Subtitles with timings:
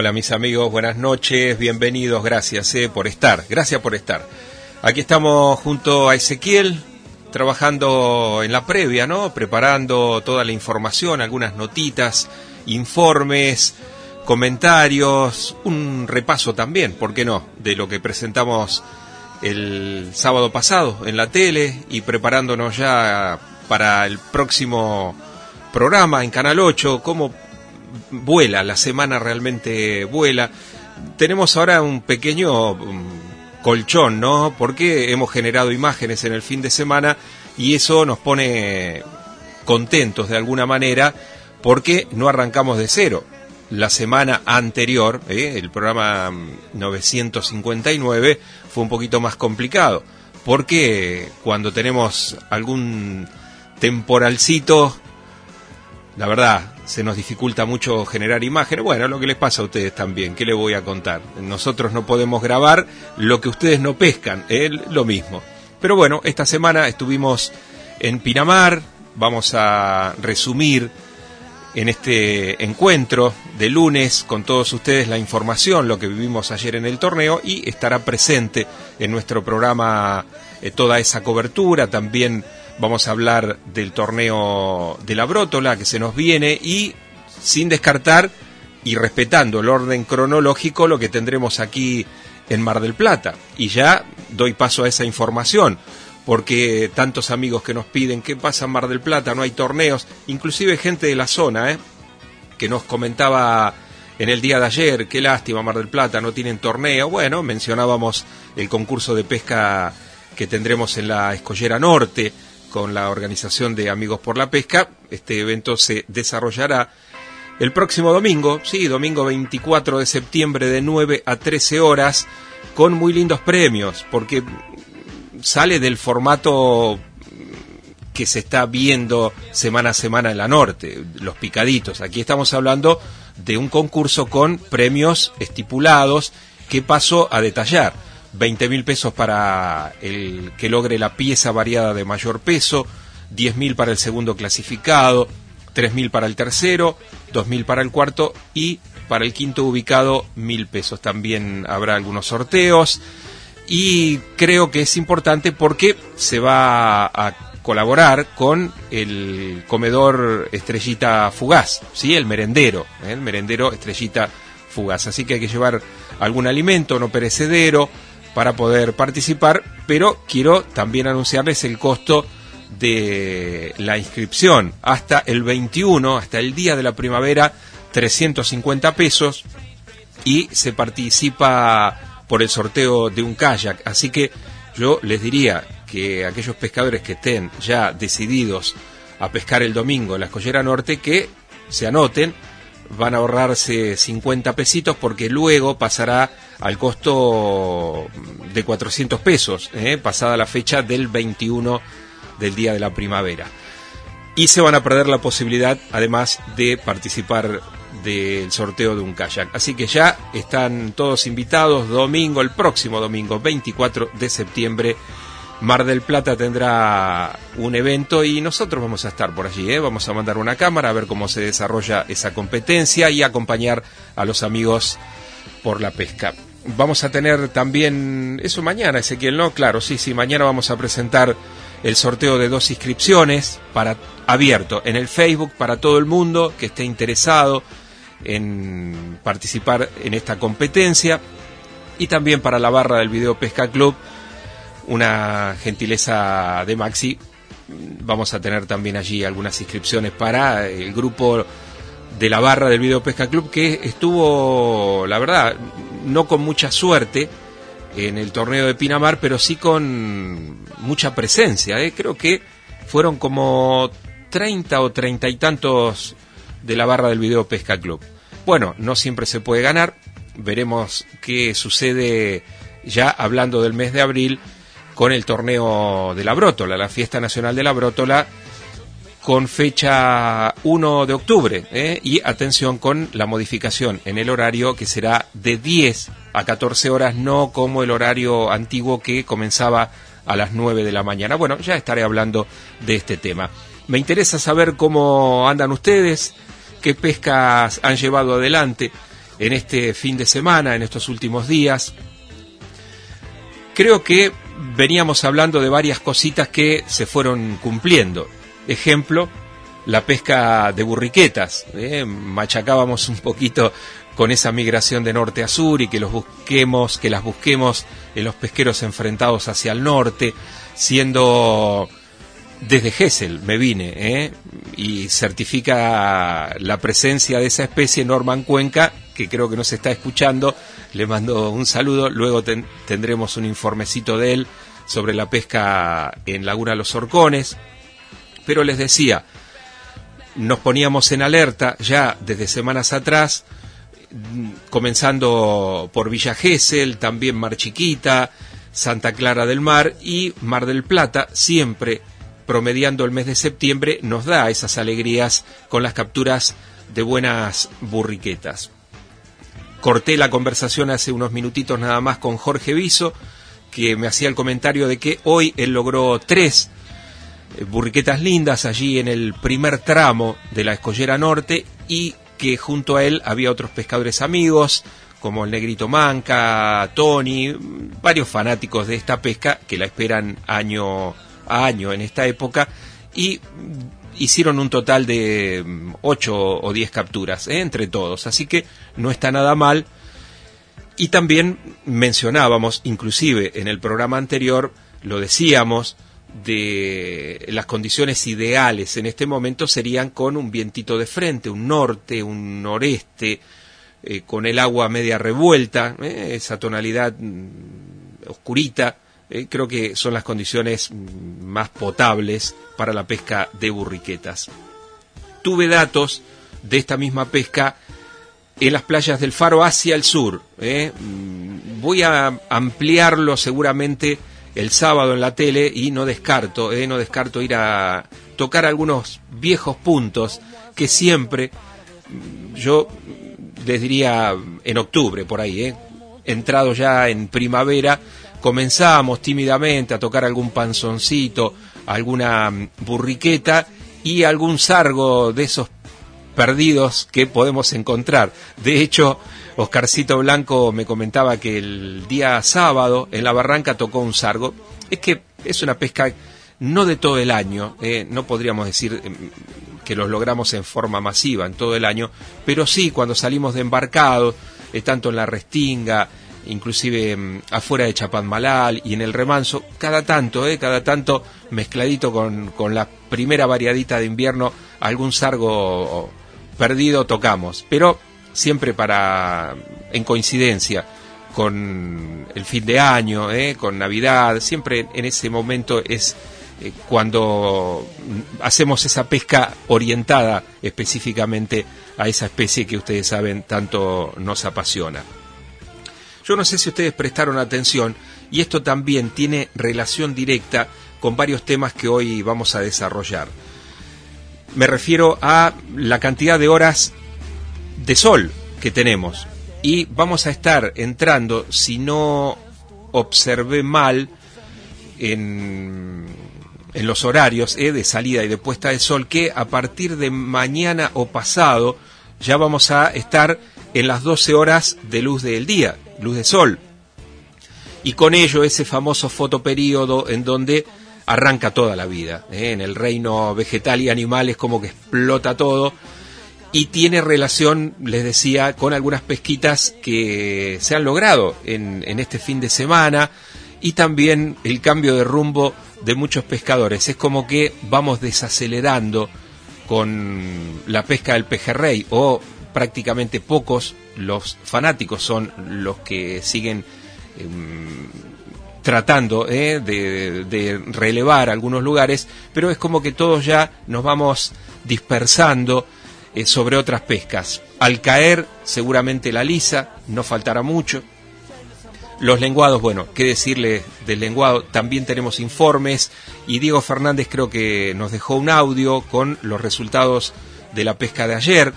[0.00, 4.26] Hola, mis amigos, buenas noches, bienvenidos, gracias eh, por estar, gracias por estar.
[4.80, 6.82] Aquí estamos junto a Ezequiel,
[7.30, 9.34] trabajando en la previa, ¿no?
[9.34, 12.30] Preparando toda la información, algunas notitas,
[12.64, 13.74] informes,
[14.24, 18.82] comentarios, un repaso también, ¿por qué no?, de lo que presentamos
[19.42, 25.14] el sábado pasado en la tele y preparándonos ya para el próximo
[25.74, 27.34] programa en Canal 8, cómo
[28.10, 30.50] vuela, la semana realmente vuela.
[31.16, 33.04] Tenemos ahora un pequeño um,
[33.62, 34.54] colchón, ¿no?
[34.58, 37.16] Porque hemos generado imágenes en el fin de semana
[37.56, 39.02] y eso nos pone
[39.64, 41.14] contentos de alguna manera
[41.62, 43.24] porque no arrancamos de cero.
[43.70, 45.54] La semana anterior, ¿eh?
[45.56, 46.32] el programa
[46.72, 48.40] 959,
[48.72, 50.02] fue un poquito más complicado
[50.44, 53.28] porque cuando tenemos algún
[53.78, 54.96] temporalcito,
[56.16, 58.84] la verdad, se nos dificulta mucho generar imágenes.
[58.84, 61.22] Bueno, lo que les pasa a ustedes también, ¿qué les voy a contar?
[61.40, 62.84] Nosotros no podemos grabar
[63.16, 65.40] lo que ustedes no pescan, es lo mismo.
[65.80, 67.52] Pero bueno, esta semana estuvimos
[68.00, 68.82] en Pinamar,
[69.14, 70.90] vamos a resumir
[71.76, 76.86] en este encuentro de lunes con todos ustedes la información, lo que vivimos ayer en
[76.86, 78.66] el torneo y estará presente
[78.98, 80.24] en nuestro programa
[80.60, 82.44] eh, toda esa cobertura, también
[82.80, 86.94] vamos a hablar del torneo de la Brótola que se nos viene y
[87.40, 88.30] sin descartar
[88.82, 92.06] y respetando el orden cronológico lo que tendremos aquí
[92.48, 93.34] en Mar del Plata.
[93.58, 95.78] Y ya doy paso a esa información,
[96.24, 100.06] porque tantos amigos que nos piden qué pasa en Mar del Plata, no hay torneos,
[100.26, 101.78] inclusive gente de la zona, ¿eh?
[102.56, 103.74] que nos comentaba
[104.18, 107.10] en el día de ayer, qué lástima Mar del Plata, no tienen torneo.
[107.10, 108.24] Bueno, mencionábamos
[108.56, 109.92] el concurso de pesca
[110.34, 112.32] que tendremos en la Escollera Norte,
[112.70, 114.88] con la organización de Amigos por la Pesca.
[115.10, 116.90] Este evento se desarrollará
[117.58, 122.26] el próximo domingo, sí, domingo 24 de septiembre de 9 a 13 horas,
[122.74, 124.42] con muy lindos premios, porque
[125.42, 126.98] sale del formato
[128.14, 132.00] que se está viendo semana a semana en la norte, los picaditos.
[132.00, 133.00] Aquí estamos hablando
[133.36, 136.32] de un concurso con premios estipulados
[136.68, 137.92] que paso a detallar
[138.32, 142.86] 20 mil pesos para el que logre la pieza variada de mayor peso,
[143.30, 145.28] 10 mil para el segundo clasificado,
[145.72, 146.96] 3 mil para el tercero,
[147.32, 151.00] 2 mil para el cuarto y para el quinto ubicado mil pesos.
[151.00, 153.00] También habrá algunos sorteos
[153.66, 161.82] y creo que es importante porque se va a colaborar con el comedor Estrellita Fugaz,
[161.92, 162.14] ¿sí?
[162.14, 163.12] el merendero, ¿eh?
[163.12, 164.28] el merendero Estrellita
[164.70, 165.06] Fugaz.
[165.06, 165.82] Así que hay que llevar
[166.18, 167.88] algún alimento no perecedero,
[168.34, 172.26] para poder participar, pero quiero también anunciarles el costo
[172.78, 177.52] de la inscripción hasta el 21, hasta el día de la primavera,
[177.92, 179.44] 350 pesos
[180.24, 183.86] y se participa por el sorteo de un kayak.
[183.86, 184.30] Así que
[184.76, 188.76] yo les diría que aquellos pescadores que estén ya decididos
[189.18, 191.28] a pescar el domingo en la escollera norte, que
[191.68, 192.34] se anoten,
[192.98, 198.06] van a ahorrarse 50 pesitos porque luego pasará al costo
[198.52, 199.98] de 400 pesos, ¿eh?
[199.98, 201.80] pasada la fecha del 21
[202.38, 203.46] del día de la primavera.
[204.36, 207.60] Y se van a perder la posibilidad, además, de participar
[208.04, 209.54] del sorteo de un kayak.
[209.54, 214.96] Así que ya están todos invitados, domingo, el próximo domingo, 24 de septiembre,
[215.60, 219.78] Mar del Plata tendrá un evento y nosotros vamos a estar por allí, ¿eh?
[219.78, 223.82] vamos a mandar una cámara a ver cómo se desarrolla esa competencia y acompañar
[224.16, 224.98] a los amigos
[225.62, 226.32] por la pesca.
[226.64, 229.50] Vamos a tener también eso mañana, Ezequiel, ¿no?
[229.50, 231.36] Claro, sí, sí, mañana vamos a presentar
[231.82, 233.96] el sorteo de dos inscripciones para
[234.26, 237.62] abierto en el Facebook para todo el mundo que esté interesado
[238.24, 241.20] en participar en esta competencia
[241.98, 243.94] y también para la barra del Video Pesca Club
[244.90, 247.18] una gentileza de Maxi.
[248.02, 251.46] Vamos a tener también allí algunas inscripciones para el grupo
[252.18, 255.54] de la barra del Video Pesca Club que estuvo, la verdad,
[256.04, 257.28] no con mucha suerte
[257.96, 261.80] en el torneo de Pinamar, pero sí con mucha presencia.
[261.80, 261.92] ¿eh?
[261.92, 262.42] Creo que
[262.86, 263.90] fueron como
[264.30, 266.16] 30 o 30 y tantos
[266.62, 268.00] de la barra del Video Pesca Club.
[268.44, 269.94] Bueno, no siempre se puede ganar.
[270.36, 272.42] Veremos qué sucede
[272.84, 274.40] ya hablando del mes de abril,
[275.00, 278.26] con el torneo de la Brótola, la fiesta nacional de la Brótola,
[279.22, 281.64] con fecha 1 de octubre.
[281.72, 281.98] ¿eh?
[282.04, 287.14] Y atención con la modificación en el horario que será de 10 a 14 horas,
[287.14, 289.90] no como el horario antiguo que comenzaba
[290.26, 291.36] a las 9 de la mañana.
[291.36, 292.46] Bueno, ya estaré hablando
[292.84, 293.48] de este tema.
[293.88, 296.34] Me interesa saber cómo andan ustedes,
[296.82, 298.92] qué pescas han llevado adelante
[299.38, 301.94] en este fin de semana, en estos últimos días.
[303.72, 304.30] Creo que
[304.76, 308.28] veníamos hablando de varias cositas que se fueron cumpliendo.
[308.68, 309.28] Ejemplo,
[309.86, 311.66] la pesca de burriquetas.
[311.74, 312.04] ¿eh?
[312.04, 313.72] Machacábamos un poquito
[314.14, 318.24] con esa migración de norte a sur y que los busquemos, que las busquemos en
[318.24, 320.34] los pesqueros enfrentados hacia el norte,
[320.74, 321.88] siendo
[322.60, 324.32] desde Gessel me vine ¿eh?
[324.76, 330.54] y certifica la presencia de esa especie Norman Cuenca, que creo que nos está escuchando.
[330.92, 332.10] Le mando un saludo.
[332.10, 334.46] Luego tendremos un informecito de él
[334.86, 337.56] sobre la pesca en Laguna Los Horcones.
[338.46, 339.24] Pero les decía,
[340.36, 343.44] nos poníamos en alerta ya desde semanas atrás,
[344.70, 348.30] comenzando por Villa Gesell, también Mar Chiquita,
[348.72, 352.02] Santa Clara del Mar y Mar del Plata, siempre
[352.46, 356.56] promediando el mes de septiembre, nos da esas alegrías con las capturas
[356.92, 358.72] de buenas burriquetas.
[359.80, 363.12] Corté la conversación hace unos minutitos nada más con Jorge Viso,
[363.70, 366.70] que me hacía el comentario de que hoy él logró tres
[367.58, 372.96] eh, burriquetas lindas allí en el primer tramo de la escollera norte y que junto
[372.96, 374.84] a él había otros pescadores amigos
[375.20, 377.54] como el Negrito Manca, Tony,
[378.02, 381.14] varios fanáticos de esta pesca que la esperan año
[381.46, 382.68] a año en esta época
[383.14, 383.40] y
[384.20, 385.64] hicieron un total de
[386.02, 387.60] 8 o 10 capturas ¿eh?
[387.60, 389.86] entre todos, así que no está nada mal.
[390.96, 394.72] Y también mencionábamos, inclusive en el programa anterior,
[395.02, 395.96] lo decíamos,
[396.44, 402.22] de las condiciones ideales en este momento serían con un vientito de frente, un norte,
[402.22, 403.40] un noreste,
[404.02, 408.98] eh, con el agua media revuelta, eh, esa tonalidad mm, oscurita,
[409.30, 414.50] eh, creo que son las condiciones mm, más potables para la pesca de burriquetas.
[415.42, 416.22] Tuve datos
[416.62, 417.76] de esta misma pesca
[418.58, 420.42] en las playas del Faro hacia el sur.
[420.58, 424.18] Mm, voy a ampliarlo seguramente
[424.54, 429.20] el sábado en la tele y no descarto, eh, no descarto ir a tocar algunos
[429.30, 430.40] viejos puntos
[430.74, 431.50] que siempre
[432.08, 432.88] mm, yo
[433.66, 434.34] les diría
[434.64, 435.76] en octubre por ahí, eh,
[436.24, 438.00] entrado ya en primavera,
[438.40, 441.54] comenzamos tímidamente a tocar algún panzoncito,
[441.86, 443.66] alguna mm, burriqueta
[444.02, 445.68] y algún sargo de esos
[446.34, 448.32] perdidos que podemos encontrar.
[448.62, 449.18] De hecho,
[449.56, 454.54] Oscarcito Blanco me comentaba que el día sábado en la barranca tocó un sargo.
[454.90, 456.12] Es que es una pesca
[456.60, 459.30] no de todo el año, eh, no podríamos decir em,
[459.84, 462.10] que los logramos en forma masiva en todo el año,
[462.44, 464.34] pero sí cuando salimos de embarcado,
[464.72, 466.08] eh, tanto en la Restinga,
[466.46, 472.12] inclusive em, afuera de Chapadmalal y en el remanso, cada tanto, eh, cada tanto mezcladito
[472.12, 476.10] con, con la primera variadita de invierno, algún sargo
[476.56, 477.98] perdido tocamos, pero
[478.32, 479.54] siempre para
[479.92, 480.84] en coincidencia
[481.34, 483.56] con el fin de año, ¿eh?
[483.58, 486.16] con Navidad, siempre en ese momento es
[486.60, 487.86] eh, cuando
[488.40, 491.64] hacemos esa pesca orientada específicamente
[491.96, 495.02] a esa especie que ustedes saben tanto nos apasiona.
[496.30, 497.96] Yo no sé si ustedes prestaron atención
[498.30, 500.68] y esto también tiene relación directa
[501.00, 503.26] con varios temas que hoy vamos a desarrollar.
[504.54, 506.92] Me refiero a la cantidad de horas
[507.84, 509.26] de sol que tenemos.
[509.62, 512.38] Y vamos a estar entrando, si no
[512.92, 514.08] observé mal,
[515.00, 516.06] en,
[516.74, 520.92] los horarios eh, de salida y de puesta de sol, que a partir de mañana
[520.94, 521.76] o pasado
[522.20, 523.40] ya vamos a estar
[523.74, 526.58] en las 12 horas de luz del día, luz de sol.
[527.82, 530.66] Y con ello ese famoso fotoperíodo en donde
[531.06, 532.26] arranca toda la vida.
[532.30, 535.72] Eh, en el reino vegetal y animal es como que explota todo
[536.52, 542.18] y tiene relación, les decía, con algunas pesquitas que se han logrado en, en, este
[542.18, 543.10] fin de semana
[543.60, 546.88] y también el cambio de rumbo de muchos pescadores.
[546.88, 549.08] Es como que vamos desacelerando
[549.66, 552.20] con la pesca del pejerrey o
[552.52, 556.64] prácticamente pocos los fanáticos son los que siguen
[557.18, 557.26] eh,
[558.62, 564.32] tratando eh, de, de relevar algunos lugares, pero es como que todos ya nos vamos
[564.64, 565.66] dispersando
[566.14, 567.40] eh, sobre otras pescas.
[567.60, 570.82] Al caer seguramente la lisa, no faltará mucho.
[572.00, 575.92] Los lenguados, bueno, qué decirle del lenguado, también tenemos informes
[576.26, 580.12] y Diego Fernández creo que nos dejó un audio con los resultados
[580.52, 581.52] de la pesca de ayer.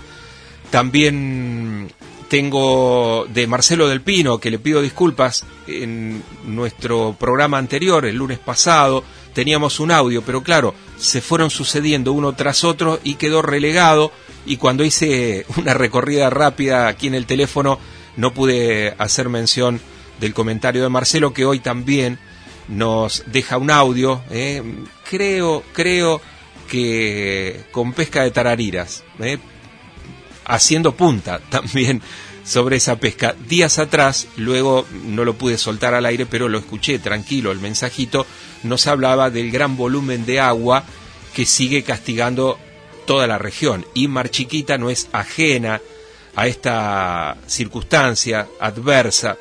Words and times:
También 0.70 1.88
tengo 2.28 3.26
de 3.32 3.46
Marcelo 3.46 3.88
del 3.88 4.00
Pino, 4.00 4.38
que 4.38 4.50
le 4.50 4.58
pido 4.58 4.82
disculpas, 4.82 5.44
en 5.66 6.22
nuestro 6.44 7.14
programa 7.18 7.58
anterior, 7.58 8.04
el 8.06 8.16
lunes 8.16 8.38
pasado, 8.38 9.04
teníamos 9.34 9.80
un 9.80 9.90
audio, 9.90 10.22
pero 10.22 10.42
claro, 10.42 10.74
se 10.96 11.20
fueron 11.20 11.50
sucediendo 11.50 12.12
uno 12.12 12.32
tras 12.32 12.64
otro 12.64 12.98
y 13.04 13.16
quedó 13.16 13.42
relegado 13.42 14.10
y 14.46 14.56
cuando 14.56 14.84
hice 14.84 15.46
una 15.56 15.74
recorrida 15.74 16.30
rápida 16.30 16.88
aquí 16.88 17.06
en 17.08 17.14
el 17.14 17.26
teléfono 17.26 17.78
no 18.16 18.32
pude 18.32 18.94
hacer 18.98 19.28
mención 19.28 19.80
del 20.20 20.34
comentario 20.34 20.82
de 20.82 20.88
Marcelo 20.88 21.32
que 21.32 21.44
hoy 21.44 21.58
también 21.58 22.18
nos 22.68 23.24
deja 23.26 23.58
un 23.58 23.70
audio. 23.70 24.22
¿eh? 24.30 24.62
Creo, 25.08 25.62
creo 25.72 26.20
que 26.68 27.64
con 27.72 27.92
pesca 27.92 28.22
de 28.22 28.30
tarariras, 28.30 29.04
¿eh? 29.20 29.38
Haciendo 30.44 30.94
punta 30.94 31.40
también 31.50 32.02
sobre 32.44 32.76
esa 32.76 32.96
pesca. 32.96 33.34
Días 33.48 33.78
atrás, 33.78 34.28
luego 34.36 34.86
no 35.04 35.24
lo 35.24 35.34
pude 35.34 35.58
soltar 35.58 35.94
al 35.94 36.06
aire, 36.06 36.26
pero 36.26 36.48
lo 36.48 36.58
escuché 36.58 36.98
tranquilo, 36.98 37.52
el 37.52 37.60
mensajito 37.60 38.26
nos 38.62 38.86
hablaba 38.86 39.30
del 39.30 39.50
gran 39.50 39.76
volumen 39.76 40.26
de 40.26 40.40
agua 40.40 40.84
que 41.34 41.46
sigue 41.46 41.82
castigando 41.82 42.58
toda 43.06 43.26
la 43.26 43.38
región. 43.38 43.86
Y 43.94 44.08
Mar 44.08 44.30
Chiquita 44.30 44.78
no 44.78 44.90
es 44.90 45.08
ajena 45.12 45.80
a 46.36 46.46
esta 46.46 47.36
circunstancia 47.46 48.48
adversa 48.60 49.36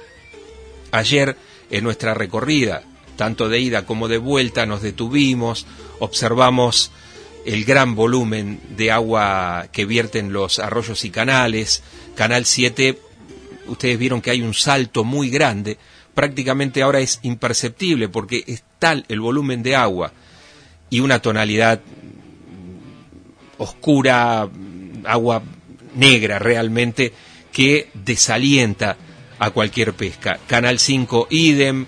Ayer 0.94 1.36
en 1.72 1.84
nuestra 1.84 2.14
recorrida, 2.14 2.84
tanto 3.16 3.50
de 3.50 3.60
ida 3.60 3.84
como 3.84 4.08
de 4.08 4.20
vuelta, 4.20 4.68
nos 4.68 4.84
detuvimos, 4.84 5.66
observamos 5.98 6.92
el 7.46 7.66
gran 7.66 7.96
volumen 7.96 8.60
de 8.76 8.92
agua 8.92 9.68
que 9.72 9.86
vierten 9.86 10.34
los 10.34 10.60
arroyos 10.60 11.06
y 11.06 11.10
canales. 11.10 11.84
Canal 12.16 12.46
7, 12.46 13.00
ustedes 13.68 13.98
vieron 13.98 14.22
que 14.22 14.32
hay 14.32 14.42
un 14.42 14.54
salto 14.54 15.04
muy 15.04 15.30
grande, 15.30 15.78
prácticamente 16.14 16.82
ahora 16.82 17.00
es 17.00 17.20
imperceptible 17.24 18.10
porque 18.10 18.44
es 18.48 18.64
tal 18.80 19.06
el 19.08 19.20
volumen 19.20 19.64
de 19.64 19.76
agua 19.76 20.14
y 20.90 21.00
una 21.00 21.20
tonalidad 21.20 21.82
oscura, 23.58 24.48
agua 25.06 25.42
negra 25.96 26.40
realmente, 26.40 27.14
que 27.52 27.90
desalienta 27.94 28.98
a 29.40 29.52
cualquier 29.52 29.94
pesca. 29.94 30.40
Canal 30.48 30.80
5, 30.80 31.28
idem. 31.30 31.86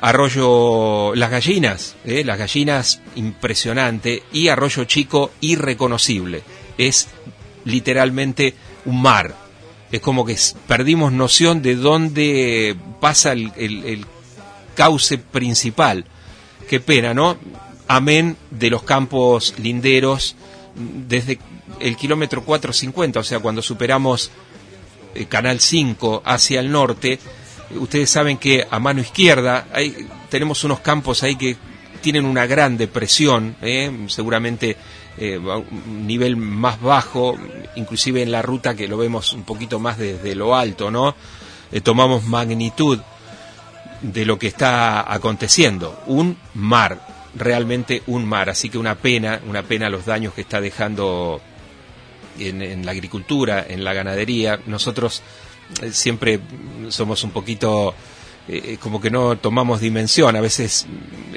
Arroyo 0.00 1.14
Las 1.14 1.30
Gallinas, 1.30 1.96
¿eh? 2.04 2.24
Las 2.24 2.38
Gallinas, 2.38 3.00
impresionante. 3.16 4.22
Y 4.32 4.48
Arroyo 4.48 4.84
Chico, 4.84 5.32
irreconocible. 5.40 6.42
Es 6.76 7.08
literalmente 7.64 8.54
un 8.84 9.02
mar. 9.02 9.34
Es 9.90 10.00
como 10.00 10.24
que 10.24 10.36
perdimos 10.66 11.12
noción 11.12 11.62
de 11.62 11.74
dónde 11.76 12.76
pasa 13.00 13.32
el, 13.32 13.52
el 13.56 14.04
cauce 14.74 15.18
principal. 15.18 16.04
Qué 16.68 16.78
pena, 16.78 17.14
¿no? 17.14 17.36
Amén 17.88 18.36
de 18.50 18.70
los 18.70 18.82
campos 18.82 19.54
linderos 19.58 20.36
desde 21.08 21.38
el 21.80 21.96
kilómetro 21.96 22.44
450, 22.44 23.20
o 23.20 23.24
sea, 23.24 23.40
cuando 23.40 23.62
superamos 23.62 24.30
eh, 25.14 25.26
Canal 25.26 25.60
5 25.60 26.22
hacia 26.24 26.60
el 26.60 26.70
norte, 26.70 27.18
ustedes 27.76 28.10
saben 28.10 28.38
que 28.38 28.66
a 28.70 28.78
mano 28.78 29.00
izquierda 29.00 29.66
hay, 29.72 30.08
tenemos 30.30 30.64
unos 30.64 30.80
campos 30.80 31.22
ahí 31.22 31.36
que 31.36 31.56
tienen 32.00 32.24
una 32.24 32.46
gran 32.46 32.76
depresión, 32.76 33.56
¿eh? 33.60 34.06
seguramente 34.08 34.76
eh, 35.16 35.38
un 35.38 36.06
nivel 36.06 36.36
más 36.36 36.80
bajo, 36.80 37.36
inclusive 37.74 38.22
en 38.22 38.30
la 38.30 38.42
ruta 38.42 38.74
que 38.74 38.86
lo 38.88 38.96
vemos 38.96 39.32
un 39.32 39.42
poquito 39.42 39.80
más 39.80 39.98
desde 39.98 40.34
lo 40.34 40.54
alto, 40.54 40.90
¿no? 40.90 41.14
tomamos 41.82 42.24
magnitud 42.24 42.98
de 44.00 44.24
lo 44.24 44.38
que 44.38 44.46
está 44.46 45.12
aconteciendo, 45.12 46.02
un 46.06 46.38
mar, 46.54 47.00
realmente 47.34 48.02
un 48.06 48.24
mar, 48.24 48.48
así 48.48 48.70
que 48.70 48.78
una 48.78 48.94
pena, 48.94 49.40
una 49.46 49.62
pena 49.62 49.90
los 49.90 50.06
daños 50.06 50.34
que 50.34 50.40
está 50.40 50.60
dejando 50.60 51.40
en, 52.38 52.84
la 52.86 52.92
agricultura, 52.92 53.64
en 53.68 53.84
la 53.84 53.92
ganadería. 53.92 54.60
Nosotros 54.66 55.20
eh, 55.20 55.22
siempre 55.92 56.40
somos 56.88 57.24
un 57.24 57.30
poquito 57.30 57.94
eh, 58.48 58.78
como 58.80 59.00
que 59.00 59.10
no 59.10 59.36
tomamos 59.36 59.80
dimensión. 59.80 60.36
A 60.36 60.40
veces 60.40 60.86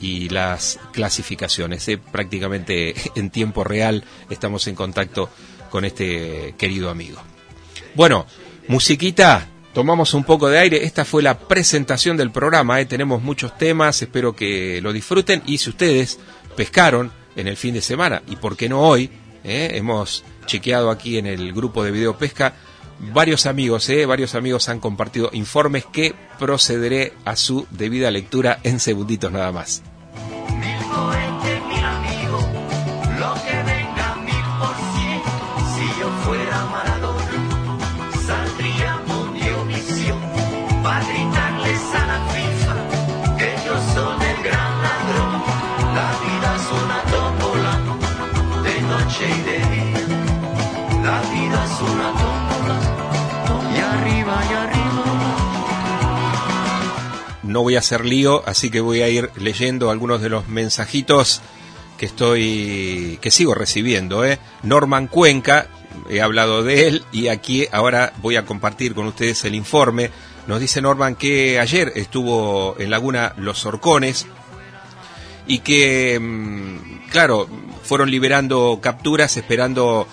y 0.00 0.28
las 0.28 0.78
clasificaciones. 0.92 1.88
Eh, 1.88 1.98
prácticamente 1.98 2.94
en 3.16 3.30
tiempo 3.30 3.64
real 3.64 4.04
estamos 4.30 4.66
en 4.66 4.74
contacto 4.74 5.30
con 5.76 5.84
este 5.84 6.54
querido 6.56 6.88
amigo. 6.88 7.20
Bueno, 7.94 8.24
musiquita 8.66 9.46
tomamos 9.74 10.14
un 10.14 10.24
poco 10.24 10.48
de 10.48 10.58
aire. 10.58 10.84
Esta 10.84 11.04
fue 11.04 11.22
la 11.22 11.38
presentación 11.38 12.16
del 12.16 12.30
programa. 12.30 12.80
¿eh? 12.80 12.86
Tenemos 12.86 13.20
muchos 13.20 13.58
temas, 13.58 14.00
espero 14.00 14.34
que 14.34 14.80
lo 14.80 14.94
disfruten. 14.94 15.42
Y 15.44 15.58
si 15.58 15.68
ustedes 15.68 16.18
pescaron 16.56 17.12
en 17.36 17.46
el 17.46 17.58
fin 17.58 17.74
de 17.74 17.82
semana, 17.82 18.22
y 18.26 18.36
por 18.36 18.56
qué 18.56 18.70
no 18.70 18.80
hoy, 18.80 19.10
¿eh? 19.44 19.72
hemos 19.74 20.24
chequeado 20.46 20.90
aquí 20.90 21.18
en 21.18 21.26
el 21.26 21.52
grupo 21.52 21.84
de 21.84 21.90
video 21.90 22.16
pesca, 22.16 22.54
varios 23.12 23.44
amigos, 23.44 23.86
¿eh? 23.90 24.06
varios 24.06 24.34
amigos 24.34 24.70
han 24.70 24.80
compartido 24.80 25.28
informes 25.34 25.84
que 25.84 26.14
procederé 26.38 27.12
a 27.26 27.36
su 27.36 27.66
debida 27.70 28.10
lectura 28.10 28.60
en 28.62 28.80
segunditos 28.80 29.30
nada 29.30 29.52
más. 29.52 29.82
No 57.56 57.62
voy 57.62 57.76
a 57.76 57.78
hacer 57.78 58.04
lío, 58.04 58.42
así 58.44 58.68
que 58.68 58.82
voy 58.82 59.00
a 59.00 59.08
ir 59.08 59.30
leyendo 59.36 59.90
algunos 59.90 60.20
de 60.20 60.28
los 60.28 60.46
mensajitos 60.46 61.40
que 61.96 62.04
estoy, 62.04 63.18
que 63.22 63.30
sigo 63.30 63.54
recibiendo. 63.54 64.26
¿eh? 64.26 64.38
Norman 64.62 65.06
Cuenca, 65.06 65.66
he 66.10 66.20
hablado 66.20 66.62
de 66.62 66.86
él 66.86 67.04
y 67.12 67.28
aquí 67.28 67.66
ahora 67.72 68.12
voy 68.20 68.36
a 68.36 68.44
compartir 68.44 68.94
con 68.94 69.06
ustedes 69.06 69.42
el 69.46 69.54
informe. 69.54 70.10
Nos 70.46 70.60
dice 70.60 70.82
Norman 70.82 71.14
que 71.14 71.58
ayer 71.58 71.92
estuvo 71.96 72.76
en 72.78 72.90
Laguna 72.90 73.32
Los 73.38 73.64
Orcones 73.64 74.26
y 75.46 75.60
que, 75.60 76.20
mm, 76.20 77.08
claro, 77.08 77.48
fueron 77.84 78.10
liberando 78.10 78.80
capturas 78.82 79.34
esperando 79.38 80.06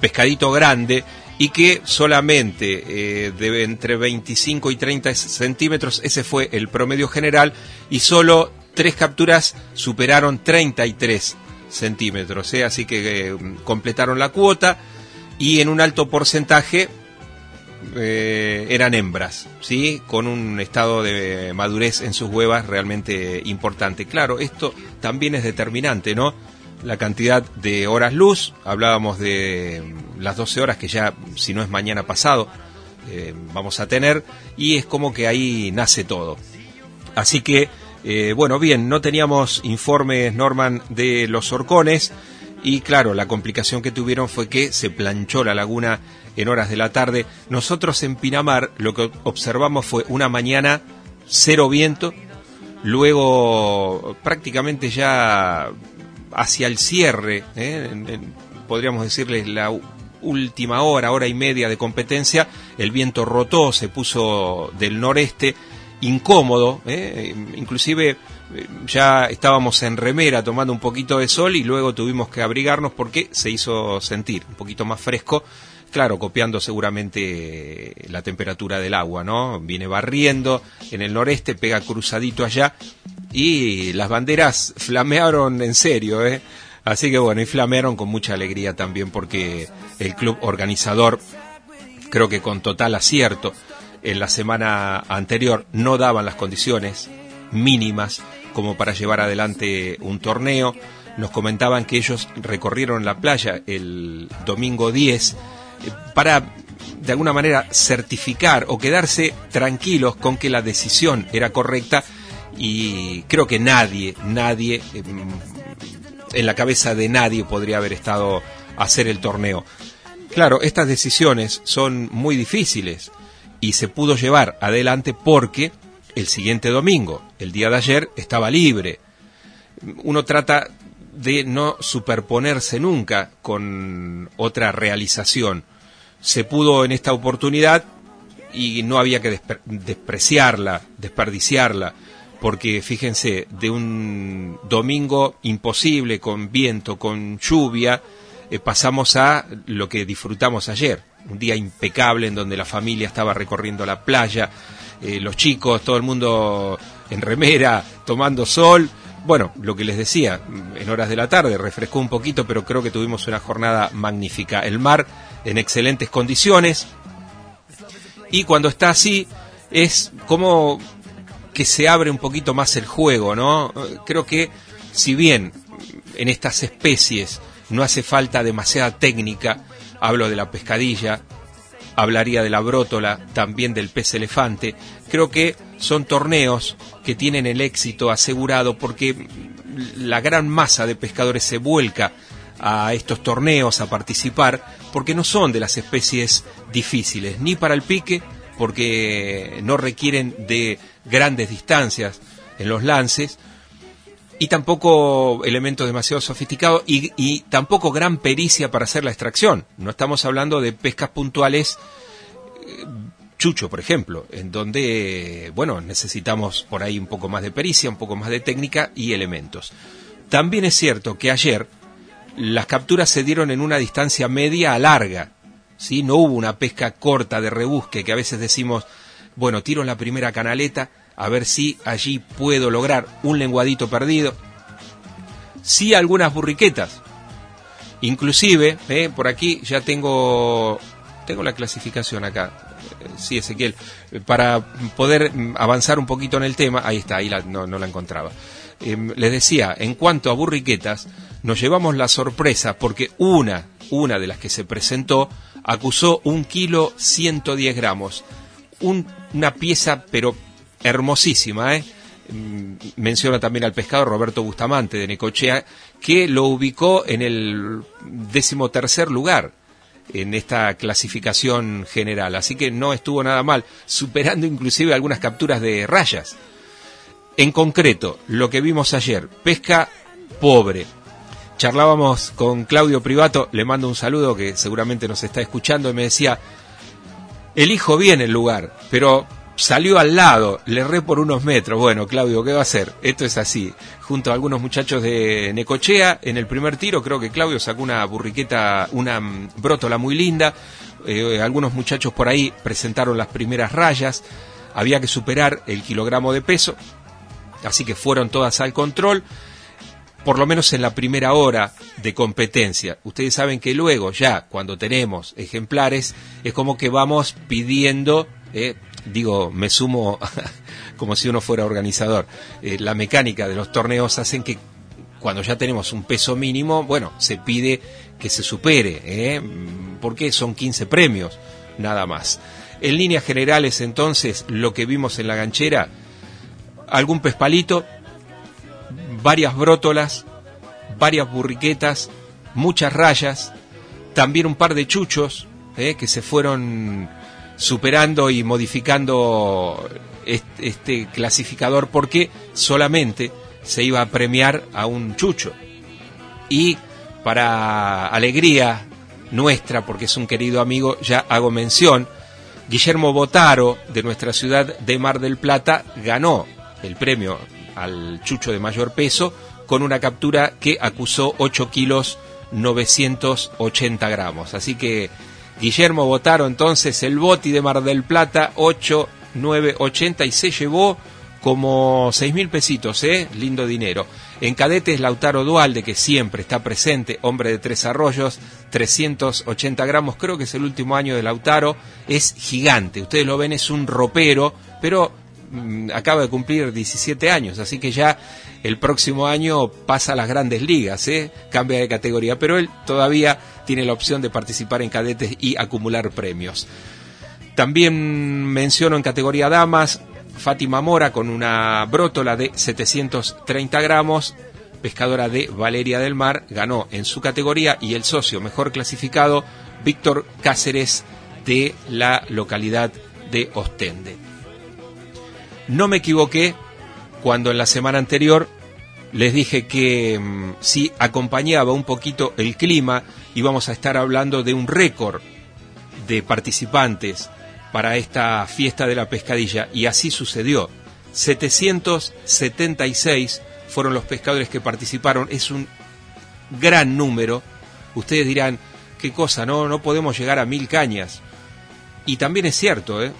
pescadito 0.00 0.50
grande 0.50 1.04
y 1.38 1.48
que 1.48 1.82
solamente 1.84 2.84
eh, 3.26 3.32
de 3.32 3.64
entre 3.64 3.96
25 3.96 4.70
y 4.70 4.76
30 4.76 5.14
centímetros, 5.14 6.00
ese 6.04 6.24
fue 6.24 6.48
el 6.52 6.68
promedio 6.68 7.08
general, 7.08 7.52
y 7.90 8.00
solo 8.00 8.52
tres 8.74 8.94
capturas 8.94 9.54
superaron 9.74 10.42
33 10.42 11.36
centímetros, 11.68 12.52
¿eh? 12.54 12.64
así 12.64 12.84
que 12.84 13.28
eh, 13.28 13.36
completaron 13.64 14.18
la 14.18 14.28
cuota 14.28 14.78
y 15.38 15.60
en 15.60 15.68
un 15.68 15.80
alto 15.80 16.08
porcentaje 16.08 16.88
eran 17.96 18.94
hembras, 18.94 19.46
¿sí? 19.60 20.00
con 20.06 20.26
un 20.26 20.58
estado 20.58 21.02
de 21.02 21.52
madurez 21.52 22.00
en 22.00 22.14
sus 22.14 22.30
huevas 22.30 22.66
realmente 22.66 23.42
importante. 23.44 24.06
Claro, 24.06 24.38
esto 24.38 24.72
también 25.02 25.34
es 25.34 25.44
determinante, 25.44 26.14
¿no? 26.14 26.32
La 26.84 26.96
cantidad 26.98 27.42
de 27.42 27.86
horas 27.86 28.12
luz, 28.12 28.52
hablábamos 28.64 29.18
de 29.18 29.82
las 30.18 30.36
12 30.36 30.60
horas 30.60 30.76
que 30.76 30.88
ya, 30.88 31.14
si 31.34 31.54
no 31.54 31.62
es 31.62 31.68
mañana 31.68 32.06
pasado, 32.06 32.48
eh, 33.10 33.34
vamos 33.52 33.80
a 33.80 33.88
tener, 33.88 34.24
y 34.56 34.76
es 34.76 34.86
como 34.86 35.12
que 35.12 35.26
ahí 35.26 35.70
nace 35.72 36.04
todo. 36.04 36.36
Así 37.14 37.40
que, 37.40 37.68
eh, 38.04 38.34
bueno, 38.34 38.58
bien, 38.58 38.88
no 38.88 39.00
teníamos 39.00 39.60
informes, 39.64 40.34
Norman, 40.34 40.82
de 40.90 41.26
los 41.28 41.52
orcones, 41.52 42.12
y 42.62 42.80
claro, 42.80 43.14
la 43.14 43.28
complicación 43.28 43.82
que 43.82 43.90
tuvieron 43.90 44.28
fue 44.28 44.48
que 44.48 44.72
se 44.72 44.90
planchó 44.90 45.44
la 45.44 45.54
laguna 45.54 46.00
en 46.36 46.48
horas 46.48 46.70
de 46.70 46.76
la 46.76 46.92
tarde. 46.92 47.26
Nosotros 47.50 48.02
en 48.02 48.16
Pinamar 48.16 48.70
lo 48.78 48.94
que 48.94 49.10
observamos 49.22 49.84
fue 49.84 50.04
una 50.08 50.28
mañana 50.28 50.80
cero 51.26 51.68
viento, 51.68 52.14
luego 52.82 54.16
prácticamente 54.22 54.90
ya 54.90 55.70
hacia 56.34 56.66
el 56.66 56.78
cierre, 56.78 57.44
¿eh? 57.56 58.18
podríamos 58.66 59.04
decirles 59.04 59.46
la 59.48 59.70
última 60.22 60.82
hora, 60.82 61.12
hora 61.12 61.26
y 61.26 61.34
media 61.34 61.68
de 61.68 61.76
competencia, 61.76 62.48
el 62.78 62.90
viento 62.90 63.24
rotó, 63.24 63.72
se 63.72 63.88
puso 63.88 64.72
del 64.78 65.00
noreste, 65.00 65.54
incómodo, 66.00 66.80
¿eh? 66.86 67.34
inclusive 67.56 68.10
eh, 68.54 68.66
ya 68.86 69.26
estábamos 69.26 69.82
en 69.82 69.96
remera 69.96 70.42
tomando 70.42 70.72
un 70.72 70.80
poquito 70.80 71.18
de 71.18 71.28
sol 71.28 71.56
y 71.56 71.64
luego 71.64 71.94
tuvimos 71.94 72.28
que 72.28 72.42
abrigarnos 72.42 72.92
porque 72.92 73.28
se 73.30 73.50
hizo 73.50 74.00
sentir 74.00 74.42
un 74.48 74.54
poquito 74.54 74.84
más 74.84 75.00
fresco, 75.00 75.44
claro, 75.90 76.18
copiando 76.18 76.60
seguramente 76.60 77.94
la 78.08 78.22
temperatura 78.22 78.80
del 78.80 78.94
agua, 78.94 79.24
¿no? 79.24 79.60
Viene 79.60 79.86
barriendo 79.86 80.62
en 80.90 81.02
el 81.02 81.14
noreste, 81.14 81.54
pega 81.54 81.80
cruzadito 81.80 82.44
allá 82.44 82.74
y 83.34 83.92
las 83.94 84.08
banderas 84.08 84.72
flamearon 84.76 85.60
en 85.60 85.74
serio, 85.74 86.24
¿eh? 86.24 86.40
Así 86.84 87.10
que 87.10 87.18
bueno, 87.18 87.40
y 87.40 87.46
flamearon 87.46 87.96
con 87.96 88.08
mucha 88.08 88.34
alegría 88.34 88.76
también 88.76 89.10
porque 89.10 89.68
el 89.98 90.14
club 90.14 90.38
organizador, 90.40 91.18
creo 92.10 92.28
que 92.28 92.40
con 92.40 92.60
total 92.60 92.94
acierto, 92.94 93.52
en 94.04 94.20
la 94.20 94.28
semana 94.28 95.00
anterior 95.08 95.66
no 95.72 95.98
daban 95.98 96.26
las 96.26 96.36
condiciones 96.36 97.10
mínimas 97.50 98.22
como 98.52 98.76
para 98.76 98.92
llevar 98.92 99.20
adelante 99.20 99.96
un 100.00 100.20
torneo. 100.20 100.76
Nos 101.16 101.30
comentaban 101.30 101.86
que 101.86 101.96
ellos 101.96 102.28
recorrieron 102.36 103.04
la 103.04 103.18
playa 103.18 103.62
el 103.66 104.28
domingo 104.46 104.92
10 104.92 105.32
eh, 105.32 105.36
para 106.14 106.54
de 107.00 107.12
alguna 107.12 107.32
manera 107.32 107.66
certificar 107.72 108.66
o 108.68 108.78
quedarse 108.78 109.34
tranquilos 109.50 110.14
con 110.16 110.36
que 110.36 110.50
la 110.50 110.62
decisión 110.62 111.26
era 111.32 111.50
correcta 111.50 112.04
y 112.56 113.22
creo 113.22 113.46
que 113.46 113.58
nadie, 113.58 114.14
nadie, 114.24 114.82
em, 114.94 115.28
en 116.32 116.46
la 116.46 116.54
cabeza 116.54 116.94
de 116.94 117.08
nadie 117.08 117.44
podría 117.44 117.78
haber 117.78 117.92
estado 117.92 118.42
a 118.76 118.82
hacer 118.82 119.08
el 119.08 119.18
torneo. 119.18 119.64
Claro, 120.30 120.62
estas 120.62 120.88
decisiones 120.88 121.60
son 121.64 122.08
muy 122.10 122.36
difíciles 122.36 123.12
y 123.60 123.74
se 123.74 123.88
pudo 123.88 124.16
llevar 124.16 124.58
adelante 124.60 125.14
porque 125.14 125.72
el 126.14 126.26
siguiente 126.26 126.70
domingo, 126.70 127.22
el 127.38 127.52
día 127.52 127.70
de 127.70 127.76
ayer, 127.76 128.10
estaba 128.16 128.50
libre. 128.50 129.00
Uno 130.02 130.24
trata 130.24 130.68
de 131.12 131.44
no 131.44 131.76
superponerse 131.80 132.80
nunca 132.80 133.30
con 133.42 134.30
otra 134.36 134.72
realización. 134.72 135.64
Se 136.20 136.44
pudo 136.44 136.84
en 136.84 136.92
esta 136.92 137.12
oportunidad 137.12 137.84
y 138.52 138.82
no 138.82 138.98
había 138.98 139.20
que 139.20 139.40
despreciarla, 139.64 140.82
desperdiciarla, 140.98 141.94
porque 142.44 142.82
fíjense, 142.82 143.48
de 143.58 143.70
un 143.70 144.58
domingo 144.68 145.36
imposible, 145.44 146.20
con 146.20 146.52
viento, 146.52 146.98
con 146.98 147.38
lluvia, 147.38 148.02
eh, 148.50 148.58
pasamos 148.58 149.16
a 149.16 149.46
lo 149.64 149.88
que 149.88 150.04
disfrutamos 150.04 150.68
ayer, 150.68 151.02
un 151.30 151.38
día 151.38 151.56
impecable 151.56 152.26
en 152.26 152.34
donde 152.34 152.58
la 152.58 152.66
familia 152.66 153.06
estaba 153.06 153.32
recorriendo 153.32 153.86
la 153.86 154.04
playa, 154.04 154.50
eh, 155.00 155.20
los 155.20 155.38
chicos, 155.38 155.80
todo 155.80 155.96
el 155.96 156.02
mundo 156.02 156.78
en 157.08 157.22
remera, 157.22 157.82
tomando 158.04 158.44
sol. 158.44 158.90
Bueno, 159.24 159.52
lo 159.62 159.74
que 159.74 159.84
les 159.84 159.96
decía, 159.96 160.38
en 160.76 160.90
horas 160.90 161.08
de 161.08 161.16
la 161.16 161.30
tarde 161.30 161.56
refrescó 161.56 161.98
un 161.98 162.10
poquito, 162.10 162.46
pero 162.46 162.62
creo 162.62 162.82
que 162.82 162.90
tuvimos 162.90 163.26
una 163.26 163.40
jornada 163.40 163.88
magnífica. 163.94 164.60
El 164.60 164.78
mar 164.78 165.06
en 165.46 165.56
excelentes 165.56 166.10
condiciones. 166.10 166.88
Y 168.30 168.44
cuando 168.44 168.68
está 168.68 168.90
así, 168.90 169.26
es 169.70 170.12
como 170.26 170.78
que 171.54 171.64
se 171.64 171.88
abre 171.88 172.10
un 172.10 172.18
poquito 172.18 172.52
más 172.52 172.76
el 172.76 172.84
juego, 172.84 173.34
¿no? 173.34 173.72
Creo 174.04 174.26
que 174.26 174.50
si 174.92 175.14
bien 175.14 175.52
en 176.16 176.28
estas 176.28 176.62
especies 176.62 177.40
no 177.70 177.82
hace 177.82 178.02
falta 178.02 178.42
demasiada 178.42 178.98
técnica, 178.98 179.64
hablo 180.00 180.28
de 180.28 180.36
la 180.36 180.50
pescadilla, 180.50 181.22
hablaría 181.96 182.42
de 182.42 182.50
la 182.50 182.60
brótola, 182.60 183.20
también 183.32 183.72
del 183.72 183.88
pez 183.88 184.14
elefante. 184.14 184.74
Creo 185.10 185.30
que 185.30 185.56
son 185.78 186.04
torneos 186.04 186.76
que 187.04 187.14
tienen 187.14 187.46
el 187.46 187.60
éxito 187.60 188.10
asegurado 188.10 188.76
porque 188.76 189.28
la 189.96 190.20
gran 190.20 190.48
masa 190.48 190.86
de 190.86 190.96
pescadores 190.96 191.44
se 191.44 191.58
vuelca 191.58 192.12
a 192.58 192.94
estos 192.94 193.22
torneos 193.22 193.80
a 193.80 193.90
participar 193.90 194.64
porque 194.92 195.14
no 195.14 195.24
son 195.24 195.52
de 195.52 195.60
las 195.60 195.76
especies 195.76 196.44
difíciles, 196.72 197.40
ni 197.40 197.56
para 197.56 197.74
el 197.74 197.82
pique, 197.82 198.22
porque 198.56 199.60
no 199.62 199.76
requieren 199.76 200.34
de 200.46 200.78
grandes 201.04 201.50
distancias 201.50 202.20
en 202.58 202.68
los 202.68 202.82
lances, 202.82 203.38
y 204.38 204.48
tampoco 204.48 205.44
elementos 205.44 205.86
demasiado 205.86 206.20
sofisticados 206.20 206.82
y, 206.86 207.40
tampoco 207.48 207.92
gran 207.92 208.18
pericia 208.18 208.70
para 208.70 208.84
hacer 208.84 209.04
la 209.04 209.10
extracción. 209.10 209.64
No 209.76 209.90
estamos 209.90 210.24
hablando 210.24 210.60
de 210.60 210.72
pescas 210.72 211.10
puntuales, 211.10 211.78
eh, 212.66 212.84
chucho, 213.38 213.68
por 213.70 213.80
ejemplo, 213.80 214.26
en 214.30 214.50
donde, 214.50 215.52
bueno, 215.54 215.80
necesitamos 215.80 216.66
por 216.68 216.82
ahí 216.82 216.98
un 216.98 217.06
poco 217.06 217.28
más 217.28 217.42
de 217.42 217.50
pericia, 217.50 217.90
un 217.90 217.96
poco 217.96 218.16
más 218.16 218.28
de 218.28 218.40
técnica 218.40 218.90
y 218.94 219.12
elementos. 219.12 219.72
También 220.28 220.64
es 220.64 220.74
cierto 220.74 221.16
que 221.16 221.30
ayer 221.30 221.68
las 222.36 222.66
capturas 222.66 223.08
se 223.08 223.22
dieron 223.22 223.50
en 223.50 223.60
una 223.60 223.76
distancia 223.76 224.28
media 224.28 224.74
a 224.74 224.78
larga, 224.78 225.32
¿sí? 225.76 226.02
No 226.02 226.16
hubo 226.16 226.34
una 226.34 226.58
pesca 226.58 226.92
corta 226.92 227.40
de 227.40 227.50
rebusque 227.50 228.02
que 228.02 228.12
a 228.12 228.16
veces 228.16 228.40
decimos, 228.40 228.84
bueno, 229.36 229.62
tiro 229.62 229.84
la 229.84 229.96
primera 229.96 230.32
canaleta, 230.32 230.90
a 231.16 231.28
ver 231.28 231.44
si 231.44 231.78
allí 231.84 232.18
puedo 232.18 232.70
lograr 232.70 233.06
un 233.22 233.38
lenguadito 233.38 233.88
perdido. 233.88 234.34
Sí 235.62 235.94
algunas 235.94 236.32
burriquetas. 236.32 237.00
Inclusive, 238.00 238.76
eh, 238.88 239.10
por 239.14 239.28
aquí 239.28 239.60
ya 239.64 239.80
tengo, 239.80 240.78
tengo 241.26 241.42
la 241.42 241.54
clasificación 241.54 242.24
acá. 242.24 242.52
Eh, 243.00 243.08
sí, 243.16 243.38
Ezequiel, 243.38 243.74
para 244.26 244.60
poder 244.96 245.32
avanzar 245.56 245.98
un 245.98 246.06
poquito 246.06 246.36
en 246.36 246.42
el 246.42 246.56
tema, 246.56 246.82
ahí 246.84 246.98
está, 246.98 247.16
ahí 247.16 247.30
no, 247.46 247.66
la 247.66 247.86
encontraba. 247.86 248.30
Em, 248.80 249.12
les 249.16 249.32
decía, 249.32 249.74
en 249.78 249.94
cuanto 249.94 250.30
a 250.30 250.34
burriquetas, 250.34 251.06
nos 251.42 251.60
llevamos 251.60 251.96
la 251.96 252.08
sorpresa 252.08 252.78
porque 252.78 253.10
una, 253.16 253.66
una 253.90 254.18
de 254.18 254.26
las 254.26 254.38
que 254.38 254.50
se 254.50 254.64
presentó, 254.64 255.30
acusó 255.62 256.20
un 256.24 256.44
kilo 256.44 256.92
110 256.96 257.74
gramos. 257.76 258.24
Una 259.34 259.54
pieza, 259.54 260.04
pero 260.10 260.34
hermosísima, 260.82 261.76
¿eh? 261.76 261.84
Mm, 262.28 262.76
menciona 262.96 263.38
también 263.38 263.64
al 263.64 263.74
pescador 263.74 264.08
Roberto 264.08 264.42
Bustamante 264.42 264.96
de 264.96 265.06
Necochea, 265.06 265.64
que 266.00 266.26
lo 266.26 266.44
ubicó 266.44 267.04
en 267.06 267.20
el 267.20 267.82
decimotercer 268.02 269.10
lugar 269.10 269.52
en 270.12 270.34
esta 270.34 270.74
clasificación 270.74 271.86
general. 271.90 272.34
Así 272.34 272.56
que 272.56 272.70
no 272.70 272.92
estuvo 272.92 273.22
nada 273.22 273.42
mal, 273.42 273.64
superando 273.86 274.46
inclusive 274.46 274.94
algunas 274.94 275.18
capturas 275.18 275.60
de 275.60 275.86
rayas. 275.86 276.36
En 277.36 277.52
concreto, 277.52 278.18
lo 278.28 278.48
que 278.48 278.60
vimos 278.60 278.94
ayer, 278.94 279.28
pesca 279.28 279.88
pobre. 280.40 280.86
Charlábamos 281.56 282.32
con 282.32 282.64
Claudio 282.64 283.02
Privato, 283.02 283.48
le 283.52 283.64
mando 283.64 283.88
un 283.88 283.94
saludo 283.94 284.36
que 284.36 284.56
seguramente 284.56 285.08
nos 285.08 285.22
está 285.24 285.40
escuchando 285.40 285.88
y 285.90 285.94
me 285.94 286.02
decía, 286.02 286.38
elijo 287.54 287.96
bien 287.96 288.20
el 288.20 288.30
lugar, 288.30 288.76
pero 288.90 289.26
salió 289.56 289.98
al 289.98 290.16
lado, 290.16 290.60
le 290.66 290.80
erré 290.80 291.02
por 291.02 291.18
unos 291.18 291.44
metros. 291.44 291.78
Bueno, 291.78 292.06
Claudio, 292.06 292.42
¿qué 292.44 292.52
va 292.52 292.60
a 292.60 292.62
hacer? 292.62 292.92
Esto 293.02 293.24
es 293.24 293.38
así. 293.38 293.72
Junto 294.02 294.30
a 294.30 294.34
algunos 294.34 294.60
muchachos 294.60 295.02
de 295.02 295.52
Necochea, 295.54 296.18
en 296.22 296.36
el 296.36 296.46
primer 296.46 296.76
tiro 296.76 297.02
creo 297.02 297.20
que 297.20 297.30
Claudio 297.30 297.58
sacó 297.58 297.82
una 297.82 298.04
burriqueta, 298.04 298.88
una 298.92 299.20
mm, 299.20 299.48
brótola 299.56 299.98
muy 299.98 300.14
linda. 300.14 300.54
Eh, 301.06 301.40
algunos 301.40 301.74
muchachos 301.74 302.12
por 302.12 302.28
ahí 302.28 302.52
presentaron 302.62 303.16
las 303.16 303.28
primeras 303.28 303.72
rayas. 303.72 304.24
Había 304.74 305.00
que 305.00 305.06
superar 305.06 305.62
el 305.66 305.82
kilogramo 305.82 306.32
de 306.32 306.42
peso. 306.42 306.74
Así 307.64 307.84
que 307.84 307.94
fueron 307.94 308.28
todas 308.28 308.60
al 308.60 308.72
control. 308.72 309.22
Por 310.24 310.38
lo 310.38 310.46
menos 310.46 310.72
en 310.72 310.82
la 310.82 310.94
primera 310.94 311.34
hora 311.34 311.74
de 312.02 312.14
competencia. 312.14 312.98
Ustedes 313.04 313.34
saben 313.34 313.60
que 313.60 313.74
luego, 313.74 314.10
ya 314.10 314.46
cuando 314.46 314.78
tenemos 314.78 315.34
ejemplares, 315.36 316.14
es 316.44 316.52
como 316.52 316.76
que 316.76 316.88
vamos 316.88 317.36
pidiendo 317.48 318.26
eh, 318.54 318.76
digo, 319.04 319.50
me 319.50 319.68
sumo 319.68 320.18
como 320.96 321.16
si 321.16 321.28
uno 321.28 321.40
fuera 321.40 321.64
organizador. 321.64 322.26
Eh, 322.62 322.78
la 322.78 322.94
mecánica 322.94 323.48
de 323.48 323.54
los 323.54 323.72
torneos 323.72 324.18
hacen 324.18 324.42
que 324.42 324.58
cuando 325.20 325.42
ya 325.42 325.56
tenemos 325.56 325.92
un 325.92 326.04
peso 326.04 326.36
mínimo, 326.36 326.84
bueno, 326.84 327.12
se 327.18 327.38
pide 327.38 327.80
que 328.18 328.28
se 328.28 328.42
supere, 328.42 329.00
¿eh? 329.04 329.42
porque 330.00 330.30
son 330.30 330.54
15 330.54 330.86
premios, 330.86 331.38
nada 331.78 332.06
más. 332.06 332.40
En 332.80 332.98
líneas 332.98 333.24
generales, 333.24 333.80
entonces, 333.80 334.44
lo 334.48 334.74
que 334.74 334.84
vimos 334.84 335.18
en 335.18 335.26
la 335.26 335.34
ganchera, 335.34 335.88
algún 336.88 337.20
pespalito, 337.20 337.86
varias 339.24 339.56
brótolas, 339.56 340.26
varias 340.98 341.32
burriquetas, 341.32 342.10
muchas 342.54 342.92
rayas, 342.92 343.52
también 344.12 344.44
un 344.44 344.54
par 344.54 344.74
de 344.74 344.86
chuchos 344.86 345.48
¿eh? 345.78 345.96
que 345.98 346.06
se 346.06 346.20
fueron 346.20 347.08
superando 347.56 348.28
y 348.28 348.44
modificando 348.44 349.88
este, 350.26 351.06
clasificador 351.06 351.88
porque 351.88 352.30
solamente 352.52 353.32
se 353.62 353.82
iba 353.82 354.02
a 354.02 354.10
premiar 354.10 354.62
a 354.74 354.84
un 354.84 355.16
chucho. 355.16 355.54
Y 356.50 356.76
para 357.24 358.06
alegría 358.08 358.86
nuestra, 359.30 359.86
porque 359.86 360.04
es 360.04 360.16
un 360.18 360.26
querido 360.26 360.60
amigo, 360.60 361.00
ya 361.00 361.24
hago 361.30 361.50
mención, 361.50 362.06
Guillermo 362.68 363.14
Botaro, 363.14 363.78
de 363.88 364.02
nuestra 364.02 364.34
ciudad 364.34 364.78
de 364.78 364.98
Mar 364.98 365.18
del 365.18 365.38
Plata, 365.38 365.82
ganó 366.04 366.44
el 366.82 366.96
premio 366.96 367.38
al 367.74 368.22
chucho 368.22 368.52
de 368.52 368.58
mayor 368.58 368.92
peso 368.92 369.32
con 369.66 369.82
una 369.82 370.00
captura 370.00 370.54
que 370.60 370.78
acusó 370.80 371.34
8 371.38 371.70
kilos 371.70 372.18
980 372.52 374.08
gramos. 374.08 374.54
Así 374.54 374.74
que 374.74 375.10
Guillermo 375.60 376.06
votaron 376.06 376.48
entonces 376.48 377.02
el 377.02 377.18
Boti 377.18 377.50
de 377.50 377.62
Mar 377.62 377.82
del 377.82 378.02
Plata, 378.02 378.52
8, 378.56 379.08
9, 379.34 379.76
80 379.78 380.24
y 380.24 380.32
se 380.32 380.50
llevó 380.50 380.96
como 381.44 382.08
seis 382.10 382.32
mil 382.32 382.48
pesitos, 382.48 383.04
¿eh? 383.04 383.28
Lindo 383.34 383.66
dinero. 383.66 384.06
En 384.40 384.54
cadetes, 384.54 384.98
Lautaro 384.98 385.44
Dualde, 385.44 385.82
que 385.82 385.94
siempre 385.94 386.40
está 386.40 386.62
presente, 386.62 387.18
hombre 387.20 387.50
de 387.50 387.58
tres 387.58 387.84
arroyos, 387.84 388.38
380 388.70 389.84
gramos, 389.84 390.16
creo 390.16 390.38
que 390.38 390.44
es 390.44 390.54
el 390.54 390.64
último 390.64 390.96
año 390.96 391.14
de 391.14 391.22
Lautaro, 391.22 391.76
es 392.08 392.34
gigante. 392.38 393.02
Ustedes 393.02 393.26
lo 393.26 393.36
ven, 393.36 393.52
es 393.52 393.68
un 393.68 393.86
ropero, 393.86 394.54
pero 394.80 395.12
acaba 395.92 396.22
de 396.22 396.28
cumplir 396.28 396.72
17 396.72 397.30
años, 397.30 397.58
así 397.58 397.78
que 397.78 397.92
ya 397.92 398.18
el 398.62 398.78
próximo 398.78 399.26
año 399.26 399.68
pasa 399.68 400.12
a 400.12 400.16
las 400.16 400.28
grandes 400.28 400.62
ligas, 400.62 401.06
¿eh? 401.08 401.30
cambia 401.50 401.78
de 401.78 401.88
categoría, 401.88 402.38
pero 402.38 402.58
él 402.58 402.68
todavía 402.86 403.38
tiene 403.66 403.84
la 403.84 403.92
opción 403.92 404.22
de 404.22 404.30
participar 404.30 404.82
en 404.82 404.90
cadetes 404.90 405.36
y 405.40 405.56
acumular 405.58 406.10
premios. 406.10 406.66
También 407.54 408.44
menciono 408.44 408.96
en 408.96 409.02
categoría 409.02 409.48
damas 409.48 410.00
Fátima 410.36 410.80
Mora 410.80 411.12
con 411.12 411.28
una 411.28 411.84
brótola 411.86 412.36
de 412.36 412.50
730 412.54 413.80
gramos, 413.80 414.34
pescadora 414.82 415.28
de 415.28 415.48
Valeria 415.48 415.98
del 415.98 416.14
Mar, 416.14 416.44
ganó 416.50 416.88
en 416.90 417.04
su 417.04 417.20
categoría 417.20 417.78
y 417.80 417.94
el 417.94 418.04
socio 418.04 418.40
mejor 418.40 418.72
clasificado, 418.72 419.44
Víctor 419.84 420.26
Cáceres 420.42 421.04
de 421.46 421.74
la 421.88 422.24
localidad 422.28 422.92
de 423.30 423.50
Ostende. 423.54 424.33
No 425.68 425.88
me 425.88 425.98
equivoqué 425.98 426.54
cuando 427.22 427.50
en 427.50 427.58
la 427.58 427.66
semana 427.66 427.98
anterior 427.98 428.48
les 429.12 429.32
dije 429.32 429.66
que 429.66 430.18
mm, 430.18 430.54
si 430.60 430.92
acompañaba 430.98 431.72
un 431.72 431.84
poquito 431.84 432.34
el 432.36 432.56
clima, 432.56 433.04
íbamos 433.34 433.68
a 433.68 433.72
estar 433.72 433.96
hablando 433.96 434.42
de 434.42 434.54
un 434.54 434.66
récord 434.66 435.22
de 436.06 436.22
participantes 436.22 437.30
para 437.72 437.96
esta 437.96 438.46
fiesta 438.46 438.86
de 438.86 438.94
la 438.94 439.08
pescadilla, 439.08 439.68
y 439.72 439.86
así 439.86 440.10
sucedió. 440.10 440.68
776 441.12 443.40
fueron 443.68 443.94
los 443.94 444.04
pescadores 444.04 444.48
que 444.48 444.60
participaron, 444.60 445.28
es 445.30 445.50
un 445.50 445.66
gran 446.60 446.96
número. 446.96 447.42
Ustedes 447.94 448.26
dirán, 448.26 448.58
qué 448.98 449.12
cosa, 449.12 449.46
no, 449.46 449.68
no 449.68 449.82
podemos 449.82 450.18
llegar 450.18 450.38
a 450.38 450.46
mil 450.46 450.68
cañas. 450.68 451.20
Y 452.06 452.16
también 452.16 452.46
es 452.46 452.56
cierto, 452.56 453.02
¿eh? 453.02 453.12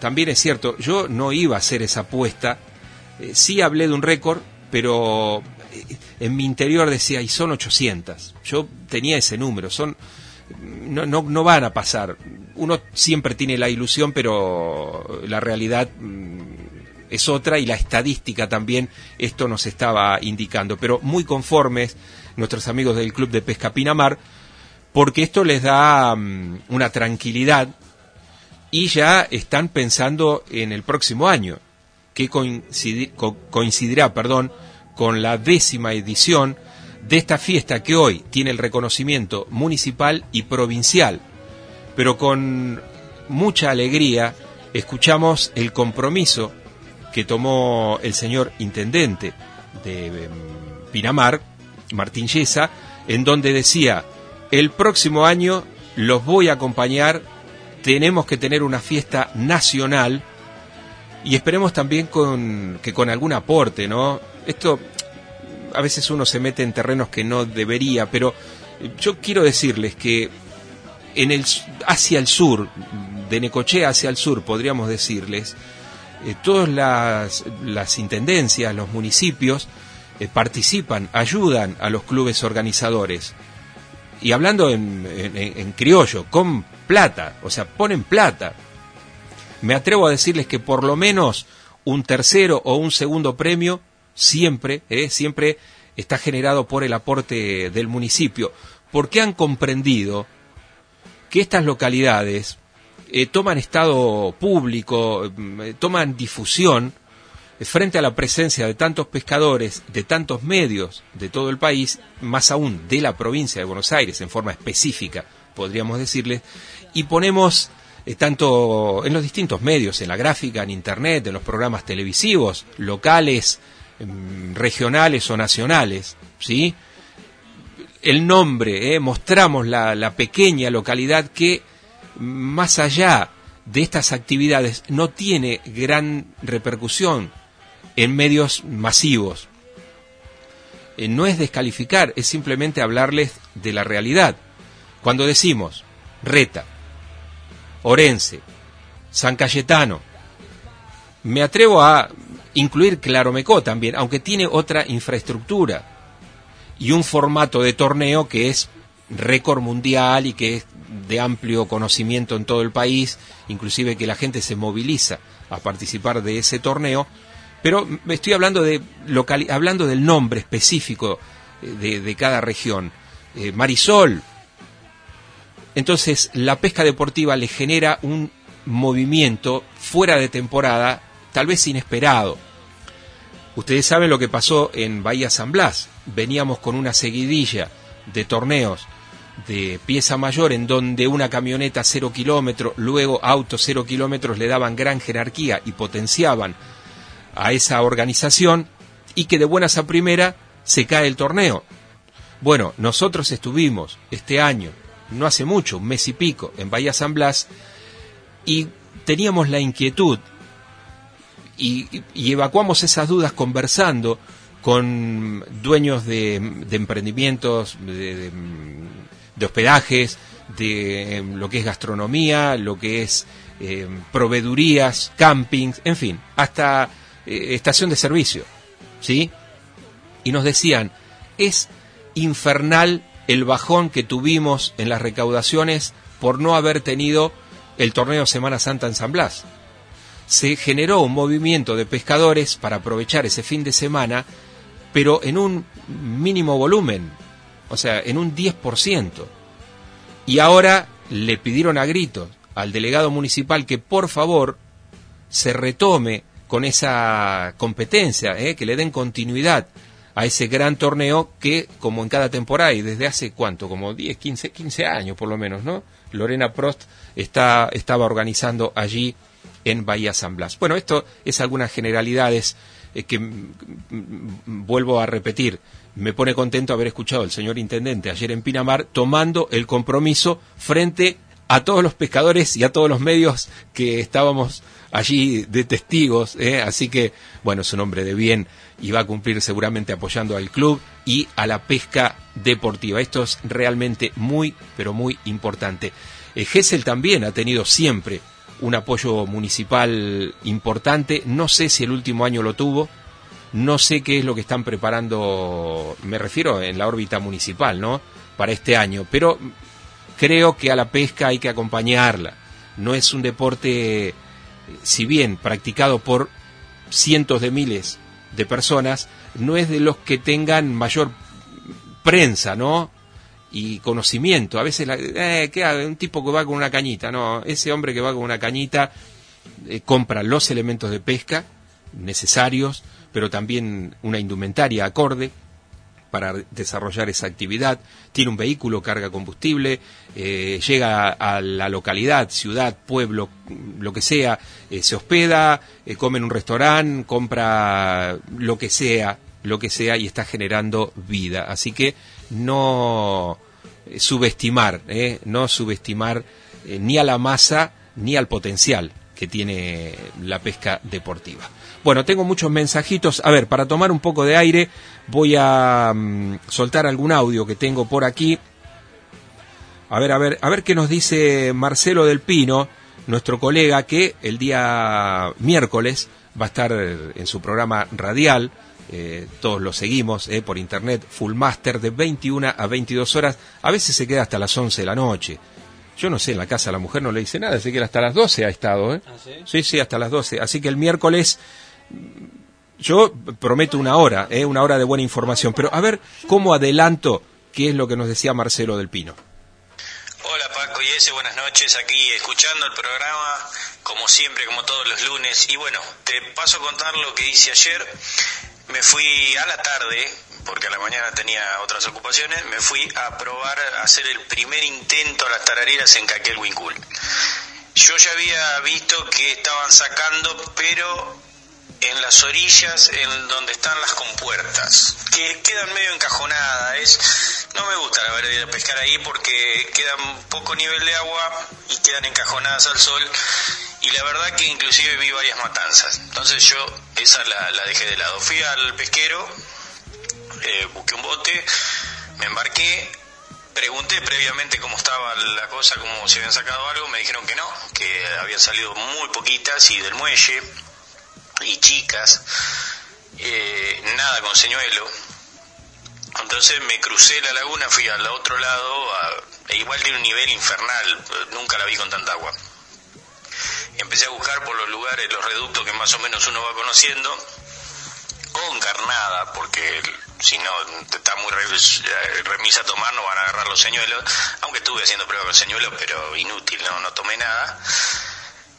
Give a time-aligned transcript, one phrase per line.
[0.00, 2.58] También es cierto, yo no iba a hacer esa apuesta.
[3.20, 8.34] Eh, sí hablé de un récord, pero eh, en mi interior decía, y son 800.
[8.44, 9.96] Yo tenía ese número, son
[10.60, 12.16] no, no, no van a pasar.
[12.56, 16.40] Uno siempre tiene la ilusión, pero la realidad mm,
[17.10, 20.76] es otra y la estadística también esto nos estaba indicando.
[20.76, 21.96] Pero muy conformes
[22.36, 24.18] nuestros amigos del Club de Pesca Pinamar,
[24.92, 27.68] porque esto les da mm, una tranquilidad
[28.70, 31.58] y ya están pensando en el próximo año
[32.14, 34.52] que coincidirá perdón,
[34.96, 36.56] con la décima edición
[37.08, 41.20] de esta fiesta que hoy tiene el reconocimiento municipal y provincial.
[41.94, 42.82] Pero con
[43.28, 44.34] mucha alegría
[44.74, 46.52] escuchamos el compromiso
[47.12, 49.32] que tomó el señor intendente
[49.84, 50.30] de em,
[50.92, 51.40] Pinamar,
[51.92, 52.70] Martín Yesa,
[53.06, 54.04] en donde decía,
[54.50, 55.64] el próximo año
[55.96, 57.22] los voy a acompañar,
[57.82, 60.22] tenemos que tener una fiesta nacional
[61.24, 64.20] y esperemos también con, que con algún aporte, ¿no?
[64.46, 64.78] Esto,
[65.74, 68.34] a veces uno se mete en terrenos que no debería, pero
[69.00, 70.30] yo quiero decirles que
[71.14, 71.44] en el,
[71.86, 72.68] hacia el sur,
[73.28, 75.56] de Necochea hacia el sur, podríamos decirles,
[76.24, 79.68] eh, todas las, las, intendencias, los municipios,
[80.20, 83.34] eh, participan, ayudan a los clubes organizadores.
[84.20, 88.54] Y hablando en criollo, con plata, o sea, ponen plata.
[89.62, 91.46] Me atrevo a decirles que por lo menos
[91.84, 93.80] un tercero o un segundo premio
[94.14, 95.58] siempre, eh, siempre
[95.96, 98.52] está generado por el aporte del municipio,
[98.90, 100.26] porque han comprendido
[101.30, 102.58] que estas localidades
[103.10, 106.92] eh, toman estado público, mm, eh, toman difusión
[107.60, 112.50] frente a la presencia de tantos pescadores, de tantos medios de todo el país, más
[112.50, 115.24] aún de la provincia de Buenos Aires en forma específica,
[115.58, 116.40] podríamos decirles,
[116.94, 117.70] y ponemos
[118.06, 122.64] eh, tanto en los distintos medios, en la gráfica, en Internet, en los programas televisivos,
[122.78, 123.58] locales,
[123.98, 126.74] em, regionales o nacionales, ¿sí?
[128.00, 131.62] El nombre, eh, mostramos la, la pequeña localidad que,
[132.16, 133.30] más allá
[133.66, 137.32] de estas actividades, no tiene gran repercusión
[137.96, 139.48] en medios masivos.
[140.98, 144.36] Eh, no es descalificar, es simplemente hablarles de la realidad.
[145.02, 145.84] Cuando decimos
[146.22, 146.64] reta,
[147.82, 148.40] Orense,
[149.10, 150.00] San Cayetano.
[151.22, 152.08] Me atrevo a
[152.54, 155.84] incluir Claromecó también, aunque tiene otra infraestructura
[156.78, 158.68] y un formato de torneo que es
[159.10, 160.66] récord mundial y que es
[161.08, 165.18] de amplio conocimiento en todo el país, inclusive que la gente se moviliza
[165.50, 167.06] a participar de ese torneo,
[167.62, 168.80] pero me estoy hablando de
[169.50, 171.18] hablando del nombre específico
[171.62, 172.92] eh, de, cada región.
[173.34, 174.22] Eh, Marisol,
[175.78, 178.32] entonces, la pesca deportiva le genera un
[178.66, 181.00] movimiento fuera de temporada,
[181.32, 182.36] tal vez inesperado.
[183.54, 185.88] Ustedes saben lo que pasó en Bahía San Blas.
[186.06, 187.70] Veníamos con una seguidilla
[188.12, 188.88] de torneos
[189.46, 194.74] de pieza mayor en donde una camioneta cero kilómetros, luego autos cero kilómetros le daban
[194.74, 196.56] gran jerarquía y potenciaban
[197.36, 198.66] a esa organización
[199.14, 201.62] y que de buenas a primera se cae el torneo.
[202.40, 204.72] Bueno, nosotros estuvimos este año
[205.10, 207.48] no hace mucho, un mes y pico, en Bahía San Blas,
[208.44, 208.68] y
[209.04, 210.18] teníamos la inquietud
[211.58, 214.18] y, evacuamos esas dudas conversando
[214.62, 218.30] con dueños de, emprendimientos, de,
[219.42, 220.18] hospedajes,
[220.56, 223.26] de lo que es gastronomía, lo que es
[223.60, 226.88] eh, proveedurías, campings, en fin, hasta
[227.26, 228.44] eh, estación de servicio,
[229.00, 229.30] ¿sí?
[230.24, 230.90] Y nos decían,
[231.36, 231.68] es
[232.14, 237.30] infernal el bajón que tuvimos en las recaudaciones por no haber tenido
[237.76, 239.44] el torneo Semana Santa en San Blas.
[240.26, 244.24] Se generó un movimiento de pescadores para aprovechar ese fin de semana,
[244.92, 247.10] pero en un mínimo volumen,
[247.68, 249.10] o sea, en un 10%.
[250.26, 254.58] Y ahora le pidieron a gritos al delegado municipal que por favor
[255.28, 258.56] se retome con esa competencia, ¿eh?
[258.56, 259.68] que le den continuidad
[260.18, 264.16] a ese gran torneo que, como en cada temporada, y desde hace cuánto, como 10,
[264.16, 265.84] 15, 15 años por lo menos, ¿no?
[266.10, 269.14] Lorena Prost está, estaba organizando allí
[269.62, 270.58] en Bahía San Blas.
[270.58, 272.56] Bueno, esto es algunas generalidades
[272.96, 273.20] eh, que
[274.44, 275.60] vuelvo a repetir.
[275.94, 281.16] Me pone contento haber escuchado al señor intendente ayer en Pinamar tomando el compromiso frente
[281.46, 286.36] a todos los pescadores y a todos los medios que estábamos allí de testigos.
[286.36, 286.62] ¿eh?
[286.62, 288.46] Así que, bueno, es un hombre de bien
[288.80, 293.00] y va a cumplir seguramente apoyando al club y a la pesca deportiva.
[293.00, 295.92] Esto es realmente muy, pero muy importante.
[296.34, 296.46] Eh,
[296.84, 298.20] también ha tenido siempre
[298.60, 301.22] un apoyo municipal importante.
[301.26, 302.88] No sé si el último año lo tuvo.
[303.52, 308.00] No sé qué es lo que están preparando, me refiero en la órbita municipal, ¿no?
[308.36, 309.06] Para este año.
[309.10, 309.38] Pero
[310.18, 312.34] creo que a la pesca hay que acompañarla.
[312.76, 314.14] No es un deporte,
[314.82, 316.28] si bien practicado por
[316.90, 317.98] cientos de miles
[318.36, 321.10] de personas, no es de los que tengan mayor
[322.02, 322.90] prensa, ¿no?
[323.50, 324.58] Y conocimiento.
[324.58, 327.42] A veces, la, eh, ¿qué Un tipo que va con una cañita, no.
[327.44, 328.92] Ese hombre que va con una cañita
[329.66, 331.44] eh, compra los elementos de pesca
[331.92, 335.30] necesarios, pero también una indumentaria acorde,
[336.10, 337.80] para desarrollar esa actividad,
[338.12, 339.80] tiene un vehículo, carga combustible,
[340.16, 343.28] eh, llega a la localidad, ciudad, pueblo,
[343.78, 344.38] lo que sea,
[344.70, 349.96] eh, se hospeda, eh, come en un restaurante, compra lo que sea, lo que sea
[349.96, 351.44] y está generando vida.
[351.44, 351.94] Así que
[352.30, 353.38] no
[353.96, 354.82] subestimar,
[355.24, 356.24] no subestimar
[356.66, 361.48] ni a la masa ni al potencial que tiene la pesca deportiva.
[361.84, 363.22] Bueno, tengo muchos mensajitos.
[363.24, 364.68] A ver, para tomar un poco de aire,
[365.06, 368.38] voy a mm, soltar algún audio que tengo por aquí.
[369.90, 372.68] A ver, a ver, a ver qué nos dice Marcelo del Pino,
[373.06, 378.50] nuestro colega, que el día miércoles va a estar en su programa radial.
[378.90, 383.38] Eh, todos lo seguimos eh, por internet, Full Master de 21 a 22 horas.
[383.62, 385.38] A veces se queda hasta las 11 de la noche.
[385.98, 388.00] Yo no sé, en la casa la mujer no le dice nada, así que hasta
[388.00, 388.94] las 12 ha estado.
[388.94, 389.02] ¿eh?
[389.06, 389.32] ¿Ah, sí?
[389.44, 390.40] sí, sí, hasta las 12.
[390.40, 391.38] Así que el miércoles
[392.78, 394.44] yo prometo una hora, ¿eh?
[394.44, 397.22] una hora de buena información, pero a ver cómo adelanto
[397.52, 399.16] qué es lo que nos decía Marcelo del Pino.
[400.22, 403.50] Hola Paco y ese, buenas noches, aquí escuchando el programa,
[403.82, 405.48] como siempre, como todos los lunes.
[405.48, 407.86] Y bueno, te paso a contar lo que hice ayer.
[408.68, 410.12] Me fui a la tarde,
[410.44, 414.62] porque a la mañana tenía otras ocupaciones, me fui a probar a hacer el primer
[414.62, 416.74] intento a las tarareras en Caquel Wincul.
[417.74, 421.27] Yo ya había visto que estaban sacando, pero
[421.80, 427.46] en las orillas en donde están las compuertas, que quedan medio encajonadas.
[427.54, 431.76] no me gusta la verdad ir pescar ahí porque quedan poco nivel de agua y
[431.78, 433.10] quedan encajonadas al sol.
[433.80, 435.98] Y la verdad que inclusive vi varias matanzas.
[435.98, 438.20] Entonces yo esa la, la dejé de lado.
[438.20, 439.28] Fui al pesquero,
[440.42, 441.44] eh, busqué un bote,
[442.18, 442.92] me embarqué,
[443.54, 447.48] pregunté previamente cómo estaba la cosa, cómo se habían sacado algo, me dijeron que no,
[447.74, 450.42] que habían salido muy poquitas y del muelle
[451.40, 452.22] y chicas,
[453.18, 454.88] eh, nada con señuelo.
[456.20, 458.92] Entonces me crucé la laguna, fui al otro lado,
[459.48, 462.32] e igual tiene un nivel infernal, nunca la vi con tanta agua.
[463.76, 467.26] Empecé a buscar por los lugares, los reductos que más o menos uno va conociendo,
[468.32, 469.82] con carnada, porque
[470.20, 470.50] si no
[470.90, 471.30] está muy
[472.24, 474.04] remisa a tomar, no van a agarrar los señuelos,
[474.40, 477.60] aunque estuve haciendo pruebas con señuelos, pero inútil, no, no tomé nada.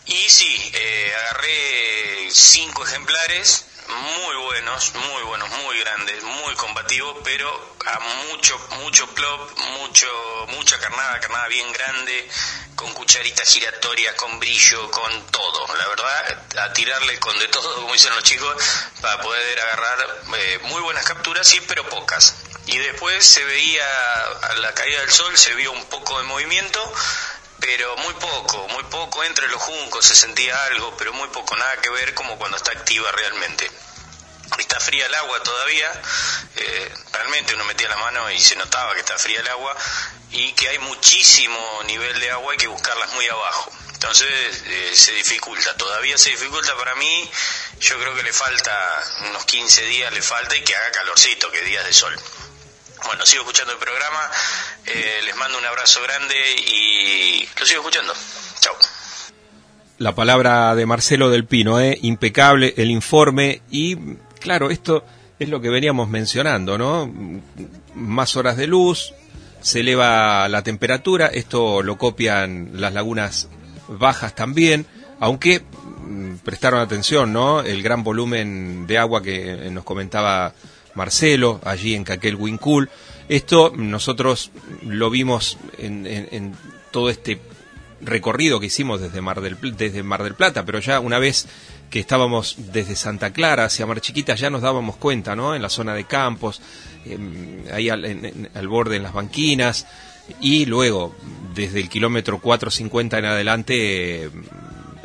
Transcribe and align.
Y 0.09 0.27
sí, 0.27 0.71
eh, 0.73 1.13
agarré 1.15 2.29
cinco 2.31 2.83
ejemplares, 2.83 3.65
muy 3.87 4.35
buenos, 4.37 4.95
muy 4.95 5.21
buenos, 5.21 5.47
muy 5.49 5.79
grandes, 5.81 6.23
muy 6.23 6.55
combativos, 6.55 7.17
pero 7.23 7.75
a 7.85 7.99
mucho, 8.27 8.57
mucho 8.81 9.05
plop, 9.13 9.55
mucho, 9.77 10.07
mucha 10.47 10.79
carnada, 10.79 11.19
carnada 11.19 11.47
bien 11.49 11.71
grande, 11.73 12.27
con 12.73 12.91
cucharita 12.95 13.45
giratoria, 13.45 14.15
con 14.15 14.39
brillo, 14.39 14.89
con 14.89 15.27
todo. 15.27 15.77
La 15.77 15.87
verdad, 15.89 16.47
a 16.57 16.73
tirarle 16.73 17.19
con 17.19 17.37
de 17.37 17.47
todo, 17.49 17.75
como 17.75 17.93
dicen 17.93 18.15
los 18.15 18.23
chicos, 18.23 18.55
para 19.01 19.21
poder 19.21 19.59
agarrar 19.59 20.23
eh, 20.37 20.59
muy 20.63 20.81
buenas 20.81 21.05
capturas, 21.05 21.47
sí, 21.47 21.61
pero 21.67 21.87
pocas. 21.87 22.33
Y 22.65 22.79
después 22.79 23.23
se 23.23 23.43
veía, 23.43 23.85
a 24.41 24.53
la 24.55 24.73
caída 24.73 25.01
del 25.01 25.11
sol, 25.11 25.37
se 25.37 25.53
vio 25.53 25.71
un 25.71 25.85
poco 25.85 26.17
de 26.17 26.23
movimiento, 26.23 26.93
pero 27.59 27.95
muy 27.97 28.13
poco, 28.15 28.67
muy 28.69 28.83
poco, 28.85 29.23
entre 29.23 29.47
los 29.47 29.61
juncos 29.61 30.05
se 30.05 30.15
sentía 30.15 30.63
algo, 30.65 30.95
pero 30.97 31.13
muy 31.13 31.27
poco, 31.29 31.55
nada 31.55 31.77
que 31.81 31.89
ver 31.89 32.13
como 32.13 32.37
cuando 32.37 32.57
está 32.57 32.71
activa 32.71 33.11
realmente. 33.11 33.69
Está 34.57 34.79
fría 34.79 35.05
el 35.05 35.15
agua 35.15 35.41
todavía, 35.43 36.01
eh, 36.55 36.93
realmente 37.13 37.53
uno 37.53 37.63
metía 37.65 37.87
la 37.87 37.97
mano 37.97 38.29
y 38.31 38.39
se 38.39 38.55
notaba 38.55 38.93
que 38.93 38.99
está 39.01 39.17
fría 39.17 39.39
el 39.39 39.47
agua 39.47 39.75
y 40.31 40.51
que 40.53 40.69
hay 40.69 40.79
muchísimo 40.79 41.81
nivel 41.85 42.19
de 42.19 42.31
agua, 42.31 42.51
hay 42.51 42.57
que 42.57 42.67
buscarlas 42.67 43.13
muy 43.13 43.27
abajo. 43.27 43.71
Entonces 43.93 44.63
eh, 44.65 44.93
se 44.95 45.11
dificulta, 45.13 45.75
todavía 45.75 46.17
se 46.17 46.29
dificulta 46.29 46.75
para 46.77 46.95
mí, 46.95 47.31
yo 47.79 47.99
creo 47.99 48.15
que 48.15 48.23
le 48.23 48.33
falta 48.33 49.03
unos 49.29 49.45
15 49.45 49.81
días, 49.83 50.11
le 50.13 50.21
falta 50.21 50.55
y 50.55 50.63
que 50.63 50.75
haga 50.75 50.91
calorcito, 50.91 51.51
que 51.51 51.61
días 51.61 51.85
de 51.85 51.93
sol. 51.93 52.19
Bueno, 53.05 53.25
sigo 53.25 53.43
escuchando 53.43 53.73
el 53.73 53.79
programa, 53.79 54.19
eh, 54.85 55.21
les 55.23 55.35
mando 55.35 55.57
un 55.57 55.65
abrazo 55.65 56.01
grande 56.03 56.35
y 56.67 57.47
lo 57.59 57.65
sigo 57.65 57.81
escuchando. 57.81 58.13
Chao. 58.59 58.73
La 59.97 60.15
palabra 60.15 60.75
de 60.75 60.85
Marcelo 60.85 61.29
del 61.29 61.45
Pino, 61.45 61.79
¿eh? 61.79 61.97
impecable 62.01 62.73
el 62.77 62.91
informe 62.91 63.61
y 63.69 63.97
claro, 64.39 64.69
esto 64.69 65.03
es 65.39 65.49
lo 65.49 65.61
que 65.61 65.69
veníamos 65.69 66.09
mencionando, 66.09 66.77
¿no? 66.77 67.11
Más 67.95 68.35
horas 68.35 68.57
de 68.57 68.67
luz, 68.67 69.13
se 69.61 69.81
eleva 69.81 70.47
la 70.49 70.63
temperatura, 70.63 71.27
esto 71.27 71.81
lo 71.81 71.97
copian 71.97 72.71
las 72.73 72.93
lagunas 72.93 73.49
bajas 73.87 74.35
también, 74.35 74.85
aunque 75.19 75.61
mm, 75.61 76.35
prestaron 76.43 76.81
atención, 76.81 77.33
¿no? 77.33 77.61
El 77.61 77.81
gran 77.81 78.03
volumen 78.03 78.87
de 78.87 78.97
agua 78.97 79.21
que 79.21 79.69
nos 79.71 79.83
comentaba 79.83 80.53
Marcelo, 80.99 81.61
allí 81.63 81.95
en 81.95 82.03
Caquel 82.03 82.35
Wincul. 82.35 82.89
Esto 83.29 83.71
nosotros 83.73 84.51
lo 84.85 85.09
vimos 85.09 85.57
en, 85.77 86.53
todo 86.91 87.09
este 87.09 87.39
recorrido 88.01 88.59
que 88.59 88.65
hicimos 88.65 88.99
desde 88.99 89.21
Mar 89.21 89.39
del, 89.39 89.57
desde 89.77 90.03
Mar 90.03 90.23
del 90.23 90.35
Plata, 90.35 90.65
pero 90.65 90.79
ya 90.79 90.99
una 90.99 91.19
vez 91.19 91.47
que 91.89 92.01
estábamos 92.01 92.55
desde 92.73 92.97
Santa 92.97 93.31
Clara 93.31 93.65
hacia 93.65 93.85
Mar 93.85 94.01
Chiquita 94.01 94.35
ya 94.35 94.49
nos 94.49 94.61
dábamos 94.61 94.97
cuenta, 94.97 95.37
¿no? 95.37 95.55
En 95.55 95.61
la 95.61 95.69
zona 95.69 95.93
de 95.93 96.03
campos, 96.03 96.61
em, 97.05 97.63
ahí 97.71 97.89
al, 97.89 98.67
borde 98.67 98.97
en 98.97 99.03
las 99.03 99.13
banquinas, 99.13 99.87
y 100.41 100.65
luego 100.65 101.15
desde 101.55 101.79
el 101.79 101.87
kilómetro 101.87 102.39
450 102.41 103.19
en 103.19 103.25
adelante 103.25 104.29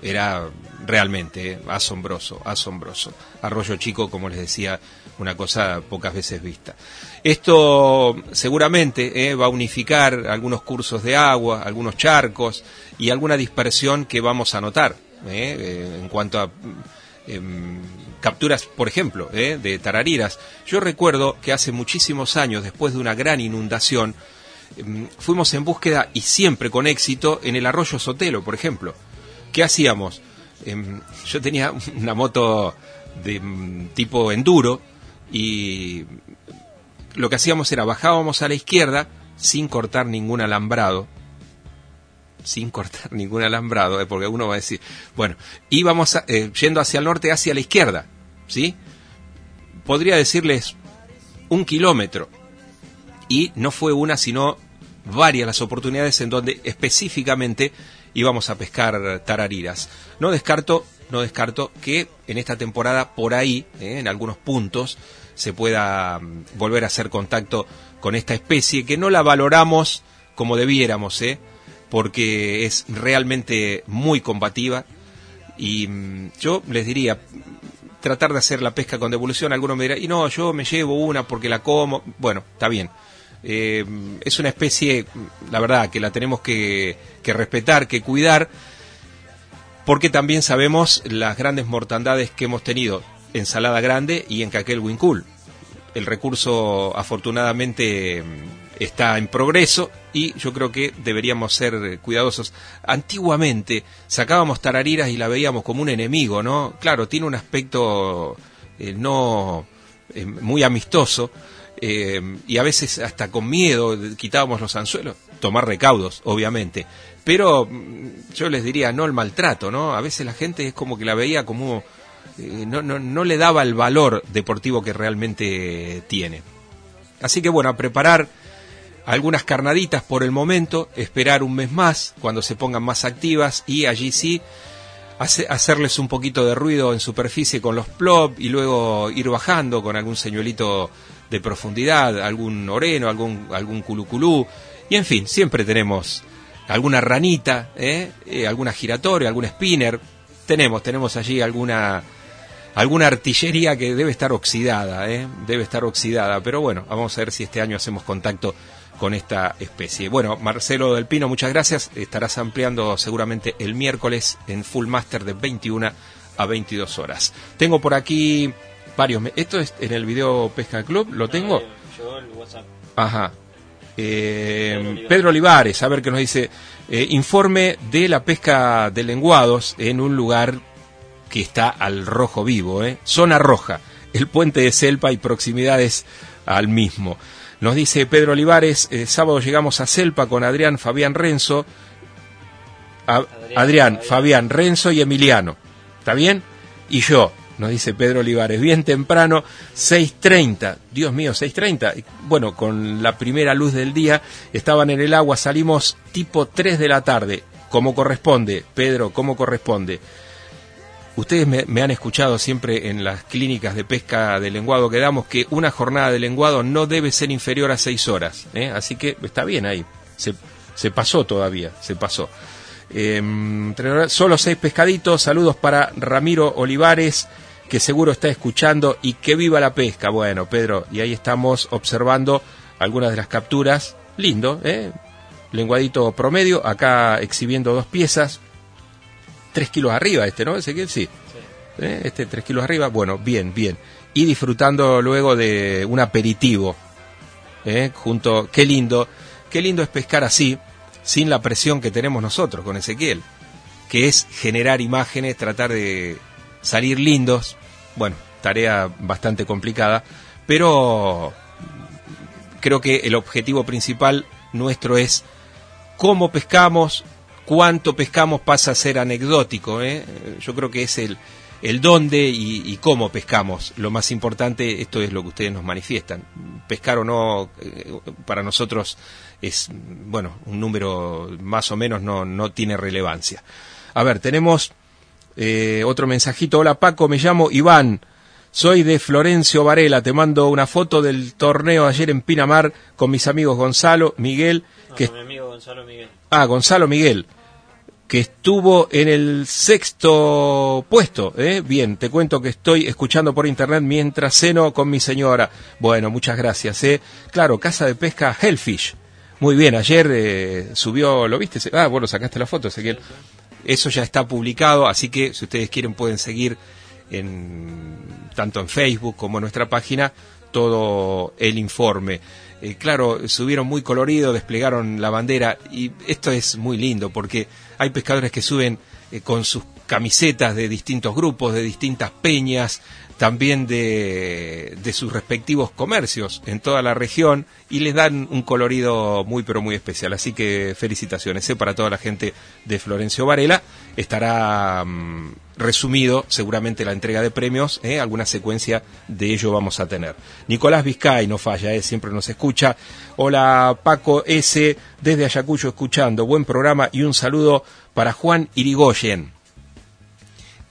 era 0.02 0.48
realmente 0.86 1.60
asombroso, 1.68 2.42
asombroso. 2.44 3.12
Arroyo 3.42 3.76
Chico, 3.76 4.10
como 4.10 4.28
les 4.28 4.38
decía, 4.38 4.80
una 5.18 5.36
cosa 5.36 5.80
pocas 5.88 6.14
veces 6.14 6.42
vista. 6.42 6.74
Esto 7.22 8.16
seguramente 8.32 9.28
eh, 9.28 9.34
va 9.34 9.46
a 9.46 9.50
unificar 9.50 10.26
algunos 10.26 10.62
cursos 10.62 11.02
de 11.02 11.16
agua, 11.16 11.62
algunos 11.62 11.96
charcos 11.96 12.64
y 12.98 13.10
alguna 13.10 13.36
dispersión 13.36 14.04
que 14.04 14.20
vamos 14.20 14.54
a 14.54 14.60
notar 14.60 14.96
eh, 15.26 15.98
en 16.00 16.08
cuanto 16.08 16.40
a 16.40 16.50
em, 17.26 17.80
capturas, 18.20 18.64
por 18.64 18.88
ejemplo, 18.88 19.28
de 19.32 19.78
tarariras. 19.78 20.38
Yo 20.66 20.80
recuerdo 20.80 21.36
que 21.42 21.52
hace 21.52 21.72
muchísimos 21.72 22.36
años, 22.36 22.62
después 22.62 22.94
de 22.94 23.00
una 23.00 23.14
gran 23.14 23.40
inundación, 23.40 24.14
em, 24.76 25.08
fuimos 25.18 25.52
en 25.54 25.64
búsqueda 25.64 26.10
y 26.14 26.22
siempre 26.22 26.70
con 26.70 26.86
éxito 26.86 27.40
en 27.42 27.56
el 27.56 27.66
arroyo 27.66 27.98
Sotelo, 27.98 28.42
por 28.42 28.54
ejemplo. 28.54 28.94
¿Qué 29.52 29.62
hacíamos? 29.62 30.22
Em, 30.64 31.00
yo 31.26 31.40
tenía 31.40 31.72
una 31.96 32.14
moto 32.14 32.74
de 33.22 33.40
mm, 33.40 33.88
tipo 33.94 34.32
enduro 34.32 34.80
y 35.34 36.06
lo 37.14 37.28
que 37.28 37.34
hacíamos 37.36 37.70
era 37.72 37.84
bajábamos 37.84 38.40
a 38.40 38.48
la 38.48 38.54
izquierda 38.54 39.08
sin 39.36 39.66
cortar 39.66 40.06
ningún 40.06 40.40
alambrado, 40.40 41.08
sin 42.44 42.70
cortar 42.70 43.10
ningún 43.12 43.42
alambrado, 43.42 44.00
eh, 44.00 44.06
porque 44.06 44.28
uno 44.28 44.46
va 44.46 44.54
a 44.54 44.56
decir, 44.56 44.80
bueno, 45.16 45.34
íbamos 45.70 46.16
eh, 46.28 46.52
yendo 46.58 46.80
hacia 46.80 46.98
el 46.98 47.04
norte, 47.04 47.32
hacia 47.32 47.52
la 47.52 47.58
izquierda, 47.58 48.06
¿sí? 48.46 48.76
Podría 49.84 50.16
decirles 50.16 50.76
un 51.48 51.64
kilómetro, 51.64 52.28
y 53.28 53.50
no 53.56 53.72
fue 53.72 53.92
una, 53.92 54.16
sino 54.16 54.56
varias 55.04 55.46
las 55.46 55.60
oportunidades 55.60 56.20
en 56.20 56.30
donde 56.30 56.60
específicamente 56.62 57.72
íbamos 58.14 58.50
a 58.50 58.56
pescar 58.56 59.24
tarariras. 59.24 59.88
No 60.20 60.30
descarto, 60.30 60.86
no 61.10 61.22
descarto 61.22 61.72
que 61.82 62.08
en 62.28 62.38
esta 62.38 62.56
temporada 62.56 63.14
por 63.14 63.34
ahí, 63.34 63.66
eh, 63.80 63.98
en 63.98 64.06
algunos 64.06 64.36
puntos, 64.36 64.98
se 65.34 65.52
pueda 65.52 66.18
mm, 66.18 66.44
volver 66.56 66.84
a 66.84 66.88
hacer 66.88 67.10
contacto 67.10 67.66
con 68.00 68.14
esta 68.14 68.34
especie 68.34 68.84
que 68.84 68.96
no 68.96 69.10
la 69.10 69.22
valoramos 69.22 70.02
como 70.34 70.56
debiéramos, 70.56 71.20
¿eh? 71.22 71.38
porque 71.90 72.66
es 72.66 72.86
realmente 72.88 73.84
muy 73.86 74.20
combativa 74.20 74.84
y 75.56 75.86
mm, 75.86 76.32
yo 76.40 76.62
les 76.68 76.86
diría 76.86 77.20
tratar 78.00 78.32
de 78.32 78.38
hacer 78.38 78.60
la 78.60 78.74
pesca 78.74 78.98
con 78.98 79.10
devolución, 79.10 79.52
algunos 79.52 79.76
me 79.76 79.84
dirán, 79.84 80.02
y 80.02 80.08
no, 80.08 80.28
yo 80.28 80.52
me 80.52 80.64
llevo 80.64 81.02
una 81.02 81.26
porque 81.26 81.48
la 81.48 81.62
como, 81.62 82.02
bueno, 82.18 82.44
está 82.52 82.68
bien, 82.68 82.90
eh, 83.42 83.84
es 84.22 84.38
una 84.38 84.48
especie, 84.48 85.04
la 85.50 85.60
verdad, 85.60 85.90
que 85.90 86.00
la 86.00 86.10
tenemos 86.10 86.40
que, 86.40 86.96
respetar, 87.24 87.86
que 87.86 88.00
cuidar, 88.00 88.48
porque 89.84 90.10
también 90.10 90.42
sabemos 90.42 91.02
las 91.04 91.36
grandes 91.36 91.66
mortandades 91.66 92.30
que 92.30 92.46
hemos 92.46 92.62
tenido 92.62 93.02
en 93.34 93.44
Salada 93.44 93.82
Grande 93.82 94.24
y 94.28 94.42
en 94.42 94.50
Caquel 94.50 94.80
Wincul. 94.80 95.24
El 95.94 96.06
recurso, 96.06 96.96
afortunadamente, 96.96 98.24
está 98.80 99.18
en 99.18 99.28
progreso 99.28 99.90
y 100.12 100.32
yo 100.38 100.52
creo 100.52 100.72
que 100.72 100.94
deberíamos 101.04 101.52
ser 101.52 101.98
cuidadosos. 102.00 102.54
Antiguamente 102.82 103.84
sacábamos 104.06 104.60
tarariras 104.60 105.10
y 105.10 105.18
la 105.18 105.28
veíamos 105.28 105.62
como 105.62 105.82
un 105.82 105.90
enemigo, 105.90 106.42
¿no? 106.42 106.74
Claro, 106.80 107.06
tiene 107.06 107.26
un 107.26 107.34
aspecto 107.34 108.36
eh, 108.78 108.94
no 108.96 109.66
eh, 110.14 110.24
muy 110.24 110.62
amistoso, 110.62 111.30
eh, 111.80 112.20
y 112.46 112.58
a 112.58 112.62
veces 112.62 112.98
hasta 112.98 113.30
con 113.30 113.48
miedo 113.48 113.96
quitábamos 114.16 114.60
los 114.60 114.74
anzuelos, 114.76 115.16
tomar 115.40 115.66
recaudos, 115.66 116.22
obviamente. 116.24 116.86
Pero 117.24 117.66
mm, 117.70 118.32
yo 118.34 118.48
les 118.48 118.64
diría, 118.64 118.92
no 118.92 119.04
el 119.04 119.12
maltrato, 119.12 119.70
¿no? 119.70 119.94
A 119.94 120.00
veces 120.00 120.26
la 120.26 120.32
gente 120.32 120.66
es 120.66 120.74
como 120.74 120.98
que 120.98 121.04
la 121.04 121.14
veía 121.14 121.44
como... 121.44 121.82
Eh, 122.38 122.64
no, 122.66 122.82
no, 122.82 122.98
no 122.98 123.24
le 123.24 123.36
daba 123.36 123.62
el 123.62 123.74
valor 123.74 124.22
deportivo 124.32 124.82
que 124.82 124.92
realmente 124.92 126.02
tiene. 126.06 126.42
Así 127.20 127.42
que 127.42 127.48
bueno, 127.48 127.70
a 127.70 127.76
preparar 127.76 128.28
algunas 129.06 129.44
carnaditas 129.44 130.02
por 130.02 130.22
el 130.22 130.30
momento, 130.30 130.88
esperar 130.96 131.42
un 131.42 131.54
mes 131.54 131.70
más 131.70 132.14
cuando 132.20 132.42
se 132.42 132.56
pongan 132.56 132.82
más 132.82 133.04
activas 133.04 133.64
y 133.66 133.86
allí 133.86 134.12
sí 134.12 134.40
hacerles 135.18 135.98
un 135.98 136.08
poquito 136.08 136.44
de 136.44 136.54
ruido 136.54 136.92
en 136.92 137.00
superficie 137.00 137.60
con 137.60 137.76
los 137.76 137.86
plop 137.86 138.38
y 138.40 138.48
luego 138.48 139.10
ir 139.10 139.28
bajando 139.28 139.82
con 139.82 139.96
algún 139.96 140.16
señuelito 140.16 140.90
de 141.30 141.40
profundidad, 141.40 142.20
algún 142.20 142.68
oreno, 142.68 143.08
algún, 143.08 143.48
algún 143.52 143.82
culuculú, 143.82 144.46
y 144.88 144.96
en 144.96 145.04
fin, 145.04 145.26
siempre 145.26 145.64
tenemos 145.64 146.22
alguna 146.68 147.00
ranita, 147.00 147.70
¿eh? 147.76 148.10
Eh, 148.26 148.46
alguna 148.46 148.72
giratoria, 148.72 149.28
algún 149.28 149.46
spinner, 149.46 150.00
tenemos, 150.46 150.82
tenemos 150.82 151.16
allí 151.16 151.40
alguna 151.40 152.02
alguna 152.74 153.06
artillería 153.06 153.76
que 153.76 153.94
debe 153.94 154.10
estar 154.10 154.32
oxidada, 154.32 155.08
¿eh? 155.08 155.28
debe 155.46 155.62
estar 155.62 155.84
oxidada, 155.84 156.40
pero 156.40 156.60
bueno, 156.60 156.84
vamos 156.88 157.16
a 157.16 157.20
ver 157.20 157.32
si 157.32 157.44
este 157.44 157.60
año 157.60 157.76
hacemos 157.76 158.02
contacto 158.02 158.54
con 158.98 159.14
esta 159.14 159.56
especie. 159.60 160.08
Bueno, 160.08 160.36
Marcelo 160.36 160.94
del 160.94 161.06
Pino, 161.06 161.28
muchas 161.28 161.52
gracias. 161.52 161.90
Estarás 161.94 162.38
ampliando 162.38 162.96
seguramente 162.96 163.54
el 163.58 163.74
miércoles 163.74 164.38
en 164.46 164.64
Full 164.64 164.86
Master 164.86 165.24
de 165.24 165.32
21 165.32 165.90
a 166.36 166.46
22 166.46 166.98
horas. 166.98 167.32
Tengo 167.56 167.80
por 167.80 167.94
aquí 167.94 168.52
varios. 168.96 169.22
Esto 169.36 169.60
es 169.60 169.74
en 169.80 169.92
el 169.92 170.06
video 170.06 170.50
Pesca 170.54 170.82
Club, 170.84 171.12
¿lo 171.12 171.28
tengo? 171.28 171.62
Ajá. 172.96 173.32
Eh, 173.96 175.06
Pedro, 175.08 175.30
Olivares. 175.30 175.82
a 175.82 175.88
ver 175.88 176.02
qué 176.02 176.10
nos 176.10 176.20
dice. 176.20 176.50
Eh, 176.88 177.06
informe 177.10 177.78
de 177.90 178.08
la 178.08 178.24
pesca 178.24 178.90
de 178.90 179.04
lenguados 179.04 179.74
en 179.78 180.00
un 180.00 180.16
lugar 180.16 180.60
que 181.30 181.40
está 181.40 181.68
al 181.68 182.04
rojo 182.04 182.44
vivo, 182.44 182.84
¿eh? 182.84 182.98
Zona 183.04 183.38
roja, 183.38 183.80
el 184.12 184.26
puente 184.28 184.60
de 184.60 184.72
Selpa 184.72 185.10
y 185.10 185.16
proximidades 185.16 186.04
al 186.46 186.68
mismo. 186.68 187.16
Nos 187.60 187.74
dice 187.74 188.04
Pedro 188.04 188.32
Olivares, 188.32 188.88
eh, 188.90 189.06
sábado 189.06 189.40
llegamos 189.40 189.80
a 189.80 189.86
Selpa 189.86 190.26
con 190.26 190.44
Adrián, 190.44 190.78
Fabián 190.78 191.14
Renzo, 191.14 191.64
Adrián, 193.56 194.00
Fabián 194.06 194.50
Renzo 194.50 194.92
y 194.92 195.00
Emiliano. 195.00 195.56
¿Está 195.98 196.14
bien? 196.14 196.42
Y 196.90 197.00
yo, 197.00 197.32
nos 197.58 197.70
dice 197.70 197.94
Pedro 197.94 198.20
Olivares, 198.20 198.60
bien 198.60 198.84
temprano, 198.84 199.44
6.30, 199.76 200.76
Dios 200.90 201.12
mío, 201.12 201.32
6.30, 201.32 202.04
bueno, 202.26 202.54
con 202.54 203.02
la 203.02 203.16
primera 203.18 203.54
luz 203.54 203.72
del 203.72 203.92
día, 203.92 204.22
estaban 204.52 204.90
en 204.90 205.00
el 205.00 205.14
agua, 205.14 205.36
salimos 205.36 205.96
tipo 206.12 206.46
3 206.46 206.78
de 206.78 206.88
la 206.88 207.02
tarde, 207.02 207.44
como 207.70 207.94
corresponde, 207.94 208.64
Pedro, 208.74 209.10
como 209.10 209.36
corresponde. 209.36 210.00
Ustedes 211.16 211.46
me, 211.46 211.82
han 211.82 211.92
escuchado 211.92 212.38
siempre 212.38 212.88
en 212.90 213.04
las 213.04 213.22
clínicas 213.22 213.76
de 213.76 213.84
pesca 213.84 214.40
de 214.40 214.50
lenguado 214.50 214.90
que 214.90 214.98
damos 214.98 215.26
que 215.26 215.46
una 215.50 215.70
jornada 215.70 216.10
de 216.10 216.18
lenguado 216.18 216.64
no 216.64 216.88
debe 216.88 217.12
ser 217.12 217.30
inferior 217.30 217.70
a 217.70 217.78
6 217.78 218.08
horas, 218.08 218.46
¿eh? 218.52 218.70
así 218.74 218.96
que 218.96 219.16
está 219.22 219.44
bien 219.44 219.64
ahí, 219.64 219.84
se, 220.16 220.90
pasó 220.90 221.24
todavía, 221.24 221.70
se 221.80 221.94
pasó. 221.94 222.28
Eh, 222.90 223.22
solo 224.08 224.38
seis 224.38 224.56
pescaditos, 224.56 225.22
saludos 225.22 225.56
para 225.56 225.90
Ramiro 225.96 226.52
Olivares, 226.56 227.28
que 227.68 227.80
seguro 227.80 228.12
está 228.12 228.28
escuchando 228.28 228.98
y 229.02 229.14
que 229.14 229.36
viva 229.36 229.60
la 229.60 229.74
pesca. 229.74 230.10
Bueno, 230.10 230.48
Pedro, 230.48 230.86
y 230.90 231.00
ahí 231.00 231.12
estamos 231.12 231.68
observando 231.70 232.42
algunas 232.78 233.10
de 233.10 233.16
las 233.16 233.28
capturas. 233.28 233.96
Lindo, 234.16 234.60
¿eh? 234.62 234.92
Lenguadito 235.52 236.12
promedio, 236.12 236.64
acá 236.66 237.18
exhibiendo 237.20 237.74
dos 237.74 237.86
piezas. 237.86 238.40
Tres 239.52 239.70
kilos 239.70 239.92
arriba 239.92 240.26
este, 240.26 240.44
¿no? 240.44 240.56
Ese 240.56 240.74
que 240.74 240.86
sí. 240.86 241.08
¿Eh? 241.78 242.02
Este 242.04 242.26
tres 242.26 242.44
kilos 242.44 242.62
arriba, 242.64 242.88
bueno, 242.88 243.18
bien, 243.18 243.54
bien. 243.54 243.76
Y 244.12 244.24
disfrutando 244.24 245.02
luego 245.02 245.36
de 245.36 245.86
un 245.88 246.00
aperitivo. 246.00 246.76
¿eh? 247.64 247.90
Junto, 247.94 248.48
qué 248.52 248.64
lindo, 248.64 249.08
qué 249.50 249.60
lindo 249.60 249.82
es 249.82 249.88
pescar 249.88 250.24
así, 250.24 250.58
sin 251.02 251.30
la 251.30 251.40
presión 251.40 251.80
que 251.80 251.90
tenemos 251.90 252.22
nosotros 252.22 252.64
con 252.64 252.76
Ezequiel, 252.76 253.22
que 253.88 254.06
es 254.06 254.26
generar 254.30 254.80
imágenes, 254.80 255.36
tratar 255.36 255.72
de 255.72 256.18
salir 256.64 256.98
lindos. 256.98 257.56
Bueno, 257.94 258.16
tarea 258.42 258.90
bastante 258.98 259.46
complicada, 259.46 260.02
pero 260.46 261.32
creo 262.60 262.80
que 262.80 262.96
el 262.96 263.14
objetivo 263.14 263.64
principal 263.64 264.26
nuestro 264.52 264.96
es 264.96 265.24
cómo 265.96 266.30
pescamos, 266.32 267.04
cuánto 267.44 267.94
pescamos 267.94 268.40
pasa 268.40 268.72
a 268.72 268.74
ser 268.74 268.98
anecdótico. 268.98 269.82
¿eh? 269.82 270.04
Yo 270.40 270.54
creo 270.54 270.70
que 270.70 270.82
es 270.82 270.98
el, 270.98 271.16
el 271.62 271.80
dónde 271.80 272.28
y, 272.28 272.76
cómo 272.78 273.10
pescamos. 273.10 273.72
Lo 273.76 273.90
más 273.90 274.10
importante, 274.10 274.82
esto 274.82 275.00
es 275.00 275.12
lo 275.12 275.22
que 275.22 275.28
ustedes 275.28 275.52
nos 275.52 275.64
manifiestan. 275.64 276.24
Pescar 276.68 276.98
o 276.98 277.04
no, 277.04 277.50
eh, 277.60 277.92
para 278.26 278.42
nosotros 278.42 278.98
es, 279.40 279.70
bueno, 279.72 280.38
un 280.46 280.60
número 280.60 281.30
más 281.40 281.70
o 281.70 281.76
menos 281.76 282.02
no, 282.02 282.24
no 282.24 282.52
tiene 282.52 282.76
relevancia. 282.76 283.42
A 283.94 284.02
ver, 284.02 284.18
tenemos 284.18 284.72
eh, 285.36 285.82
otro 285.84 286.06
mensajito. 286.06 286.58
Hola 286.58 286.74
Paco, 286.74 287.08
me 287.08 287.18
llamo 287.18 287.50
Iván. 287.50 288.00
Soy 288.50 288.82
de 288.84 288.98
Florencio 288.98 289.64
Varela. 289.64 290.02
Te 290.02 290.12
mando 290.12 290.48
una 290.48 290.66
foto 290.66 291.02
del 291.02 291.34
torneo 291.34 291.86
ayer 291.86 292.10
en 292.10 292.20
Pinamar 292.20 292.72
con 292.96 293.10
mis 293.10 293.26
amigos 293.26 293.56
Gonzalo, 293.56 294.14
Miguel. 294.16 294.64
que... 294.96 295.08
mi 295.08 295.20
amigo 295.20 295.48
Gonzalo 295.48 295.84
Miguel. 295.84 296.08
Ah, 296.30 296.44
Gonzalo 296.44 296.86
Miguel 296.86 297.26
que 298.06 298.20
estuvo 298.20 298.88
en 298.92 299.08
el 299.08 299.46
sexto 299.46 300.84
puesto. 300.88 301.34
¿eh? 301.36 301.62
Bien, 301.66 301.96
te 301.96 302.10
cuento 302.10 302.40
que 302.40 302.50
estoy 302.50 302.86
escuchando 302.86 303.34
por 303.34 303.46
internet 303.46 303.82
mientras 303.82 304.34
ceno 304.34 304.72
con 304.72 304.90
mi 304.90 305.00
señora. 305.00 305.50
Bueno, 305.80 306.10
muchas 306.10 306.36
gracias. 306.36 306.84
¿eh? 306.84 307.00
Claro, 307.32 307.58
Casa 307.58 307.86
de 307.86 307.94
Pesca 307.94 308.36
Hellfish. 308.40 308.94
Muy 309.40 309.56
bien, 309.56 309.74
ayer 309.74 310.08
eh, 310.12 310.70
subió, 310.74 311.26
¿lo 311.26 311.38
viste? 311.38 311.58
Ah, 311.72 311.88
bueno, 311.88 312.06
sacaste 312.06 312.38
la 312.38 312.46
foto, 312.46 312.68
Ezequiel. 312.68 312.98
Eso 313.64 313.90
ya 313.90 314.02
está 314.02 314.26
publicado, 314.26 314.86
así 314.86 315.08
que 315.08 315.34
si 315.34 315.44
ustedes 315.44 315.70
quieren 315.70 315.94
pueden 315.94 316.18
seguir 316.18 316.56
en, 317.10 317.96
tanto 318.34 318.60
en 318.60 318.68
Facebook 318.68 319.16
como 319.16 319.38
en 319.38 319.42
nuestra 319.42 319.68
página 319.68 320.12
todo 320.52 321.34
el 321.38 321.58
informe. 321.58 322.20
Eh, 322.62 322.76
claro, 322.76 323.28
subieron 323.28 323.66
muy 323.66 323.82
colorido, 323.82 324.32
desplegaron 324.32 325.00
la 325.00 325.10
bandera 325.10 325.58
y 325.70 325.90
esto 326.06 326.30
es 326.30 326.56
muy 326.56 326.78
lindo 326.78 327.10
porque 327.10 327.48
hay 327.76 327.90
pescadores 327.90 328.30
que 328.30 328.40
suben 328.40 328.78
eh, 329.10 329.20
con 329.20 329.44
sus 329.44 329.64
camisetas 329.86 330.54
de 330.56 330.68
distintos 330.68 331.14
grupos, 331.14 331.52
de 331.54 331.62
distintas 331.62 332.10
peñas, 332.10 332.80
también 333.16 333.66
de, 333.66 334.76
de, 334.82 334.92
sus 334.92 335.12
respectivos 335.12 335.70
comercios 335.70 336.42
en 336.46 336.60
toda 336.60 336.82
la 336.82 336.94
región 336.94 337.46
y 337.70 337.80
les 337.80 337.94
dan 337.94 338.28
un 338.30 338.42
colorido 338.42 339.24
muy 339.24 339.42
pero 339.42 339.62
muy 339.62 339.74
especial. 339.74 340.12
Así 340.12 340.32
que 340.32 340.74
felicitaciones 340.76 341.48
¿eh? 341.48 341.56
para 341.56 341.74
toda 341.74 341.90
la 341.90 341.98
gente 341.98 342.34
de 342.64 342.78
Florencio 342.78 343.26
Varela. 343.26 343.62
Estará 343.96 344.84
mm, 344.84 345.34
resumido 345.56 346.24
seguramente 346.28 346.84
la 346.84 346.92
entrega 346.92 347.22
de 347.22 347.30
premios, 347.30 347.80
¿eh? 347.82 348.00
alguna 348.00 348.26
secuencia 348.26 348.82
de 349.08 349.32
ello 349.32 349.52
vamos 349.52 349.78
a 349.80 349.86
tener. 349.86 350.16
Nicolás 350.48 350.84
Vizcay 350.84 351.26
no 351.26 351.38
falla, 351.38 351.72
¿eh? 351.72 351.82
siempre 351.82 352.10
nos 352.10 352.28
escucha. 352.28 352.76
Hola 353.16 353.78
Paco 353.82 354.24
S. 354.26 354.76
desde 355.00 355.24
Ayacucho 355.24 355.68
escuchando. 355.68 356.26
Buen 356.26 356.44
programa 356.44 356.88
y 356.90 357.02
un 357.02 357.14
saludo 357.14 357.64
para 357.94 358.12
Juan 358.12 358.48
Irigoyen 358.54 359.33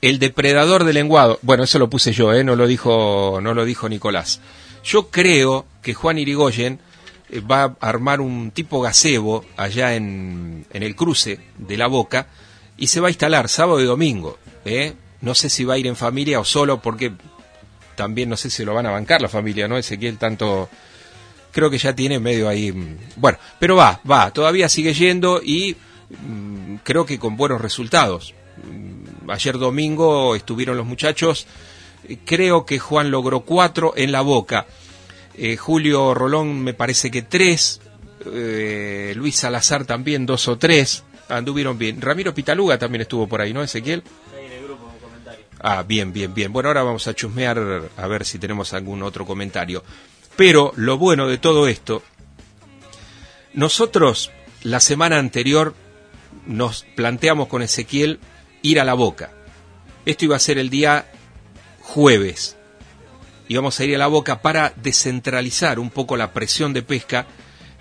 el 0.03 0.19
depredador 0.19 0.83
del 0.83 0.95
lenguado. 0.95 1.39
Bueno, 1.43 1.63
eso 1.63 1.79
lo 1.79 1.89
puse 1.89 2.11
yo, 2.11 2.33
¿eh? 2.33 2.43
no 2.43 2.57
lo 2.57 2.67
dijo, 2.67 3.39
no 3.41 3.53
lo 3.53 3.63
dijo 3.63 3.87
Nicolás. 3.87 4.41
Yo 4.83 5.09
creo 5.09 5.65
que 5.81 5.93
Juan 5.93 6.17
Irigoyen 6.17 6.81
eh, 7.29 7.39
va 7.39 7.63
a 7.63 7.75
armar 7.79 8.19
un 8.19 8.51
tipo 8.51 8.81
gazebo 8.81 9.45
allá 9.55 9.95
en, 9.95 10.65
en, 10.73 10.83
el 10.83 10.97
cruce 10.97 11.39
de 11.57 11.77
la 11.77 11.87
Boca 11.87 12.27
y 12.75 12.87
se 12.87 12.99
va 12.99 13.07
a 13.07 13.11
instalar 13.11 13.47
sábado 13.47 13.79
y 13.79 13.85
domingo. 13.85 14.37
¿eh? 14.65 14.91
No 15.21 15.35
sé 15.35 15.49
si 15.49 15.63
va 15.63 15.75
a 15.75 15.77
ir 15.77 15.87
en 15.87 15.95
familia 15.95 16.41
o 16.41 16.43
solo, 16.43 16.81
porque 16.81 17.13
también 17.95 18.27
no 18.27 18.35
sé 18.35 18.49
si 18.49 18.65
lo 18.65 18.73
van 18.73 18.87
a 18.87 18.91
bancar 18.91 19.21
la 19.21 19.29
familia, 19.29 19.69
¿no? 19.69 19.77
Ezequiel 19.77 20.17
tanto 20.17 20.67
creo 21.53 21.69
que 21.69 21.77
ya 21.77 21.95
tiene 21.95 22.19
medio 22.19 22.49
ahí. 22.49 22.73
Mm, 22.73 22.97
bueno, 23.15 23.37
pero 23.57 23.77
va, 23.77 24.01
va, 24.09 24.31
todavía 24.31 24.67
sigue 24.67 24.93
yendo 24.93 25.41
y 25.41 25.77
mm, 26.09 26.75
creo 26.83 27.05
que 27.05 27.19
con 27.19 27.37
buenos 27.37 27.61
resultados 27.61 28.33
ayer 29.27 29.57
domingo 29.57 30.35
estuvieron 30.35 30.77
los 30.77 30.85
muchachos, 30.85 31.47
creo 32.25 32.65
que 32.65 32.79
Juan 32.79 33.11
logró 33.11 33.41
cuatro 33.41 33.93
en 33.95 34.11
la 34.11 34.21
boca, 34.21 34.65
eh, 35.35 35.57
Julio 35.57 36.13
Rolón 36.13 36.61
me 36.61 36.73
parece 36.73 37.09
que 37.09 37.21
tres, 37.21 37.81
eh, 38.31 39.13
Luis 39.15 39.35
Salazar 39.35 39.85
también 39.85 40.25
dos 40.25 40.47
o 40.47 40.57
tres, 40.57 41.03
anduvieron 41.29 41.77
bien. 41.77 42.01
Ramiro 42.01 42.33
Pitaluga 42.33 42.77
también 42.77 43.01
estuvo 43.01 43.27
por 43.27 43.41
ahí, 43.41 43.53
¿no, 43.53 43.63
Ezequiel? 43.63 44.03
Ah, 45.65 45.83
bien, 45.87 46.11
bien, 46.11 46.33
bien. 46.33 46.51
Bueno, 46.51 46.67
ahora 46.67 46.83
vamos 46.83 47.07
a 47.07 47.13
chusmear 47.13 47.89
a 47.95 48.07
ver 48.07 48.25
si 48.25 48.37
tenemos 48.37 48.73
algún 48.73 49.01
otro 49.01 49.25
comentario. 49.25 49.81
Pero 50.35 50.73
lo 50.75 50.97
bueno 50.97 51.27
de 51.27 51.37
todo 51.37 51.67
esto, 51.69 52.03
nosotros 53.53 54.31
la 54.63 54.81
semana 54.81 55.19
anterior 55.19 55.73
nos 56.45 56.83
planteamos 56.95 57.47
con 57.47 57.61
Ezequiel 57.61 58.19
ir 58.63 58.79
a 58.79 58.83
la 58.83 58.95
boca. 58.95 59.29
Esto 60.05 60.25
iba 60.25 60.35
a 60.35 60.39
ser 60.39 60.57
el 60.57 60.71
día 60.71 61.05
jueves. 61.81 62.57
Íbamos 63.47 63.79
a 63.79 63.83
ir 63.85 63.93
a 63.95 63.99
la 63.99 64.07
boca 64.07 64.41
para 64.41 64.73
descentralizar 64.77 65.77
un 65.77 65.91
poco 65.91 66.17
la 66.17 66.33
presión 66.33 66.73
de 66.73 66.81
pesca 66.81 67.27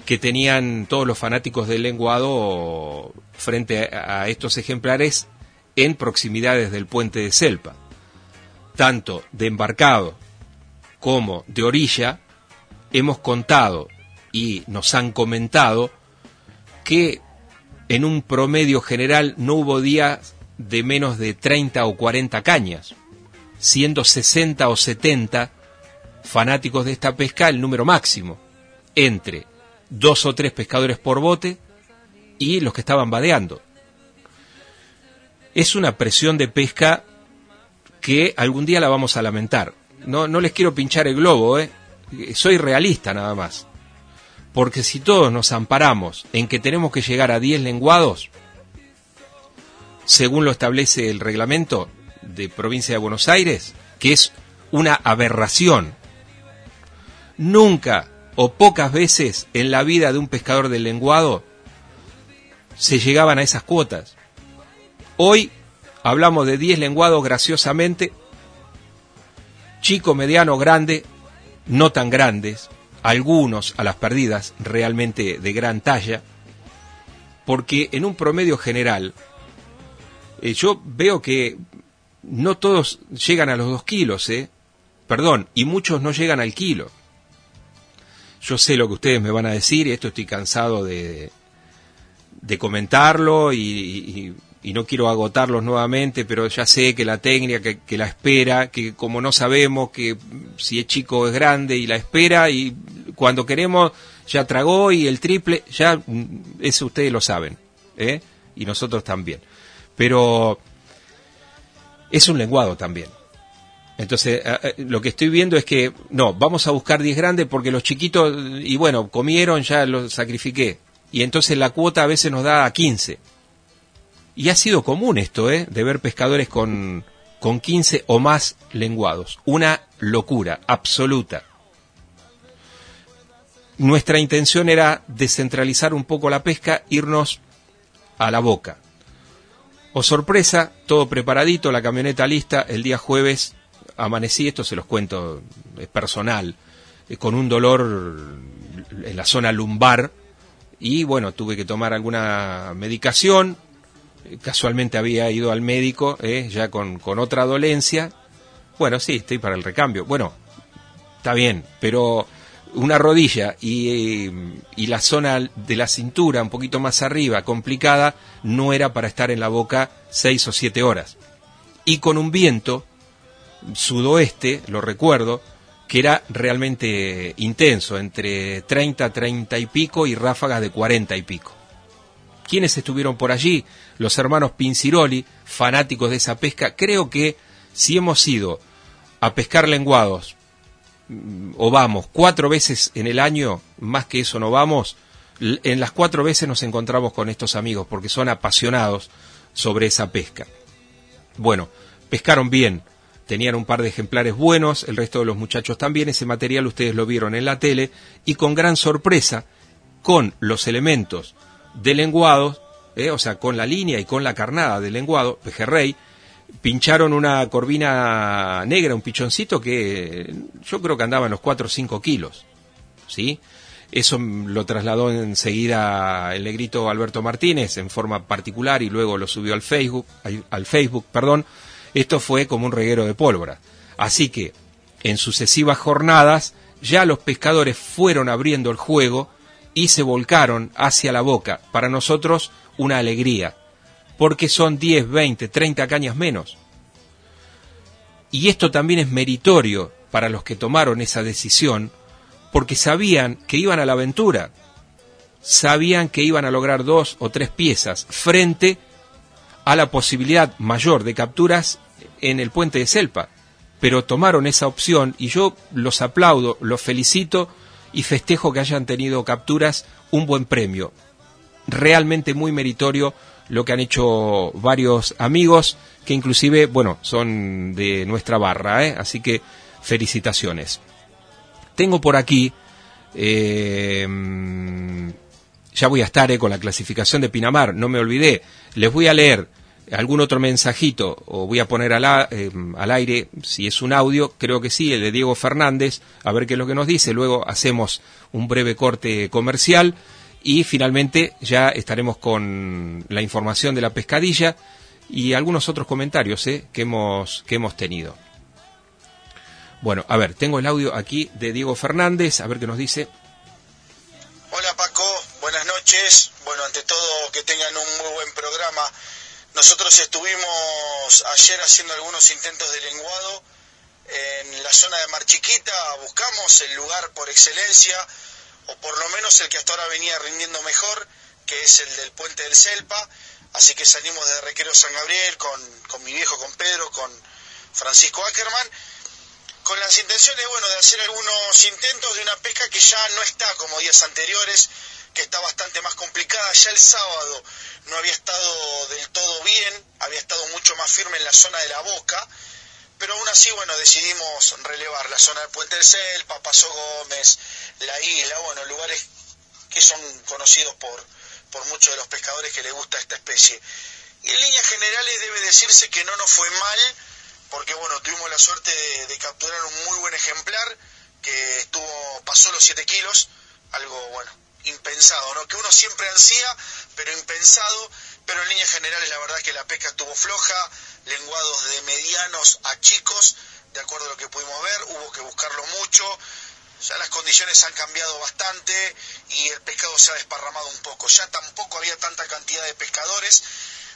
que 0.04 0.18
tenían 0.18 0.86
todos 0.86 1.06
los 1.06 1.16
fanáticos 1.16 1.68
del 1.68 1.84
lenguado 1.84 3.14
frente 3.32 3.88
a 3.94 4.28
estos 4.28 4.58
ejemplares 4.58 5.28
en 5.76 5.94
proximidades 5.94 6.72
del 6.72 6.86
puente 6.86 7.20
de 7.20 7.32
Selpa. 7.32 7.74
Tanto 8.76 9.22
de 9.32 9.46
embarcado 9.46 10.18
como 10.98 11.44
de 11.46 11.62
orilla, 11.62 12.20
hemos 12.92 13.18
contado 13.18 13.88
y 14.32 14.64
nos 14.66 14.94
han 14.94 15.12
comentado 15.12 15.90
que 16.84 17.20
en 17.88 18.04
un 18.04 18.22
promedio 18.22 18.80
general 18.80 19.34
no 19.36 19.54
hubo 19.54 19.80
días 19.80 20.34
de 20.68 20.82
menos 20.82 21.18
de 21.18 21.34
30 21.34 21.84
o 21.84 21.96
40 21.96 22.42
cañas, 22.42 22.94
siendo 23.58 24.04
60 24.04 24.68
o 24.68 24.76
70 24.76 25.50
fanáticos 26.24 26.84
de 26.84 26.92
esta 26.92 27.16
pesca 27.16 27.48
el 27.48 27.60
número 27.60 27.84
máximo, 27.84 28.38
entre 28.94 29.46
dos 29.90 30.24
o 30.26 30.34
tres 30.34 30.52
pescadores 30.52 30.98
por 30.98 31.20
bote 31.20 31.58
y 32.38 32.60
los 32.60 32.72
que 32.72 32.80
estaban 32.80 33.10
vadeando. 33.10 33.62
Es 35.54 35.74
una 35.74 35.98
presión 35.98 36.38
de 36.38 36.48
pesca 36.48 37.04
que 38.00 38.34
algún 38.36 38.64
día 38.66 38.80
la 38.80 38.88
vamos 38.88 39.16
a 39.16 39.22
lamentar. 39.22 39.74
No, 40.06 40.26
no 40.26 40.40
les 40.40 40.52
quiero 40.52 40.74
pinchar 40.74 41.06
el 41.06 41.16
globo, 41.16 41.58
¿eh? 41.58 41.70
soy 42.34 42.58
realista 42.58 43.14
nada 43.14 43.34
más. 43.34 43.66
Porque 44.52 44.82
si 44.82 45.00
todos 45.00 45.32
nos 45.32 45.52
amparamos 45.52 46.26
en 46.32 46.46
que 46.46 46.58
tenemos 46.58 46.92
que 46.92 47.00
llegar 47.00 47.30
a 47.30 47.40
10 47.40 47.60
lenguados, 47.62 48.30
según 50.12 50.44
lo 50.44 50.50
establece 50.50 51.08
el 51.08 51.20
reglamento 51.20 51.88
de 52.20 52.50
provincia 52.50 52.92
de 52.92 52.98
Buenos 52.98 53.28
Aires, 53.28 53.72
que 53.98 54.12
es 54.12 54.32
una 54.70 54.94
aberración. 54.94 55.94
Nunca 57.38 58.08
o 58.34 58.52
pocas 58.52 58.92
veces 58.92 59.46
en 59.54 59.70
la 59.70 59.84
vida 59.84 60.12
de 60.12 60.18
un 60.18 60.28
pescador 60.28 60.68
del 60.68 60.82
lenguado 60.82 61.42
se 62.76 62.98
llegaban 62.98 63.38
a 63.38 63.42
esas 63.42 63.62
cuotas. 63.62 64.16
Hoy 65.16 65.50
hablamos 66.02 66.46
de 66.46 66.58
10 66.58 66.78
lenguados 66.78 67.24
graciosamente, 67.24 68.12
chico, 69.80 70.14
mediano, 70.14 70.58
grande, 70.58 71.06
no 71.64 71.90
tan 71.90 72.10
grandes, 72.10 72.68
algunos 73.02 73.72
a 73.78 73.82
las 73.82 73.96
perdidas 73.96 74.52
realmente 74.58 75.38
de 75.38 75.52
gran 75.54 75.80
talla, 75.80 76.22
porque 77.46 77.88
en 77.92 78.04
un 78.04 78.14
promedio 78.14 78.58
general 78.58 79.14
eh, 80.42 80.54
yo 80.54 80.82
veo 80.84 81.22
que 81.22 81.56
no 82.24 82.58
todos 82.58 82.98
llegan 83.10 83.48
a 83.48 83.56
los 83.56 83.70
dos 83.70 83.84
kilos, 83.84 84.28
¿eh? 84.28 84.50
Perdón, 85.06 85.48
y 85.54 85.64
muchos 85.64 86.02
no 86.02 86.10
llegan 86.10 86.40
al 86.40 86.52
kilo. 86.52 86.90
Yo 88.40 88.58
sé 88.58 88.76
lo 88.76 88.88
que 88.88 88.94
ustedes 88.94 89.22
me 89.22 89.30
van 89.30 89.46
a 89.46 89.52
decir 89.52 89.86
y 89.86 89.92
esto 89.92 90.08
estoy 90.08 90.26
cansado 90.26 90.84
de, 90.84 91.30
de 92.40 92.58
comentarlo 92.58 93.52
y, 93.52 94.34
no 94.64 94.86
quiero 94.86 95.08
agotarlos 95.08 95.62
nuevamente, 95.62 96.24
pero 96.24 96.46
ya 96.48 96.66
sé 96.66 96.94
que 96.94 97.04
la 97.04 97.18
técnica, 97.18 97.74
que, 97.74 97.98
la 97.98 98.06
espera, 98.06 98.70
que 98.70 98.94
como 98.94 99.20
no 99.20 99.30
sabemos 99.30 99.90
que 99.90 100.16
si 100.56 100.80
es 100.80 100.86
chico 100.86 101.18
o 101.18 101.28
es 101.28 101.34
grande 101.34 101.76
y 101.76 101.86
la 101.86 101.96
espera 101.96 102.48
y 102.50 102.74
cuando 103.14 103.44
queremos 103.44 103.92
ya 104.26 104.46
tragó 104.46 104.92
y 104.92 105.08
el 105.08 105.20
triple, 105.20 105.62
ya 105.70 106.00
mm, 106.04 106.60
eso 106.60 106.86
ustedes 106.86 107.12
lo 107.12 107.20
saben, 107.20 107.58
¿eh? 107.96 108.20
y 108.54 108.64
nosotros 108.64 109.02
también 109.04 109.40
pero 109.96 110.58
es 112.10 112.28
un 112.28 112.38
lenguado 112.38 112.76
también. 112.76 113.08
Entonces, 113.98 114.42
eh, 114.44 114.58
eh, 114.62 114.74
lo 114.78 115.00
que 115.00 115.10
estoy 115.10 115.28
viendo 115.28 115.56
es 115.56 115.64
que, 115.64 115.92
no, 116.10 116.34
vamos 116.34 116.66
a 116.66 116.70
buscar 116.70 117.02
10 117.02 117.16
grandes 117.16 117.46
porque 117.46 117.70
los 117.70 117.82
chiquitos, 117.82 118.34
y 118.60 118.76
bueno, 118.76 119.08
comieron, 119.08 119.62
ya 119.62 119.86
los 119.86 120.12
sacrifiqué. 120.12 120.78
Y 121.10 121.22
entonces 121.22 121.58
la 121.58 121.70
cuota 121.70 122.02
a 122.02 122.06
veces 122.06 122.32
nos 122.32 122.42
da 122.42 122.64
a 122.64 122.72
15. 122.72 123.18
Y 124.34 124.48
ha 124.48 124.54
sido 124.54 124.82
común 124.82 125.18
esto, 125.18 125.50
¿eh? 125.50 125.66
De 125.70 125.84
ver 125.84 126.00
pescadores 126.00 126.48
con, 126.48 127.04
con 127.38 127.60
15 127.60 128.04
o 128.06 128.18
más 128.18 128.56
lenguados. 128.72 129.38
Una 129.44 129.82
locura 129.98 130.60
absoluta. 130.66 131.44
Nuestra 133.76 134.18
intención 134.18 134.68
era 134.68 135.02
descentralizar 135.06 135.92
un 135.92 136.04
poco 136.04 136.30
la 136.30 136.42
pesca, 136.42 136.82
irnos 136.88 137.40
a 138.16 138.30
la 138.30 138.40
boca 138.40 138.78
O 139.94 140.02
sorpresa, 140.02 140.72
todo 140.86 141.08
preparadito, 141.08 141.70
la 141.70 141.82
camioneta 141.82 142.26
lista, 142.26 142.62
el 142.62 142.82
día 142.82 142.96
jueves 142.96 143.54
amanecí, 143.96 144.48
esto 144.48 144.64
se 144.64 144.76
los 144.76 144.86
cuento, 144.86 145.42
es 145.78 145.88
personal, 145.88 146.54
eh, 147.08 147.16
con 147.16 147.34
un 147.34 147.48
dolor 147.48 148.40
en 149.04 149.16
la 149.16 149.24
zona 149.24 149.52
lumbar 149.52 150.10
y 150.80 151.04
bueno, 151.04 151.32
tuve 151.32 151.56
que 151.56 151.64
tomar 151.64 151.92
alguna 151.92 152.72
medicación, 152.74 153.56
eh, 154.24 154.38
casualmente 154.40 154.98
había 154.98 155.30
ido 155.30 155.52
al 155.52 155.60
médico 155.60 156.16
eh, 156.22 156.48
ya 156.50 156.70
con, 156.70 156.98
con 156.98 157.18
otra 157.18 157.44
dolencia, 157.44 158.10
bueno, 158.78 158.98
sí, 158.98 159.16
estoy 159.16 159.38
para 159.38 159.54
el 159.54 159.62
recambio, 159.62 160.06
bueno, 160.06 160.32
está 161.18 161.34
bien, 161.34 161.64
pero 161.80 162.26
una 162.74 162.98
rodilla 162.98 163.56
y, 163.60 164.30
y, 164.76 164.86
la 164.86 165.00
zona 165.00 165.50
de 165.54 165.76
la 165.76 165.86
cintura 165.86 166.42
un 166.42 166.50
poquito 166.50 166.80
más 166.80 167.02
arriba, 167.02 167.42
complicada, 167.42 168.14
no 168.42 168.72
era 168.72 168.92
para 168.92 169.08
estar 169.08 169.30
en 169.30 169.40
la 169.40 169.48
boca 169.48 169.90
seis 170.10 170.46
o 170.48 170.52
siete 170.52 170.82
horas. 170.82 171.16
Y 171.84 171.98
con 171.98 172.16
un 172.16 172.30
viento 172.30 172.84
sudoeste, 173.74 174.62
lo 174.68 174.80
recuerdo, 174.80 175.42
que 175.88 175.98
era 175.98 176.22
realmente 176.28 177.34
intenso, 177.36 177.98
entre 177.98 178.62
30, 178.62 179.12
30 179.12 179.58
y 179.58 179.66
pico 179.66 180.06
y 180.06 180.14
ráfagas 180.14 180.60
de 180.60 180.70
40 180.70 181.16
y 181.16 181.22
pico. 181.22 181.52
¿Quiénes 182.48 182.76
estuvieron 182.76 183.16
por 183.16 183.32
allí? 183.32 183.64
Los 183.98 184.18
hermanos 184.18 184.52
Pinciroli, 184.52 185.24
fanáticos 185.44 186.10
de 186.10 186.16
esa 186.16 186.38
pesca. 186.38 186.76
Creo 186.76 187.10
que 187.10 187.36
si 187.72 187.96
hemos 187.96 188.26
ido 188.26 188.60
a 189.20 189.34
pescar 189.34 189.68
lenguados 189.68 190.36
o 191.56 191.70
vamos 191.70 192.08
cuatro 192.12 192.48
veces 192.48 192.90
en 192.94 193.06
el 193.06 193.18
año, 193.18 193.60
más 193.78 194.06
que 194.06 194.20
eso 194.20 194.38
no 194.38 194.50
vamos, 194.50 194.96
en 195.40 195.80
las 195.80 195.90
cuatro 195.90 196.22
veces 196.24 196.48
nos 196.48 196.62
encontramos 196.62 197.12
con 197.12 197.28
estos 197.28 197.56
amigos 197.56 197.86
porque 197.88 198.08
son 198.08 198.28
apasionados 198.28 199.10
sobre 199.52 199.86
esa 199.86 200.12
pesca. 200.12 200.46
Bueno, 201.36 201.68
pescaron 202.08 202.50
bien, 202.50 202.82
tenían 203.26 203.54
un 203.54 203.64
par 203.64 203.82
de 203.82 203.88
ejemplares 203.88 204.34
buenos, 204.34 204.84
el 204.84 204.96
resto 204.96 205.20
de 205.20 205.24
los 205.26 205.36
muchachos 205.36 205.78
también, 205.78 206.08
ese 206.08 206.26
material 206.26 206.66
ustedes 206.66 206.94
lo 206.94 207.06
vieron 207.06 207.34
en 207.34 207.44
la 207.44 207.58
tele 207.58 207.90
y 208.24 208.34
con 208.34 208.54
gran 208.54 208.76
sorpresa, 208.76 209.44
con 210.02 210.34
los 210.40 210.66
elementos 210.66 211.34
de 211.74 211.94
lenguados, 211.94 212.60
eh, 212.96 213.10
o 213.10 213.18
sea, 213.18 213.38
con 213.38 213.56
la 213.56 213.66
línea 213.66 213.98
y 213.98 214.04
con 214.04 214.24
la 214.24 214.34
carnada 214.34 214.80
de 214.80 214.90
lenguado, 214.90 215.38
pejerrey, 215.42 215.96
pincharon 216.60 217.12
una 217.12 217.48
corvina 217.48 218.64
negra, 218.66 218.94
un 218.94 219.00
pichoncito 219.00 219.60
que 219.60 220.32
yo 220.64 220.82
creo 220.82 220.96
que 220.96 221.04
andaba 221.04 221.26
en 221.26 221.32
los 221.32 221.40
4 221.40 221.66
o 221.66 221.68
5 221.68 222.00
kilos. 222.00 222.44
¿sí? 223.06 223.40
Eso 223.90 224.18
lo 224.18 224.64
trasladó 224.64 225.10
enseguida 225.10 226.34
el 226.34 226.44
negrito 226.44 226.88
Alberto 226.88 227.20
Martínez 227.20 227.76
en 227.76 227.90
forma 227.90 228.26
particular 228.26 228.82
y 228.82 228.88
luego 228.88 229.18
lo 229.18 229.26
subió 229.26 229.52
al 229.54 229.62
Facebook, 229.62 230.06
al 230.50 230.66
Facebook, 230.66 231.04
perdón. 231.12 231.44
Esto 231.92 232.18
fue 232.20 232.46
como 232.46 232.66
un 232.66 232.72
reguero 232.72 233.04
de 233.04 233.14
pólvora. 233.14 233.58
Así 233.98 234.30
que 234.30 234.54
en 235.02 235.18
sucesivas 235.18 235.76
jornadas 235.76 236.54
ya 236.80 237.04
los 237.04 237.18
pescadores 237.18 237.76
fueron 237.76 238.30
abriendo 238.30 238.70
el 238.70 238.76
juego 238.76 239.28
y 239.74 239.88
se 239.88 240.02
volcaron 240.02 240.70
hacia 240.74 241.12
la 241.12 241.20
boca. 241.20 241.60
Para 241.70 241.90
nosotros 241.90 242.50
una 242.78 242.98
alegría, 242.98 243.56
porque 244.22 244.48
son 244.48 244.78
10, 244.78 245.10
20, 245.10 245.48
30 245.48 245.88
cañas 245.88 246.14
menos. 246.14 246.56
Y 248.30 248.50
esto 248.50 248.70
también 248.70 249.00
es 249.00 249.08
meritorio 249.08 249.90
para 250.12 250.28
los 250.28 250.44
que 250.44 250.54
tomaron 250.54 251.00
esa 251.00 251.24
decisión, 251.24 251.90
porque 252.52 252.76
sabían 252.76 253.34
que 253.48 253.56
iban 253.56 253.80
a 253.80 253.84
la 253.84 253.94
aventura, 253.94 254.52
sabían 255.40 256.08
que 256.08 256.22
iban 256.22 256.44
a 256.44 256.52
lograr 256.52 256.84
dos 256.84 257.16
o 257.18 257.30
tres 257.30 257.48
piezas 257.48 258.06
frente 258.10 258.78
a 259.64 259.74
la 259.74 259.90
posibilidad 259.90 260.56
mayor 260.58 261.02
de 261.02 261.14
capturas 261.14 261.80
en 262.20 262.38
el 262.38 262.52
puente 262.52 262.78
de 262.78 262.86
Selpa, 262.86 263.28
pero 263.80 264.04
tomaron 264.04 264.46
esa 264.46 264.68
opción 264.68 265.16
y 265.18 265.30
yo 265.30 265.56
los 265.74 266.00
aplaudo, 266.00 266.58
los 266.60 266.80
felicito 266.80 267.48
y 267.92 268.04
festejo 268.04 268.52
que 268.52 268.60
hayan 268.60 268.86
tenido 268.86 269.24
capturas 269.24 269.84
un 270.12 270.26
buen 270.26 270.44
premio. 270.44 270.92
Realmente 271.66 272.34
muy 272.34 272.52
meritorio 272.52 273.14
lo 273.48 273.64
que 273.64 273.72
han 273.72 273.80
hecho 273.80 274.52
varios 274.54 275.14
amigos 275.18 275.76
que 276.04 276.14
inclusive, 276.14 276.66
bueno, 276.66 276.98
son 277.02 277.74
de 277.74 278.04
nuestra 278.06 278.38
barra, 278.38 278.86
¿eh? 278.86 278.94
así 278.96 279.20
que 279.20 279.40
felicitaciones. 279.82 280.80
Tengo 281.74 282.00
por 282.00 282.16
aquí, 282.16 282.52
eh, 283.14 284.06
ya 285.74 285.88
voy 285.88 286.02
a 286.02 286.06
estar 286.06 286.30
eh, 286.30 286.38
con 286.38 286.50
la 286.50 286.58
clasificación 286.58 287.22
de 287.22 287.28
Pinamar, 287.28 287.74
no 287.74 287.88
me 287.88 287.98
olvidé, 287.98 288.42
les 288.74 288.92
voy 288.92 289.06
a 289.06 289.14
leer 289.14 289.48
algún 289.90 290.20
otro 290.20 290.40
mensajito 290.40 291.22
o 291.26 291.46
voy 291.46 291.58
a 291.58 291.68
poner 291.68 291.92
al, 291.92 292.04
al, 292.04 292.90
aire 292.90 293.28
si 293.42 293.66
es 293.66 293.82
un 293.82 293.92
audio, 293.92 294.32
creo 294.38 294.60
que 294.60 294.70
sí, 294.70 294.92
el 294.92 295.00
de 295.00 295.12
Diego 295.12 295.34
Fernández, 295.34 296.00
a 296.24 296.32
ver 296.32 296.46
qué 296.46 296.54
es 296.54 296.58
lo 296.58 296.66
que 296.66 296.74
nos 296.74 296.86
dice, 296.86 297.12
luego 297.12 297.46
hacemos 297.48 298.00
un 298.32 298.48
breve 298.48 298.76
corte 298.76 299.28
comercial 299.28 299.94
y 300.44 300.64
finalmente 300.64 301.34
ya 301.40 301.68
estaremos 301.68 302.18
con 302.18 303.04
la 303.08 303.22
información 303.22 303.74
de 303.74 303.80
la 303.80 303.90
pescadilla 303.90 304.56
y 305.08 305.34
algunos 305.34 305.68
otros 305.68 305.86
comentarios 305.86 306.46
¿eh? 306.46 306.66
que, 306.72 306.82
hemos, 306.82 307.44
que 307.46 307.56
hemos 307.56 307.76
tenido. 307.76 308.16
Bueno, 309.80 310.04
a 310.08 310.16
ver, 310.16 310.34
tengo 310.34 310.58
el 310.58 310.66
audio 310.66 310.94
aquí 310.94 311.30
de 311.34 311.52
Diego 311.52 311.74
Fernández, 311.74 312.40
a 312.40 312.46
ver 312.46 312.58
qué 312.58 312.66
nos 312.66 312.78
dice. 312.78 313.08
Hola 314.50 314.76
Paco, 314.76 315.04
buenas 315.40 315.66
noches. 315.66 316.30
Bueno, 316.44 316.62
ante 316.64 316.82
todo 316.82 317.32
que 317.32 317.42
tengan 317.42 317.76
un 317.76 317.98
muy 317.98 318.14
buen 318.14 318.34
programa. 318.34 318.82
Nosotros 319.54 319.98
estuvimos 319.98 321.24
ayer 321.34 321.60
haciendo 321.60 321.94
algunos 321.94 322.30
intentos 322.30 322.72
de 322.72 322.80
lenguado 322.82 323.42
en 324.08 324.62
la 324.62 324.72
zona 324.72 324.96
de 324.98 325.06
Mar 325.08 325.24
Chiquita, 325.24 325.72
buscamos 326.02 326.60
el 326.62 326.74
lugar 326.74 327.10
por 327.10 327.28
excelencia 327.28 327.96
o 328.66 328.76
por 328.76 328.96
lo 328.98 329.08
menos 329.10 329.38
el 329.40 329.48
que 329.48 329.58
hasta 329.58 329.72
ahora 329.72 329.86
venía 329.88 330.18
rindiendo 330.20 330.62
mejor, 330.62 331.08
que 331.46 331.62
es 331.62 331.80
el 331.80 331.96
del 331.96 332.12
puente 332.12 332.42
del 332.42 332.54
Selpa. 332.54 333.08
Así 333.54 333.74
que 333.74 333.84
salimos 333.84 334.26
de 334.26 334.40
Requero 334.42 334.74
San 334.74 334.92
Gabriel 334.94 335.36
con, 335.36 335.80
con 335.88 336.02
mi 336.04 336.12
viejo, 336.12 336.38
con 336.38 336.52
Pedro, 336.54 336.90
con 336.90 337.22
Francisco 337.74 338.24
Ackerman, 338.24 338.70
con 339.62 339.78
las 339.78 339.98
intenciones, 339.98 340.48
bueno, 340.48 340.68
de 340.68 340.76
hacer 340.76 341.00
algunos 341.02 341.64
intentos 341.64 342.14
de 342.16 342.22
una 342.22 342.36
pesca 342.38 342.68
que 342.70 342.80
ya 342.80 343.08
no 343.10 343.22
está 343.22 343.54
como 343.56 343.78
días 343.80 344.02
anteriores, 344.02 344.70
que 345.14 345.22
está 345.22 345.38
bastante 345.40 345.80
más 345.82 345.94
complicada. 345.94 346.52
Ya 346.52 346.70
el 346.70 346.78
sábado 346.78 347.44
no 347.86 347.96
había 347.96 348.12
estado 348.12 348.88
del 348.88 349.08
todo 349.10 349.42
bien, 349.42 349.86
había 350.00 350.18
estado 350.18 350.46
mucho 350.48 350.74
más 350.76 350.90
firme 350.90 351.18
en 351.18 351.24
la 351.24 351.32
zona 351.32 351.58
de 351.58 351.68
la 351.68 351.80
boca, 351.80 352.28
pero 353.02 353.14
aún 353.14 353.28
así, 353.30 353.50
bueno, 353.50 353.76
decidimos 353.78 354.54
relevar 354.62 355.10
la 355.10 355.18
zona 355.18 355.40
del 355.40 355.50
Puente 355.50 355.74
del 355.74 355.84
Selpa, 355.84 356.40
Paso 356.40 356.72
Gómez, 356.72 357.36
la 357.80 358.00
isla, 358.00 358.38
bueno, 358.38 358.64
lugares 358.66 359.06
que 359.70 359.80
son 359.80 360.00
conocidos 360.20 360.72
por, 360.76 361.04
por 361.50 361.64
muchos 361.66 361.90
de 361.90 361.96
los 361.96 362.06
pescadores 362.06 362.52
que 362.52 362.62
les 362.62 362.72
gusta 362.72 363.00
esta 363.00 363.16
especie. 363.16 363.60
Y 364.22 364.30
en 364.30 364.40
líneas 364.40 364.66
generales 364.68 365.20
debe 365.20 365.40
decirse 365.40 365.90
que 365.90 366.04
no 366.04 366.16
nos 366.16 366.30
fue 366.30 366.48
mal, 366.48 366.94
porque 367.50 367.74
bueno, 367.74 368.00
tuvimos 368.02 368.30
la 368.30 368.38
suerte 368.38 368.72
de, 368.72 369.06
de 369.08 369.18
capturar 369.18 369.64
un 369.64 369.84
muy 369.86 369.98
buen 369.98 370.14
ejemplar 370.14 370.78
que 371.22 371.58
estuvo, 371.58 372.22
pasó 372.24 372.52
los 372.52 372.62
7 372.62 372.86
kilos, 372.86 373.30
algo 373.72 374.00
bueno, 374.10 374.30
impensado, 374.62 375.34
¿no? 375.34 375.48
Que 375.48 375.56
uno 375.56 375.72
siempre 375.72 376.08
ansía, 376.08 376.56
pero 376.94 377.12
impensado, 377.14 377.90
pero 378.26 378.42
en 378.42 378.48
líneas 378.48 378.70
generales 378.70 379.08
la 379.08 379.18
verdad 379.18 379.38
es 379.38 379.44
que 379.44 379.52
la 379.52 379.64
pesca 379.64 379.88
estuvo 379.88 380.14
floja, 380.14 380.70
lenguados 381.06 381.64
de 381.70 381.82
medianos 381.82 382.58
a 382.64 382.80
chicos, 382.80 383.36
de 383.72 383.80
acuerdo 383.80 384.06
a 384.06 384.10
lo 384.10 384.16
que 384.16 384.28
pudimos 384.28 384.62
ver, 384.62 384.82
hubo 384.84 385.12
que 385.12 385.20
buscarlo 385.20 385.66
mucho, 385.78 386.18
ya 386.82 386.98
las 386.98 387.08
condiciones 387.10 387.62
han 387.62 387.72
cambiado 387.74 388.18
bastante 388.18 388.96
y 389.28 389.48
el 389.48 389.60
pescado 389.62 389.96
se 389.98 390.10
ha 390.10 390.14
desparramado 390.14 390.66
un 390.66 390.78
poco. 390.78 391.06
Ya 391.06 391.26
tampoco 391.28 391.78
había 391.78 391.96
tanta 391.98 392.26
cantidad 392.26 392.64
de 392.64 392.74
pescadores, 392.74 393.42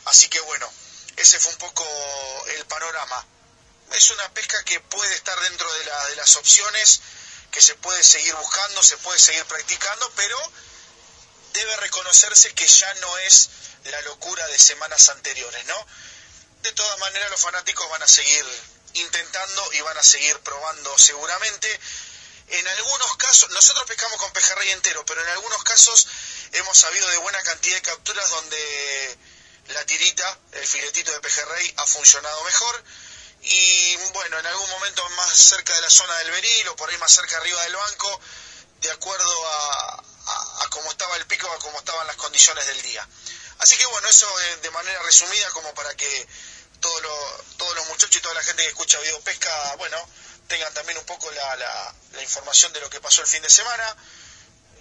así 0.05 0.29
que 0.29 0.41
bueno, 0.41 0.73
ese 1.17 1.41
fue 1.41 1.51
un 1.53 1.59
poco 1.59 1.85
el 2.55 2.65
panorama. 2.67 3.27
Es 3.93 4.11
una 4.11 4.33
pesca 4.35 4.63
que 4.65 4.79
puede 4.81 5.15
estar 5.15 5.39
dentro 5.41 5.73
de, 5.73 5.85
la, 5.85 6.07
de 6.07 6.17
las 6.17 6.37
opciones, 6.37 7.01
que 7.51 7.61
se 7.61 7.75
puede 7.75 8.05
seguir 8.05 8.35
buscando, 8.37 8.83
se 8.83 8.97
puede 8.99 9.19
seguir 9.19 9.45
practicando, 9.47 10.13
pero 10.15 10.53
debe 11.57 11.77
reconocerse 11.77 12.55
que 12.55 12.67
ya 12.67 12.95
no 12.95 13.19
es 13.19 13.49
la 13.85 14.01
locura 14.03 14.47
de 14.49 14.59
semanas 14.59 15.09
anteriores, 15.09 15.65
¿no? 15.67 15.87
De 16.63 16.73
todas 16.73 16.99
maneras 16.99 17.31
los 17.31 17.41
fanáticos 17.41 17.89
van 17.91 18.03
a 18.03 18.09
seguir 18.09 18.45
intentando 18.95 19.73
y 19.73 19.81
van 19.83 19.99
a 19.99 20.03
seguir 20.03 20.39
probando 20.41 20.97
seguramente 20.99 21.81
en 22.49 22.69
algunos 22.69 23.17
casos, 23.17 23.51
nosotros 23.51 23.87
pescamos 23.87 24.21
con 24.21 24.33
pejerrey 24.33 24.71
entero, 24.71 25.05
pero 25.05 25.21
en 25.21 25.29
algunos 25.31 25.65
casos 25.65 26.07
hemos 26.53 26.79
sabido 26.79 27.09
de 27.09 27.17
buena 27.19 27.43
cantidad 27.43 27.75
de 27.75 27.83
capturas 27.83 28.31
donde 28.31 29.19
la 29.69 29.85
tirita, 29.85 30.39
el 30.53 30.67
filetito 30.67 31.11
de 31.11 31.21
pejerrey, 31.21 31.75
ha 31.77 31.87
funcionado 31.87 32.45
mejor. 32.45 32.85
Y 33.43 33.97
bueno, 34.13 34.39
en 34.39 34.47
algún 34.47 34.71
momento 34.71 35.09
más 35.11 35.37
cerca 35.37 35.75
de 35.75 35.81
la 35.81 35.91
zona 35.91 36.17
del 36.19 36.31
beril 36.31 36.69
o 36.69 36.77
por 36.77 36.89
ahí 36.89 36.99
más 36.99 37.13
cerca 37.13 37.37
arriba 37.37 37.63
del 37.65 37.77
banco, 37.77 38.21
de 38.81 38.91
acuerdo 38.93 39.49
a, 39.49 40.05
cómo 40.77 40.91
estaba 40.91 41.17
el 41.17 41.27
pico, 41.27 41.51
a 41.51 41.59
cómo 41.59 41.79
estaban 41.79 42.07
las 42.07 42.17
condiciones 42.17 42.67
del 42.67 42.83
día. 42.83 43.09
Así 43.59 43.79
que 43.79 43.87
bueno, 43.87 44.07
eso 44.09 44.29
eh, 44.41 44.57
de 44.57 44.71
manera 44.71 45.03
resumida 45.03 45.49
como 45.51 45.73
para 45.73 45.95
que 45.95 46.29
todos 46.81 47.03
los, 47.03 47.87
muchachos 47.89 48.17
y 48.17 48.21
toda 48.21 48.35
la 48.35 48.43
gente 48.43 48.63
que 48.63 48.69
escucha 48.69 49.01
Video 49.01 49.19
Pesca, 49.23 49.75
bueno, 49.77 49.97
tengan 50.49 50.73
también 50.75 50.99
un 50.99 51.07
poco 51.07 51.31
la, 51.31 51.57
la, 51.57 52.23
información 52.23 52.73
de 52.75 52.81
lo 52.81 52.91
que 52.91 53.01
pasó 53.01 53.23
el 53.23 53.27
fin 53.27 53.41
de 53.43 53.49
semana. 53.49 53.97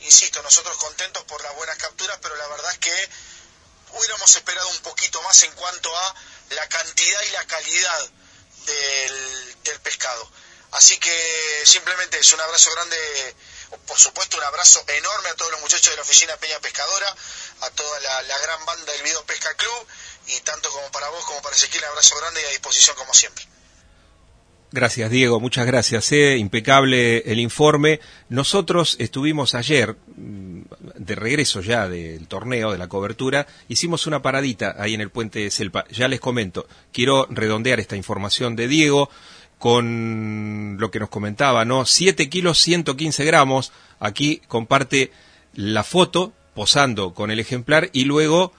Insisto, 0.01 0.41
nosotros 0.43 0.75
contentos 0.77 1.23
por 1.23 1.41
las 1.41 1.55
buenas 1.55 1.77
capturas, 1.77 2.17
pero 2.21 2.35
la 2.35 2.47
verdad 2.47 2.71
es 2.73 2.79
que 2.79 3.09
hubiéramos 3.93 4.35
esperado 4.35 4.67
un 4.69 4.79
poquito 4.79 5.21
más 5.21 5.43
en 5.43 5.51
cuanto 5.53 5.95
a 5.97 6.15
la 6.49 6.67
cantidad 6.67 7.21
y 7.23 7.29
la 7.31 7.45
calidad 7.47 8.09
del, 8.65 9.63
del 9.63 9.79
pescado. 9.79 10.29
Así 10.71 10.97
que 10.97 11.63
simplemente 11.65 12.19
es 12.19 12.33
un 12.33 12.41
abrazo 12.41 12.69
grande, 12.71 13.35
por 13.87 13.97
supuesto 13.97 14.37
un 14.37 14.43
abrazo 14.43 14.83
enorme 14.87 15.29
a 15.29 15.35
todos 15.35 15.51
los 15.51 15.61
muchachos 15.61 15.91
de 15.91 15.95
la 15.97 16.01
oficina 16.01 16.35
Peña 16.37 16.59
Pescadora, 16.59 17.15
a 17.61 17.69
toda 17.71 17.99
la, 17.99 18.37
gran 18.39 18.65
banda 18.65 18.91
del 18.91 19.03
Video 19.03 19.23
Pesca 19.25 19.53
Club 19.55 19.87
y 20.27 20.39
tanto 20.41 20.69
como 20.69 20.89
para 20.91 21.09
vos 21.09 21.23
como 21.25 21.41
para 21.41 21.55
Ezequiel, 21.55 21.83
un 21.83 21.89
abrazo 21.89 22.15
grande 22.17 22.41
y 22.41 22.45
a 22.45 22.49
disposición 22.49 22.95
como 22.95 23.13
siempre. 23.13 23.45
Gracias, 24.71 25.09
Diego. 25.09 25.39
Muchas 25.39 25.65
gracias. 25.65 26.11
Eh. 26.11 26.37
Impecable 26.37 27.19
el 27.19 27.39
informe. 27.39 28.01
Nosotros 28.27 28.97
estuvimos 28.99 29.55
ayer, 29.55 29.95
mm, 30.17 30.61
de 30.95 31.15
regreso 31.15 31.61
ya 31.61 31.87
del 31.87 32.27
torneo, 32.27 32.73
de 32.73 32.77
la 32.77 32.89
cobertura, 32.89 33.47
hicimos 33.69 34.05
una 34.05 34.21
paradita 34.21 34.75
ahí 34.77 34.93
en 34.93 34.99
el 34.99 35.11
puente 35.11 35.39
de 35.39 35.51
Selpa. 35.51 35.85
Ya 35.91 36.09
les 36.09 36.19
comento, 36.19 36.67
quiero 36.91 37.25
redondear 37.29 37.79
esta 37.79 37.95
información 37.95 38.57
de 38.57 38.67
Diego 38.67 39.09
con 39.65 40.77
lo 40.79 40.91
que 40.91 40.99
nos 40.99 41.09
comentaba, 41.09 41.65
¿no? 41.65 41.87
7 41.87 42.29
kilos 42.29 42.59
115 42.59 43.25
gramos. 43.25 43.71
Aquí 43.99 44.39
comparte 44.47 45.11
la 45.55 45.83
foto 45.83 46.33
posando 46.53 47.15
con 47.15 47.31
el 47.31 47.39
ejemplar 47.39 47.89
y 47.91 48.03
luego 48.03 48.53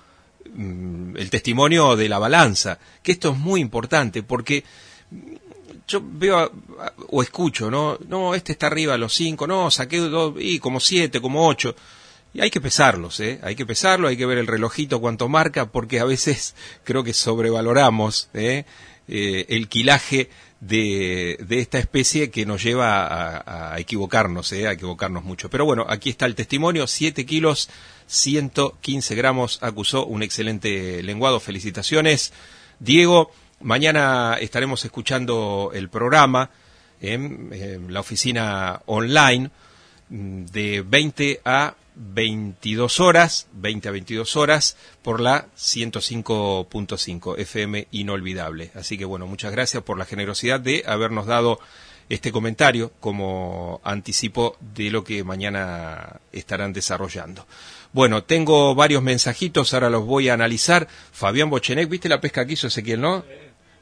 mm, 0.52 1.16
el 1.16 1.30
testimonio 1.30 1.94
de 1.94 2.08
la 2.08 2.18
balanza, 2.18 2.80
que 3.04 3.12
esto 3.12 3.30
es 3.30 3.38
muy 3.38 3.60
importante 3.60 4.24
porque 4.24 4.64
yo 5.86 6.02
veo 6.02 6.50
o 7.10 7.22
escucho, 7.22 7.70
¿no? 7.70 7.98
No, 8.08 8.34
este 8.34 8.50
está 8.50 8.66
arriba 8.66 8.94
a 8.94 8.98
los 8.98 9.14
cinco, 9.14 9.46
no, 9.46 9.70
saqué 9.70 9.98
dos, 9.98 10.34
y 10.40 10.58
como 10.58 10.80
siete, 10.80 11.20
como 11.20 11.46
ocho. 11.46 11.76
Y 12.34 12.40
hay 12.40 12.50
que 12.50 12.60
pesarlos, 12.60 13.20
¿eh? 13.20 13.38
Hay 13.44 13.54
que 13.54 13.64
pesarlo, 13.64 14.08
hay 14.08 14.16
que 14.16 14.26
ver 14.26 14.38
el 14.38 14.48
relojito 14.48 15.00
cuánto 15.00 15.28
marca, 15.28 15.70
porque 15.70 16.00
a 16.00 16.04
veces 16.04 16.56
creo 16.82 17.04
que 17.04 17.14
sobrevaloramos 17.14 18.28
¿eh? 18.34 18.64
Eh, 19.06 19.46
el 19.50 19.68
quilaje 19.68 20.30
de, 20.60 21.38
esta 21.50 21.78
especie 21.78 22.30
que 22.30 22.46
nos 22.46 22.62
lleva 22.62 23.72
a, 23.72 23.78
equivocarnos, 23.78 24.52
¿eh? 24.52 24.66
a 24.68 24.72
equivocarnos 24.72 25.24
mucho. 25.24 25.50
Pero 25.50 25.64
bueno, 25.64 25.86
aquí 25.88 26.10
está 26.10 26.26
el 26.26 26.34
testimonio, 26.34 26.86
7 26.86 27.26
kilos, 27.26 27.68
115 28.06 29.14
gramos, 29.14 29.58
acusó 29.62 30.06
un 30.06 30.22
excelente 30.22 31.02
lenguado, 31.02 31.40
felicitaciones. 31.40 32.32
Diego, 32.78 33.30
Mañana 33.60 34.36
estaremos 34.38 34.84
escuchando 34.84 35.70
el 35.72 35.88
programa 35.88 36.50
en, 37.00 37.86
la 37.88 38.00
oficina 38.00 38.82
online 38.84 39.50
mm, 40.10 40.44
de 40.44 40.84
20 40.86 41.40
a 41.44 41.74
22 41.96 43.00
horas, 43.00 43.48
20 43.52 43.88
a 43.88 43.92
22 43.92 44.36
horas 44.36 44.76
por 45.02 45.20
la 45.20 45.46
105.5 45.56 47.38
FM 47.38 47.88
inolvidable. 47.90 48.70
Así 48.74 48.98
que 48.98 49.04
bueno, 49.04 49.26
muchas 49.26 49.52
gracias 49.52 49.82
por 49.82 49.98
la 49.98 50.04
generosidad 50.04 50.60
de 50.60 50.84
habernos 50.86 51.26
dado 51.26 51.58
este 52.08 52.30
comentario 52.30 52.92
como 53.00 53.80
anticipo 53.82 54.56
de 54.60 54.90
lo 54.90 55.02
que 55.02 55.24
mañana 55.24 56.20
estarán 56.32 56.72
desarrollando. 56.72 57.46
Bueno, 57.92 58.24
tengo 58.24 58.74
varios 58.74 59.02
mensajitos, 59.02 59.72
ahora 59.72 59.90
los 59.90 60.04
voy 60.04 60.28
a 60.28 60.34
analizar. 60.34 60.86
Fabián 61.12 61.50
Bochenek, 61.50 61.88
¿viste 61.88 62.08
la 62.08 62.20
pesca 62.20 62.46
que 62.46 62.52
hizo 62.52 62.66
Ezequiel, 62.66 63.00
no? 63.00 63.24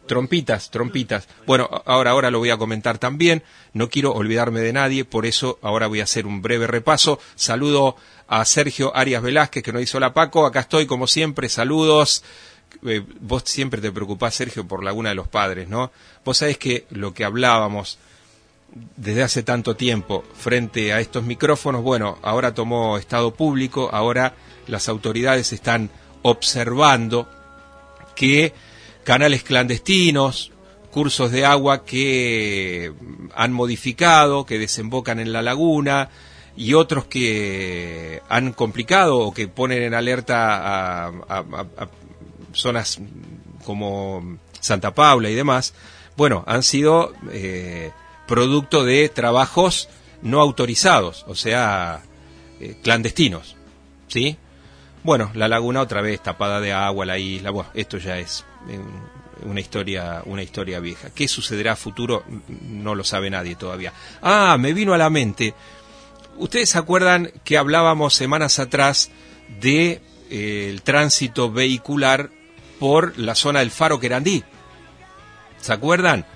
Trompitas, 0.07 0.71
trompitas. 0.71 1.29
Bueno, 1.47 1.69
ahora, 1.87 2.11
ahora 2.11 2.31
lo 2.31 2.39
voy 2.39 2.51
a 2.51 2.59
comentar 2.59 2.99
también. 2.99 3.43
No 3.73 3.89
quiero 3.89 4.13
olvidarme 4.13 4.61
de 4.61 4.73
nadie, 4.73 5.05
por 5.05 5.25
eso 5.25 5.59
ahora 5.63 5.87
voy 5.87 6.01
a 6.01 6.05
hacer 6.05 6.27
un 6.27 6.43
breve 6.43 6.67
repaso. 6.67 7.19
Saludo 7.35 7.97
a 8.29 8.45
Sergio 8.45 8.95
Arias 8.95 9.23
Velázquez, 9.23 9.63
que 9.63 9.73
nos 9.73 9.83
hizo 9.83 9.99
la 10.01 10.13
Paco. 10.13 10.45
Acá 10.47 10.61
estoy, 10.61 10.87
como 10.87 11.07
siempre. 11.07 11.49
Saludos. 11.49 12.23
Eh, 12.85 13.03
vos 13.21 13.45
siempre 13.47 13.81
te 13.81 13.93
preocupás, 13.93 14.35
Sergio, 14.35 14.67
por 14.67 14.85
Laguna 14.85 15.11
de 15.11 15.15
los 15.15 15.29
Padres, 15.29 15.69
¿no? 15.69 15.91
Vos 16.25 16.39
sabés 16.39 16.59
que 16.59 16.87
lo 16.91 17.15
que 17.15 17.25
hablábamos 17.25 17.99
desde 18.97 19.23
hace 19.23 19.43
tanto 19.43 19.77
tiempo 19.77 20.25
frente 20.37 20.93
a 20.93 21.01
estos 21.01 21.25
micrófonos, 21.25 21.83
bueno, 21.83 22.19
ahora 22.23 22.55
tomó 22.55 22.99
estado 22.99 23.35
público, 23.35 23.89
ahora 23.93 24.35
las 24.67 24.89
autoridades 24.89 25.53
están 25.53 25.91
observando 26.23 27.29
que 28.17 28.53
canales 29.05 29.43
clandestinos, 29.43 30.51
cursos 30.91 31.31
de 31.31 31.45
agua 31.45 31.85
que 31.85 32.93
han 33.35 33.53
modificado, 33.53 34.47
que 34.47 34.59
desembocan 34.59 35.21
en 35.21 35.33
la 35.33 35.43
laguna 35.43 36.09
y 36.57 36.75
otros 36.75 37.07
que 37.07 38.23
han 38.29 38.53
complicado 38.53 39.19
o 39.19 39.35
que 39.35 39.49
ponen 39.49 39.83
en 39.83 39.95
alerta 39.95 41.09
a, 41.09 41.89
zonas 42.53 43.01
como 43.65 44.39
Santa 44.61 44.95
Paula 44.95 45.31
y 45.31 45.35
demás, 45.35 45.75
bueno, 46.17 46.45
han 46.47 46.63
sido 46.63 47.13
eh, 47.33 47.91
producto 48.29 48.85
de 48.85 49.09
trabajos 49.09 49.89
no 50.23 50.41
autorizados, 50.41 51.25
o 51.27 51.35
sea, 51.35 52.03
eh, 52.61 52.77
clandestinos, 52.83 53.57
¿sí? 54.07 54.39
Bueno, 55.03 55.31
la 55.35 55.49
laguna 55.49 55.81
otra 55.81 56.01
vez 56.01 56.23
tapada 56.23 56.61
de 56.61 56.73
agua, 56.73 57.05
la 57.05 57.19
isla, 57.19 57.51
bueno, 57.51 57.71
esto 57.75 57.99
ya 57.99 58.19
es 58.19 58.45
una 59.43 59.61
historia, 59.61 60.23
una 60.25 60.43
historia 60.43 60.81
vieja. 60.81 61.11
¿Qué 61.11 61.29
sucederá 61.29 61.73
a 61.73 61.77
futuro? 61.77 62.25
No 62.49 62.95
lo 62.95 63.05
sabe 63.05 63.31
nadie 63.31 63.57
todavía. 63.57 63.93
Ah, 64.23 64.57
me 64.59 64.73
vino 64.73 64.95
a 64.95 64.99
la 64.99 65.11
mente. 65.11 65.55
Ustedes 66.37 66.71
se 66.71 66.79
acuerdan 66.79 67.31
que 67.45 67.59
hablábamos 67.59 68.15
semanas 68.15 68.59
atrás 68.59 69.11
de 69.61 70.01
eh, 70.31 70.79
tránsito 70.83 71.51
vehicular 71.51 72.31
por 72.79 73.19
la 73.19 73.35
zona 73.35 73.61
del 73.61 73.71
Faro 73.71 74.01
Querandí. 74.01 74.43
¿Se 75.61 75.73
acuerdan? 75.73 76.27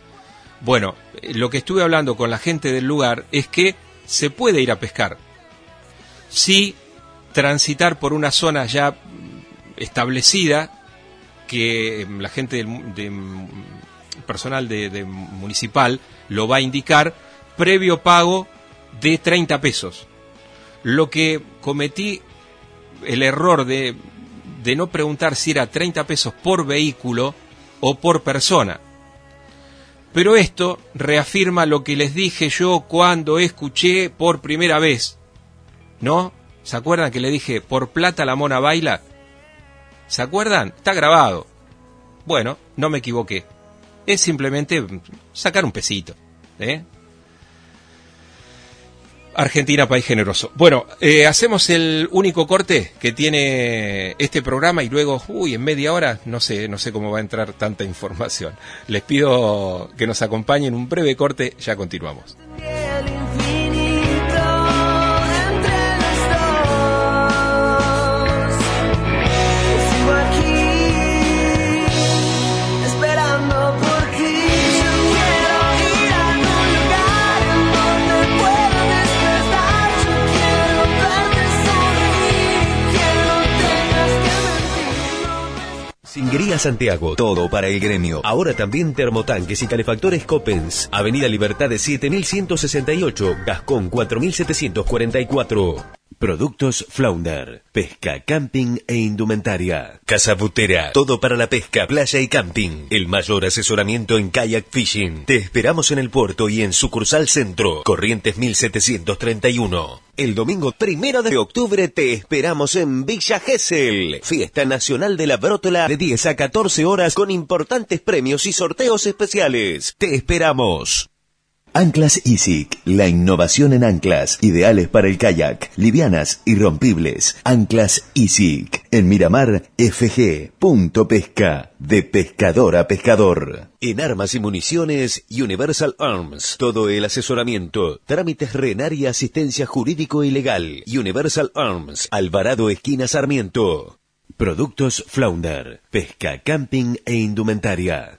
Bueno, 0.61 0.95
lo 1.22 1.51
que 1.51 1.59
estuve 1.59 1.83
hablando 1.83 2.16
con 2.16 2.31
la 2.31 2.39
gente 2.39 2.72
del 2.72 2.85
lugar 2.85 3.24
es 3.33 3.49
que 3.49 3.74
se 4.07 4.31
puede 4.31 4.61
ir 4.61 4.70
a 4.70 4.81
pescar. 4.81 5.18
Si 6.29 6.74
transitar 7.33 7.99
por 7.99 8.12
una 8.12 8.31
zona 8.31 8.66
ya 8.66 8.97
establecida 9.76 10.78
que 11.49 12.03
em, 12.03 12.20
la 12.20 12.28
gente 12.28 12.64
de, 12.64 13.12
personal 14.26 14.68
de, 14.68 15.05
municipal 15.05 15.99
lo 16.28 16.46
va 16.46 16.57
a 16.57 16.61
indicar 16.61 17.14
previo 17.57 18.03
pago 18.03 18.46
de 19.01 19.18
30 19.18 19.61
pesos. 19.61 20.07
Lo 20.84 21.11
que 21.11 21.42
cometí 21.61 22.22
el 23.05 23.24
error 23.24 23.64
de, 23.64 23.96
de 24.62 24.76
no 24.76 24.86
preguntar 24.88 25.34
si 25.34 25.51
era 25.51 25.66
30 25.66 26.07
pesos 26.07 26.32
por 26.32 26.64
vehículo 26.64 27.34
o 27.80 27.96
por 27.96 28.22
persona. 28.22 28.80
Pero 30.12 30.36
esto 30.36 30.78
reafirma 30.94 31.66
lo 31.66 31.84
que 31.84 31.96
les 31.96 32.14
dije 32.14 32.49
yo 32.49 32.84
cuando 32.88 33.38
escuché 33.38 34.11
por 34.11 34.40
primera 34.40 34.78
vez. 34.78 35.18
¿No? 36.01 36.32
¿Se 36.62 36.76
acuerdan 36.76 37.11
que 37.11 37.20
le 37.20 37.30
dije, 37.30 37.61
por 37.61 37.90
plata 37.90 38.24
la 38.24 38.36
mona 38.36 38.61
baila? 38.61 39.01
¿Se 40.09 40.22
acuerdan? 40.22 40.74
Está 40.76 40.94
grabado. 40.94 41.46
Bueno, 42.24 42.59
no 42.76 42.90
me 42.90 42.98
equivoqué. 42.98 43.44
Es 44.06 44.20
simplemente 44.20 44.84
sacar 45.32 45.64
un 45.64 45.72
pesito. 45.72 46.14
¿eh? 46.59 46.82
Argentina, 49.34 49.86
país 49.86 50.04
generoso. 50.04 50.50
Bueno, 50.56 50.86
eh, 51.00 51.26
hacemos 51.26 51.70
el 51.70 52.09
único 52.11 52.48
corte 52.48 52.92
que 52.98 53.12
tiene 53.12 54.16
este 54.18 54.42
programa 54.42 54.82
y 54.82 54.88
luego, 54.88 55.22
uy, 55.28 55.54
en 55.54 55.62
media 55.62 55.92
hora, 55.92 56.18
no 56.24 56.40
sé, 56.40 56.66
no 56.66 56.76
sé 56.76 56.90
cómo 56.90 57.12
va 57.12 57.18
a 57.18 57.20
entrar 57.20 57.52
tanta 57.52 57.84
información. 57.84 58.54
Les 58.88 59.02
pido 59.02 59.90
que 59.96 60.09
nos 60.09 60.22
acompañen 60.22 60.74
un 60.74 60.88
breve 60.88 61.14
corte, 61.14 61.54
ya 61.61 61.76
continuamos. 61.76 62.36
Singuería 86.18 86.58
Santiago, 86.58 87.14
todo 87.14 87.48
para 87.48 87.68
el 87.68 87.78
gremio. 87.78 88.20
Ahora 88.24 88.52
también 88.52 88.92
termotanques 88.92 89.62
y 89.62 89.68
calefactores 89.68 90.24
Copens. 90.24 90.88
Avenida 90.90 91.28
Libertad 91.28 91.68
de 91.68 91.78
7168, 91.78 93.36
Gascón 93.46 93.88
4744. 93.88 95.97
Productos 96.18 96.84
Flounder, 96.88 97.62
pesca, 97.70 98.24
camping 98.24 98.78
e 98.88 98.96
indumentaria. 98.96 100.00
Casa 100.04 100.34
Butera, 100.34 100.90
todo 100.92 101.20
para 101.20 101.36
la 101.36 101.48
pesca, 101.48 101.86
playa 101.86 102.18
y 102.18 102.26
camping. 102.26 102.88
El 102.90 103.06
mayor 103.06 103.44
asesoramiento 103.44 104.18
en 104.18 104.30
kayak 104.30 104.66
fishing. 104.68 105.26
Te 105.26 105.36
esperamos 105.36 105.92
en 105.92 105.98
el 105.98 106.11
puerto 106.11 106.48
y 106.48 106.62
en 106.62 106.72
sucursal 106.72 107.28
centro, 107.28 107.82
Corrientes 107.84 108.36
1731. 108.36 110.00
El 110.16 110.34
domingo 110.34 110.72
primero 110.72 111.22
de 111.22 111.36
octubre 111.36 111.86
te 111.86 112.12
esperamos 112.14 112.74
en 112.74 113.06
Villa 113.06 113.38
Gesell. 113.38 114.20
Fiesta 114.24 114.64
Nacional 114.64 115.16
de 115.16 115.28
la 115.28 115.36
Brótola 115.36 115.86
de 115.86 115.96
10 115.96 116.26
a 116.26 116.34
14 116.34 116.84
horas 116.84 117.14
con 117.14 117.30
importantes 117.30 118.00
premios 118.00 118.44
y 118.46 118.52
sorteos 118.52 119.06
especiales. 119.06 119.94
Te 119.96 120.16
esperamos. 120.16 121.11
Anclas 121.72 122.20
Isic, 122.24 122.78
la 122.84 123.08
innovación 123.08 123.72
en 123.72 123.84
anclas, 123.84 124.38
ideales 124.40 124.88
para 124.88 125.08
el 125.08 125.18
kayak, 125.18 125.70
livianas 125.76 126.40
y 126.44 126.56
rompibles. 126.56 127.36
Anclas 127.44 128.04
Isic, 128.14 128.86
en 128.90 129.08
Miramar, 129.08 129.70
FG, 129.78 130.52
punto 130.58 131.06
pesca, 131.06 131.72
de 131.78 132.02
pescador 132.02 132.76
a 132.76 132.88
pescador. 132.88 133.68
En 133.80 134.00
armas 134.00 134.34
y 134.34 134.40
municiones, 134.40 135.24
Universal 135.30 135.94
Arms, 135.98 136.56
todo 136.58 136.88
el 136.88 137.04
asesoramiento, 137.04 138.00
trámites 138.06 138.52
RENAR 138.52 138.92
y 138.92 139.06
asistencia 139.06 139.66
jurídico 139.66 140.24
y 140.24 140.30
legal. 140.30 140.82
Universal 140.86 141.52
Arms, 141.54 142.08
Alvarado 142.10 142.70
Esquina 142.70 143.06
Sarmiento. 143.06 143.98
Productos 144.36 145.04
Flounder, 145.06 145.80
pesca, 145.90 146.42
camping 146.42 146.96
e 147.04 147.14
indumentaria. 147.14 148.18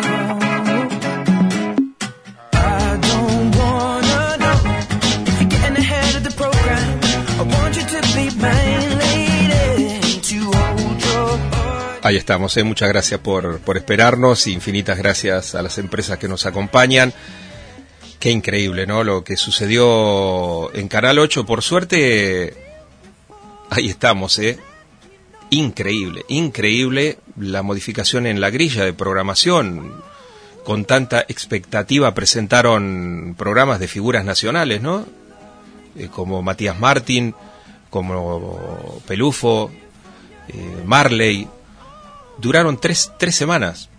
Ahí 12.03 12.17
estamos, 12.17 12.57
¿eh? 12.57 12.63
muchas 12.63 12.89
gracias 12.89 13.19
por, 13.19 13.59
por 13.59 13.77
esperarnos, 13.77 14.47
infinitas 14.47 14.97
gracias 14.97 15.53
a 15.53 15.61
las 15.61 15.77
empresas 15.77 16.17
que 16.17 16.27
nos 16.27 16.47
acompañan. 16.47 17.13
Qué 18.19 18.31
increíble, 18.31 18.87
¿no? 18.87 19.03
Lo 19.03 19.23
que 19.23 19.37
sucedió 19.37 20.73
en 20.73 20.87
Canal 20.87 21.19
8, 21.19 21.45
por 21.45 21.61
suerte, 21.61 22.55
ahí 23.69 23.89
estamos, 23.89 24.39
¿eh? 24.39 24.57
Increíble, 25.51 26.25
increíble 26.27 27.19
la 27.37 27.61
modificación 27.61 28.25
en 28.25 28.41
la 28.41 28.49
grilla 28.49 28.83
de 28.83 28.93
programación. 28.93 29.93
Con 30.63 30.85
tanta 30.85 31.21
expectativa 31.21 32.15
presentaron 32.15 33.35
programas 33.37 33.79
de 33.79 33.87
figuras 33.87 34.25
nacionales, 34.25 34.81
¿no? 34.81 35.05
Eh, 35.95 36.07
como 36.11 36.41
Matías 36.41 36.79
Martín, 36.79 37.35
como 37.91 39.01
Pelufo, 39.05 39.69
eh, 40.47 40.83
Marley, 40.83 41.47
duraron 42.41 42.79
tres, 42.79 43.11
tres 43.17 43.35
semanas. 43.35 43.89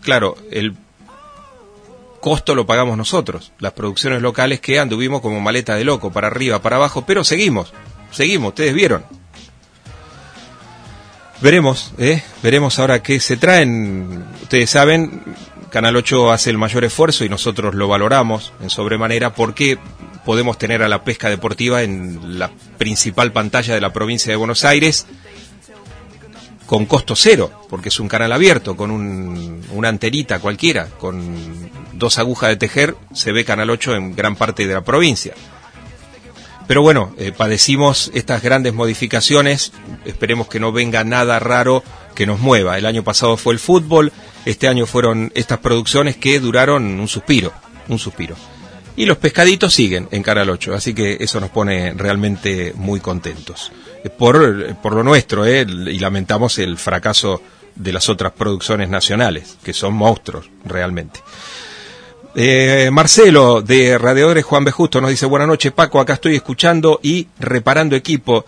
Claro, 0.00 0.36
el 0.50 0.74
costo 2.20 2.54
lo 2.54 2.66
pagamos 2.66 2.96
nosotros, 2.96 3.52
las 3.58 3.72
producciones 3.72 4.22
locales 4.22 4.60
que 4.60 4.78
anduvimos 4.78 5.20
como 5.20 5.40
maleta 5.40 5.74
de 5.74 5.84
loco, 5.84 6.10
para 6.10 6.28
arriba, 6.28 6.62
para 6.62 6.76
abajo, 6.76 7.04
pero 7.06 7.22
seguimos, 7.24 7.74
seguimos, 8.10 8.48
ustedes 8.48 8.72
vieron. 8.72 9.04
Veremos, 11.42 11.92
¿eh? 11.98 12.22
veremos 12.42 12.78
ahora 12.78 13.02
qué 13.02 13.20
se 13.20 13.36
traen. 13.36 14.24
Ustedes 14.40 14.70
saben, 14.70 15.22
Canal 15.68 15.96
8 15.96 16.32
hace 16.32 16.48
el 16.48 16.56
mayor 16.56 16.84
esfuerzo 16.84 17.24
y 17.24 17.28
nosotros 17.28 17.74
lo 17.74 17.88
valoramos 17.88 18.54
en 18.62 18.70
sobremanera 18.70 19.34
porque 19.34 19.76
podemos 20.24 20.56
tener 20.56 20.82
a 20.82 20.88
la 20.88 21.04
pesca 21.04 21.28
deportiva 21.28 21.82
en 21.82 22.38
la 22.38 22.50
principal 22.78 23.32
pantalla 23.32 23.74
de 23.74 23.80
la 23.80 23.92
provincia 23.92 24.30
de 24.32 24.36
Buenos 24.36 24.64
Aires 24.64 25.06
con 26.66 26.86
costo 26.86 27.14
cero, 27.14 27.50
porque 27.68 27.88
es 27.90 28.00
un 28.00 28.08
canal 28.08 28.32
abierto, 28.32 28.76
con 28.76 28.90
un, 28.90 29.62
una 29.72 29.88
antenita 29.88 30.38
cualquiera, 30.38 30.88
con 30.98 31.70
dos 31.92 32.18
agujas 32.18 32.50
de 32.50 32.56
tejer, 32.56 32.96
se 33.12 33.32
ve 33.32 33.44
Canal 33.44 33.70
8 33.70 33.94
en 33.96 34.16
gran 34.16 34.36
parte 34.36 34.66
de 34.66 34.74
la 34.74 34.82
provincia. 34.82 35.34
Pero 36.66 36.80
bueno, 36.80 37.14
eh, 37.18 37.32
padecimos 37.36 38.10
estas 38.14 38.42
grandes 38.42 38.72
modificaciones, 38.72 39.72
esperemos 40.06 40.48
que 40.48 40.60
no 40.60 40.72
venga 40.72 41.04
nada 41.04 41.38
raro 41.38 41.82
que 42.14 42.26
nos 42.26 42.40
mueva. 42.40 42.78
El 42.78 42.86
año 42.86 43.04
pasado 43.04 43.36
fue 43.36 43.52
el 43.52 43.58
fútbol, 43.58 44.12
este 44.46 44.68
año 44.68 44.86
fueron 44.86 45.30
estas 45.34 45.58
producciones 45.58 46.16
que 46.16 46.40
duraron 46.40 46.98
un 46.98 47.08
suspiro, 47.08 47.52
un 47.88 47.98
suspiro. 47.98 48.36
Y 48.96 49.06
los 49.06 49.18
pescaditos 49.18 49.74
siguen 49.74 50.08
en 50.10 50.22
Canal 50.22 50.48
8, 50.48 50.74
así 50.74 50.94
que 50.94 51.18
eso 51.20 51.40
nos 51.40 51.50
pone 51.50 51.92
realmente 51.94 52.72
muy 52.76 53.00
contentos. 53.00 53.72
Por, 54.18 54.76
por 54.76 54.94
lo 54.94 55.02
nuestro, 55.02 55.46
eh, 55.46 55.62
y 55.62 55.98
lamentamos 55.98 56.58
el 56.58 56.76
fracaso 56.76 57.40
de 57.74 57.92
las 57.92 58.08
otras 58.08 58.32
producciones 58.32 58.88
nacionales, 58.88 59.56
que 59.62 59.72
son 59.72 59.94
monstruos 59.94 60.50
realmente. 60.64 61.20
Eh, 62.36 62.90
Marcelo 62.92 63.62
de 63.62 63.96
Radiadores 63.96 64.44
Juan 64.44 64.64
B. 64.64 64.72
Justo 64.72 65.00
nos 65.00 65.10
dice 65.10 65.24
buenas 65.24 65.46
noches 65.46 65.70
Paco, 65.72 66.00
acá 66.00 66.14
estoy 66.14 66.34
escuchando 66.34 66.98
y 67.02 67.28
reparando 67.38 67.94
equipo. 67.94 68.44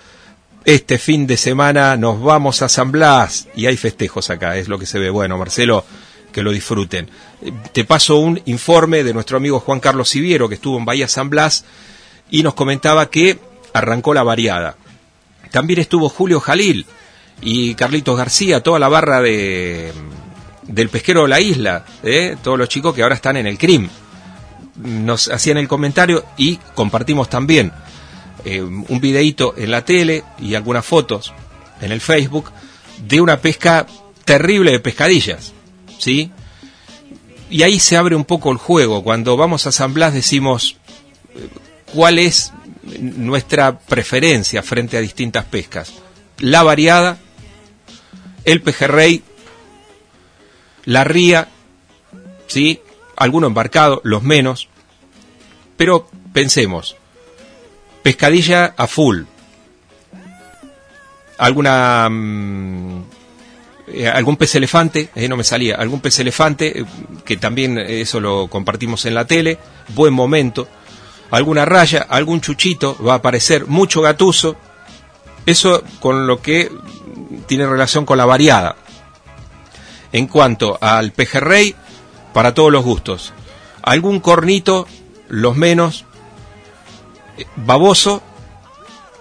Este 0.65 0.99
fin 0.99 1.29
de 1.29 1.37
semana 1.37 1.97
nos 1.97 2.21
vamos 2.21 2.63
a 2.63 2.69
San 2.69 2.91
Blas 2.91 3.47
y 3.55 3.67
hay 3.67 3.77
festejos 3.77 4.29
acá, 4.31 4.57
es 4.57 4.67
lo 4.67 4.79
que 4.81 4.87
se 4.87 4.99
ve. 4.99 5.09
Bueno, 5.09 5.39
Marcelo, 5.39 5.85
que 6.33 6.43
lo 6.43 6.51
disfruten. 6.51 7.09
Eh, 7.41 7.53
Te 7.73 7.85
paso 7.85 8.17
un 8.17 8.41
informe 8.47 9.05
de 9.05 9.15
nuestro 9.15 9.37
amigo 9.37 9.61
Juan 9.61 9.79
Carlos 9.79 10.09
Siviero, 10.09 10.49
que 10.49 10.57
estuvo 10.57 10.77
en 10.77 10.85
Bahía 10.85 11.07
San 11.07 11.31
Blas 11.31 11.65
y 12.29 12.43
nos 12.43 12.55
comentaba 12.55 13.09
que 13.09 13.39
arrancó 13.73 14.13
la 14.13 14.25
variada. 14.25 14.77
También 15.51 15.81
estuvo 15.81 16.09
Julio 16.09 16.41
Jalil 16.41 16.87
y 17.41 17.75
Carlitos 17.75 18.17
García, 18.17 18.63
toda 18.63 18.79
la 18.79 18.89
barra 18.89 19.21
de 19.21 19.93
del 20.67 20.89
pesquero 20.89 21.23
de 21.23 21.29
la 21.29 21.41
isla, 21.41 21.85
¿eh? 22.03 22.37
todos 22.43 22.59
los 22.59 22.69
chicos 22.69 22.95
que 22.95 23.03
ahora 23.03 23.15
están 23.15 23.37
en 23.37 23.47
el 23.47 23.59
CRIM. 23.59 23.89
Nos 24.77 25.29
hacían 25.29 25.59
el 25.59 25.69
comentario 25.69 26.25
y 26.37 26.57
compartimos 26.75 27.31
también 27.31 27.73
eh, 28.45 28.63
un 28.63 29.01
videíto 29.01 29.55
en 29.57 29.71
la 29.71 29.85
tele 29.85 30.25
y 30.39 30.55
algunas 30.55 30.85
fotos 30.85 31.33
en 31.81 31.93
el 31.93 32.01
Facebook 32.01 32.51
de 32.99 33.21
una 33.21 33.41
pesca 33.41 33.87
terrible 34.25 34.73
de 34.73 34.81
pescadillas, 34.81 35.53
¿sí? 35.99 36.31
Y 37.49 37.63
ahí 37.63 37.79
se 37.79 37.97
abre 37.97 38.17
un 38.17 38.25
poco 38.25 38.51
el 38.51 38.59
juego. 38.59 39.03
Cuando 39.03 39.37
vamos 39.37 39.67
a 39.67 39.73
San 39.73 39.95
Blas 39.95 40.13
decimos 40.13 40.77
eh, 41.35 41.49
cuál 41.95 42.19
es 42.19 42.53
nuestra 43.01 43.79
preferencia 43.79 44.63
frente 44.63 44.97
a 44.97 45.01
distintas 45.01 45.45
pescas. 45.45 45.93
La 46.39 46.63
variada, 46.63 47.19
el 48.45 48.63
pejerrey, 48.63 49.23
la 50.85 51.05
ría, 51.05 51.49
¿sí? 52.47 52.81
Alguno 53.17 53.47
embarcado, 53.47 54.01
los 54.05 54.23
menos. 54.23 54.69
Pero 55.77 56.09
pensemos, 56.33 56.97
pescadilla 58.03 58.75
a 58.77 58.87
full. 58.87 59.23
Alguna... 61.39 62.09
mm, 62.09 63.03
eh, 63.89 64.09
algún 64.09 64.37
pez 64.37 64.55
elefante, 64.57 65.11
eh, 65.15 65.29
no 65.29 65.37
me 65.37 65.45
salía, 65.45 65.77
algún 65.77 66.01
pez 66.01 66.19
elefante, 66.19 66.81
eh, 66.81 66.85
que 67.25 67.37
también 67.37 67.79
eso 67.79 68.19
lo 68.19 68.49
compartimos 68.49 69.07
en 69.07 69.15
la 69.15 69.27
tele, 69.27 69.59
buen 69.95 70.13
momento, 70.13 70.67
alguna 71.31 71.65
raya, 71.65 72.07
algún 72.09 72.41
chuchito, 72.41 72.97
va 73.03 73.15
a 73.15 73.17
aparecer 73.17 73.67
mucho 73.67 74.01
gatuso, 74.01 74.57
eso 75.45 75.83
con 76.01 76.27
lo 76.27 76.41
que 76.41 76.71
tiene 77.47 77.67
relación 77.67 78.05
con 78.07 78.19
la 78.19 78.27
variada. 78.27 78.77
En 80.13 80.27
cuanto 80.27 80.79
al 80.81 81.13
pejerrey, 81.13 81.75
para 82.33 82.55
todos 82.55 82.73
los 82.73 82.85
gustos, 82.85 83.33
algún 83.83 84.21
cornito, 84.21 84.87
los 85.29 85.57
menos, 85.57 86.05
baboso, 87.57 88.23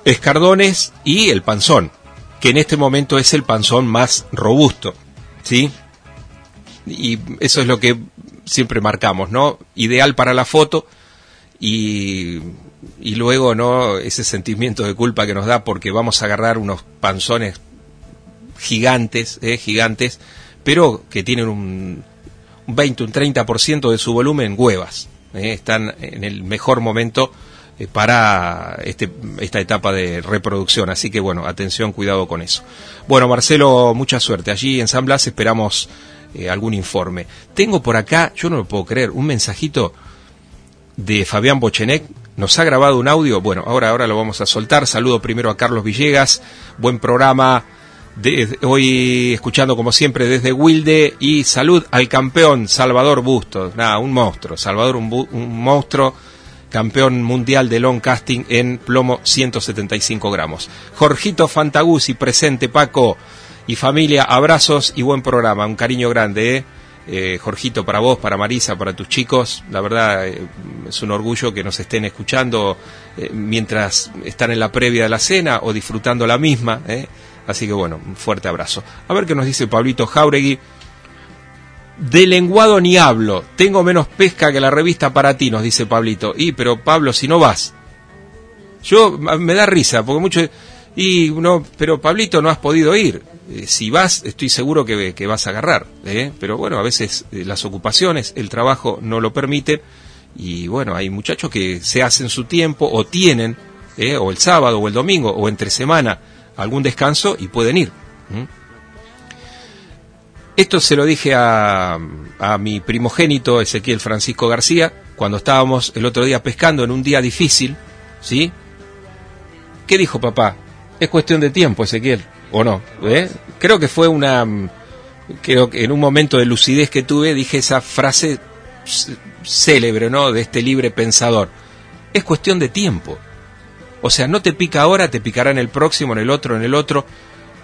escardones 0.05 0.93
y 1.03 1.29
el 1.29 1.41
panzón 1.41 1.91
que 2.45 2.51
en 2.51 2.57
este 2.57 2.77
momento 2.77 3.17
es 3.17 3.33
el 3.33 3.41
panzón 3.41 3.87
más 3.87 4.27
robusto, 4.31 4.93
¿sí? 5.41 5.71
Y 6.85 7.17
eso 7.39 7.61
es 7.61 7.65
lo 7.65 7.79
que 7.79 7.97
siempre 8.45 8.81
marcamos, 8.81 9.31
¿no? 9.31 9.57
Ideal 9.73 10.13
para 10.13 10.35
la 10.35 10.45
foto 10.45 10.85
y, 11.65 12.41
y 13.01 13.15
luego, 13.15 13.55
¿no? 13.55 13.97
Ese 13.97 14.23
sentimiento 14.23 14.83
de 14.83 14.93
culpa 14.93 15.25
que 15.25 15.33
nos 15.33 15.47
da 15.47 15.63
porque 15.63 15.89
vamos 15.89 16.21
a 16.21 16.25
agarrar 16.25 16.59
unos 16.59 16.83
panzones 16.99 17.59
gigantes, 18.59 19.39
¿eh? 19.41 19.57
Gigantes, 19.57 20.19
pero 20.63 21.03
que 21.09 21.23
tienen 21.23 21.47
un, 21.47 22.03
un 22.67 22.75
20, 22.75 23.03
un 23.05 23.11
30% 23.11 23.89
de 23.89 23.97
su 23.97 24.13
volumen 24.13 24.53
huevas. 24.55 25.09
¿eh? 25.33 25.53
están 25.53 25.95
en 26.01 26.23
el 26.23 26.43
mejor 26.43 26.81
momento 26.81 27.31
eh, 27.79 27.87
para 27.91 28.77
este, 28.83 29.09
esta 29.39 29.59
etapa 29.59 29.91
de 29.91 30.21
reproducción. 30.21 30.91
Así 30.91 31.09
que 31.09 31.19
bueno, 31.19 31.47
atención, 31.47 31.93
cuidado 31.93 32.27
con 32.27 32.43
eso. 32.43 32.63
Bueno, 33.07 33.27
Marcelo, 33.27 33.95
mucha 33.95 34.19
suerte. 34.19 34.51
Allí 34.51 34.79
en 34.79 34.87
San 34.87 35.05
Blas 35.05 35.25
esperamos 35.25 35.89
eh, 36.35 36.47
algún 36.47 36.75
informe. 36.75 37.25
Tengo 37.55 37.81
por 37.81 37.95
acá, 37.95 38.33
yo 38.35 38.51
no 38.51 38.57
lo 38.57 38.65
puedo 38.65 38.85
creer, 38.85 39.09
un 39.09 39.25
mensajito 39.25 39.93
de 40.97 41.25
Fabián 41.25 41.59
Bochenek. 41.59 42.03
Nos 42.37 42.59
ha 42.59 42.63
grabado 42.63 42.99
un 42.99 43.07
audio. 43.07 43.41
Bueno, 43.41 43.63
ahora, 43.65 43.89
ahora 43.89 44.07
lo 44.07 44.17
vamos 44.17 44.41
a 44.41 44.45
soltar. 44.45 44.87
Saludo 44.87 45.21
primero 45.21 45.49
a 45.49 45.57
Carlos 45.57 45.83
Villegas. 45.83 46.41
Buen 46.77 46.99
programa 46.99 47.63
hoy 48.63 49.33
escuchando 49.33 49.75
como 49.75 49.91
siempre 49.91 50.27
desde 50.27 50.53
Wilde 50.53 51.15
y 51.19 51.43
salud 51.43 51.85
al 51.91 52.07
campeón 52.07 52.67
Salvador 52.67 53.21
Bustos, 53.21 53.75
nada, 53.75 53.97
un 53.97 54.13
monstruo, 54.13 54.55
Salvador 54.55 54.95
un, 54.95 55.11
un 55.31 55.61
monstruo, 55.61 56.15
campeón 56.69 57.23
mundial 57.23 57.67
de 57.67 57.79
long 57.79 57.99
casting 57.99 58.43
en 58.47 58.77
plomo 58.77 59.19
175 59.23 60.31
gramos. 60.31 60.69
Jorgito 60.95 61.47
Fantaguzzi 61.47 62.13
presente, 62.13 62.69
Paco 62.69 63.17
y 63.67 63.75
familia, 63.75 64.23
abrazos 64.23 64.93
y 64.95 65.01
buen 65.01 65.21
programa, 65.21 65.65
un 65.65 65.75
cariño 65.75 66.09
grande, 66.09 66.57
¿eh? 66.57 66.65
Eh, 67.07 67.37
Jorgito, 67.41 67.85
para 67.85 67.99
vos, 67.99 68.17
para 68.17 68.37
Marisa, 68.37 68.75
para 68.75 68.95
tus 68.95 69.07
chicos. 69.07 69.63
La 69.69 69.81
verdad 69.81 70.27
eh, 70.27 70.41
es 70.89 71.01
un 71.01 71.11
orgullo 71.11 71.53
que 71.53 71.63
nos 71.63 71.79
estén 71.79 72.05
escuchando 72.05 72.77
mientras 73.31 74.11
están 74.25 74.51
en 74.51 74.59
la 74.59 74.71
previa 74.71 75.03
de 75.03 75.09
la 75.09 75.19
cena 75.19 75.59
o 75.61 75.71
disfrutando 75.71 76.27
la 76.27 76.37
misma. 76.37 76.81
Así 77.47 77.67
que 77.67 77.73
bueno, 77.73 77.99
un 78.03 78.15
fuerte 78.15 78.47
abrazo. 78.47 78.83
A 79.07 79.13
ver 79.13 79.25
qué 79.25 79.35
nos 79.35 79.45
dice 79.45 79.67
Pablito 79.67 80.07
Jauregui. 80.07 80.59
De 81.97 82.27
lenguado 82.27 82.81
ni 82.81 82.97
hablo. 82.97 83.43
Tengo 83.55 83.83
menos 83.83 84.07
pesca 84.07 84.51
que 84.51 84.59
la 84.59 84.69
revista 84.69 85.13
para 85.13 85.37
ti, 85.37 85.49
nos 85.49 85.63
dice 85.63 85.85
Pablito. 85.85 86.33
Y, 86.35 86.51
pero 86.51 86.83
Pablo, 86.83 87.13
si 87.13 87.27
no 87.27 87.39
vas. 87.39 87.73
Yo, 88.83 89.17
me 89.17 89.53
da 89.53 89.65
risa, 89.65 90.03
porque 90.03 90.19
mucho... 90.19 90.41
Y 90.95 91.29
no, 91.31 91.65
pero 91.77 91.99
Pablito, 91.99 92.41
no 92.41 92.49
has 92.49 92.57
podido 92.57 92.95
ir. 92.95 93.21
Eh, 93.51 93.67
si 93.67 93.89
vas, 93.89 94.23
estoy 94.23 94.49
seguro 94.49 94.85
que, 94.85 95.13
que 95.13 95.27
vas 95.27 95.45
a 95.45 95.49
agarrar. 95.49 95.85
¿eh? 96.05 96.31
Pero 96.39 96.57
bueno, 96.57 96.79
a 96.79 96.83
veces 96.83 97.25
eh, 97.31 97.43
las 97.45 97.65
ocupaciones, 97.65 98.33
el 98.35 98.49
trabajo 98.49 98.99
no 99.01 99.19
lo 99.19 99.33
permiten. 99.33 99.81
Y 100.37 100.67
bueno, 100.67 100.95
hay 100.95 101.09
muchachos 101.09 101.49
que 101.49 101.81
se 101.81 102.01
hacen 102.01 102.29
su 102.29 102.45
tiempo 102.45 102.89
o 102.91 103.05
tienen, 103.05 103.55
o 104.19 104.31
el 104.31 104.37
sábado 104.37 104.79
o 104.79 104.87
el 104.89 104.93
domingo 104.93 105.31
o 105.31 105.47
entre 105.47 105.69
semana, 105.69 106.19
algún 106.57 106.83
descanso 106.83 107.37
y 107.39 107.47
pueden 107.47 107.77
ir. 107.77 107.91
Esto 110.57 110.81
se 110.81 110.97
lo 110.97 111.05
dije 111.05 111.33
a, 111.33 111.97
a, 112.39 112.57
mi 112.57 112.81
primogénito 112.81 113.61
Ezequiel 113.61 114.01
Francisco 114.01 114.49
García 114.49 114.91
cuando 115.15 115.37
estábamos 115.37 115.93
el 115.95 116.05
otro 116.05 116.25
día 116.25 116.43
pescando 116.43 116.83
en 116.83 116.91
un 116.91 117.01
día 117.01 117.21
difícil, 117.21 117.77
¿sí? 118.19 118.51
¿Qué 119.87 119.97
dijo 119.97 120.19
papá? 120.19 120.57
Es 120.99 121.09
cuestión 121.09 121.41
de 121.41 121.49
tiempo, 121.49 121.83
Ezequiel, 121.83 122.23
¿o 122.51 122.63
no? 122.63 122.81
¿Eh? 123.03 123.29
Creo 123.59 123.79
que 123.79 123.87
fue 123.87 124.07
una... 124.07 124.45
Creo 125.41 125.69
que 125.69 125.83
en 125.83 125.91
un 125.91 125.99
momento 125.99 126.37
de 126.37 126.45
lucidez 126.45 126.89
que 126.89 127.03
tuve 127.03 127.33
dije 127.33 127.57
esa 127.57 127.81
frase 127.81 128.39
célebre, 129.43 130.09
¿no? 130.09 130.31
De 130.31 130.41
este 130.41 130.61
libre 130.61 130.91
pensador. 130.91 131.49
Es 132.13 132.23
cuestión 132.23 132.59
de 132.59 132.69
tiempo. 132.69 133.17
O 134.01 134.09
sea, 134.09 134.27
no 134.27 134.41
te 134.41 134.53
pica 134.53 134.81
ahora, 134.81 135.09
te 135.09 135.19
picará 135.19 135.51
en 135.51 135.57
el 135.57 135.69
próximo, 135.69 136.13
en 136.13 136.19
el 136.19 136.29
otro, 136.29 136.55
en 136.55 136.63
el 136.63 136.75
otro. 136.75 137.05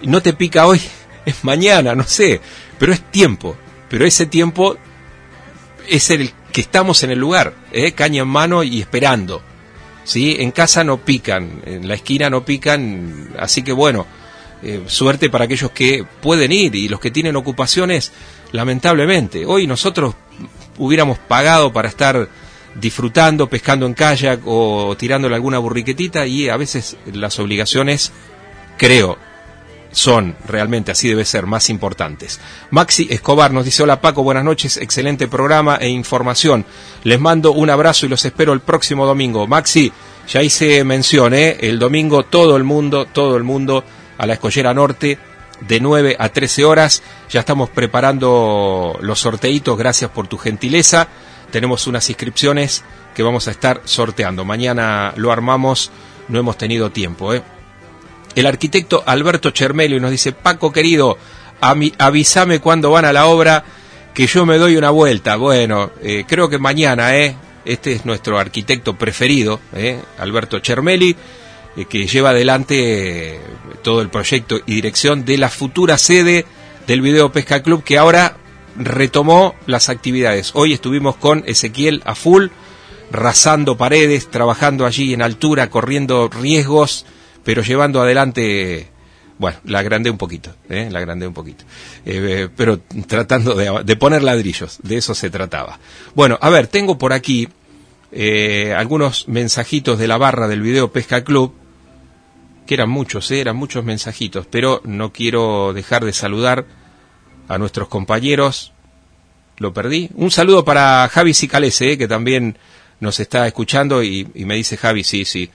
No 0.02 0.20
te 0.22 0.32
pica 0.32 0.66
hoy, 0.66 0.80
es 1.24 1.44
mañana, 1.44 1.94
no 1.94 2.04
sé. 2.04 2.40
Pero 2.78 2.92
es 2.92 3.00
tiempo. 3.10 3.56
Pero 3.88 4.04
ese 4.04 4.26
tiempo 4.26 4.76
es 5.88 6.10
el 6.10 6.32
que 6.52 6.60
estamos 6.60 7.02
en 7.02 7.10
el 7.10 7.18
lugar, 7.18 7.54
¿eh? 7.72 7.92
caña 7.92 8.22
en 8.22 8.28
mano 8.28 8.62
y 8.62 8.80
esperando. 8.80 9.42
¿Sí? 10.04 10.36
En 10.38 10.50
casa 10.50 10.84
no 10.84 10.98
pican, 10.98 11.62
en 11.64 11.88
la 11.88 11.94
esquina 11.94 12.30
no 12.30 12.44
pican, 12.44 13.30
así 13.38 13.62
que 13.62 13.72
bueno, 13.72 14.06
eh, 14.62 14.84
suerte 14.86 15.28
para 15.28 15.44
aquellos 15.44 15.70
que 15.72 16.04
pueden 16.20 16.52
ir 16.52 16.74
y 16.74 16.88
los 16.88 17.00
que 17.00 17.10
tienen 17.10 17.36
ocupaciones, 17.36 18.12
lamentablemente. 18.52 19.44
Hoy 19.44 19.66
nosotros 19.66 20.14
hubiéramos 20.78 21.18
pagado 21.18 21.72
para 21.72 21.88
estar 21.88 22.28
disfrutando, 22.74 23.48
pescando 23.48 23.86
en 23.86 23.94
kayak 23.94 24.40
o 24.46 24.96
tirándole 24.96 25.34
alguna 25.34 25.58
burriquetita 25.58 26.26
y 26.26 26.48
a 26.48 26.56
veces 26.56 26.96
las 27.12 27.38
obligaciones, 27.38 28.12
creo, 28.78 29.18
son 29.92 30.36
realmente, 30.46 30.90
así 30.92 31.08
debe 31.08 31.24
ser, 31.24 31.46
más 31.46 31.70
importantes. 31.70 32.40
Maxi 32.70 33.06
Escobar 33.10 33.52
nos 33.52 33.64
dice, 33.64 33.82
hola 33.82 34.00
Paco, 34.00 34.22
buenas 34.22 34.44
noches, 34.44 34.76
excelente 34.78 35.28
programa 35.28 35.76
e 35.76 35.88
información. 35.88 36.64
Les 37.04 37.20
mando 37.20 37.52
un 37.52 37.70
abrazo 37.70 38.06
y 38.06 38.08
los 38.08 38.24
espero 38.24 38.52
el 38.52 38.60
próximo 38.60 39.06
domingo. 39.06 39.46
Maxi, 39.46 39.92
ya 40.28 40.42
hice 40.42 40.82
mención, 40.84 41.34
¿eh? 41.34 41.58
el 41.60 41.78
domingo 41.78 42.24
todo 42.24 42.56
el 42.56 42.64
mundo, 42.64 43.06
todo 43.06 43.36
el 43.36 43.44
mundo 43.44 43.84
a 44.18 44.26
la 44.26 44.34
Escollera 44.34 44.74
Norte 44.74 45.18
de 45.60 45.80
9 45.80 46.16
a 46.18 46.28
13 46.28 46.64
horas. 46.64 47.02
Ya 47.30 47.40
estamos 47.40 47.70
preparando 47.70 48.98
los 49.00 49.20
sorteitos, 49.20 49.78
gracias 49.78 50.10
por 50.10 50.26
tu 50.26 50.38
gentileza 50.38 51.08
tenemos 51.52 51.86
unas 51.86 52.08
inscripciones 52.08 52.82
que 53.14 53.22
vamos 53.22 53.46
a 53.46 53.52
estar 53.52 53.82
sorteando. 53.84 54.44
Mañana 54.44 55.12
lo 55.16 55.30
armamos, 55.30 55.92
no 56.28 56.40
hemos 56.40 56.58
tenido 56.58 56.90
tiempo. 56.90 57.32
¿eh? 57.32 57.42
El 58.34 58.46
arquitecto 58.46 59.02
Alberto 59.06 59.50
Chermelio 59.50 60.00
nos 60.00 60.10
dice, 60.10 60.32
Paco 60.32 60.72
querido, 60.72 61.18
avísame 61.60 62.60
cuando 62.60 62.90
van 62.90 63.04
a 63.04 63.12
la 63.12 63.26
obra 63.26 63.64
que 64.14 64.26
yo 64.26 64.46
me 64.46 64.58
doy 64.58 64.76
una 64.76 64.90
vuelta. 64.90 65.36
Bueno, 65.36 65.90
eh, 66.02 66.24
creo 66.26 66.48
que 66.48 66.58
mañana, 66.58 67.16
¿eh? 67.16 67.36
este 67.64 67.92
es 67.92 68.04
nuestro 68.04 68.38
arquitecto 68.38 68.94
preferido, 68.94 69.60
¿eh? 69.74 70.00
Alberto 70.18 70.58
Chermeli, 70.58 71.16
eh, 71.76 71.84
que 71.84 72.06
lleva 72.06 72.30
adelante 72.30 73.40
todo 73.82 74.00
el 74.02 74.08
proyecto 74.08 74.60
y 74.66 74.74
dirección 74.74 75.24
de 75.24 75.38
la 75.38 75.48
futura 75.48 75.98
sede 75.98 76.44
del 76.86 77.00
Video 77.00 77.32
Pesca 77.32 77.62
Club, 77.62 77.84
que 77.84 77.98
ahora 77.98 78.36
retomó 78.76 79.54
las 79.66 79.88
actividades. 79.88 80.52
Hoy 80.54 80.72
estuvimos 80.72 81.16
con 81.16 81.44
Ezequiel 81.46 82.02
a 82.04 82.14
full, 82.14 82.48
rasando 83.10 83.76
paredes, 83.76 84.30
trabajando 84.30 84.86
allí 84.86 85.12
en 85.12 85.22
altura, 85.22 85.70
corriendo 85.70 86.28
riesgos, 86.28 87.06
pero 87.44 87.62
llevando 87.62 88.00
adelante, 88.00 88.88
bueno, 89.38 89.58
la 89.64 89.80
agrandé 89.80 90.10
un 90.10 90.18
poquito, 90.18 90.54
¿eh? 90.68 90.88
la 90.90 90.98
agrandé 90.98 91.26
un 91.26 91.34
poquito, 91.34 91.64
eh, 92.04 92.48
pero 92.56 92.80
tratando 93.06 93.54
de, 93.54 93.96
poner 93.96 94.22
ladrillos, 94.22 94.78
de 94.82 94.96
eso 94.96 95.14
se 95.14 95.30
trataba. 95.30 95.78
Bueno, 96.14 96.38
a 96.40 96.50
ver, 96.50 96.66
tengo 96.66 96.98
por 96.98 97.12
aquí 97.12 97.48
eh, 98.10 98.74
algunos 98.76 99.28
mensajitos 99.28 99.98
de 99.98 100.08
la 100.08 100.18
barra 100.18 100.48
del 100.48 100.60
video 100.60 100.92
Pesca 100.92 101.24
Club, 101.24 101.54
que 102.66 102.74
eran 102.74 102.90
muchos, 102.90 103.30
¿eh? 103.30 103.40
eran 103.40 103.56
muchos 103.56 103.84
mensajitos, 103.84 104.46
pero 104.46 104.80
no 104.84 105.12
quiero 105.12 105.72
dejar 105.72 106.04
de 106.04 106.12
saludar 106.12 106.66
a 107.48 107.58
nuestros 107.58 107.88
compañeros. 107.88 108.72
Lo 109.58 109.72
perdí. 109.72 110.10
Un 110.14 110.30
saludo 110.30 110.64
para 110.64 111.08
Javi 111.08 111.34
Sicalese, 111.34 111.92
eh, 111.92 111.98
que 111.98 112.08
también 112.08 112.56
nos 113.00 113.20
está 113.20 113.46
escuchando 113.46 114.02
y, 114.02 114.26
me 114.34 114.56
dice 114.56 114.76
Javi, 114.76 115.04
sí, 115.04 115.24
sí. 115.24 115.50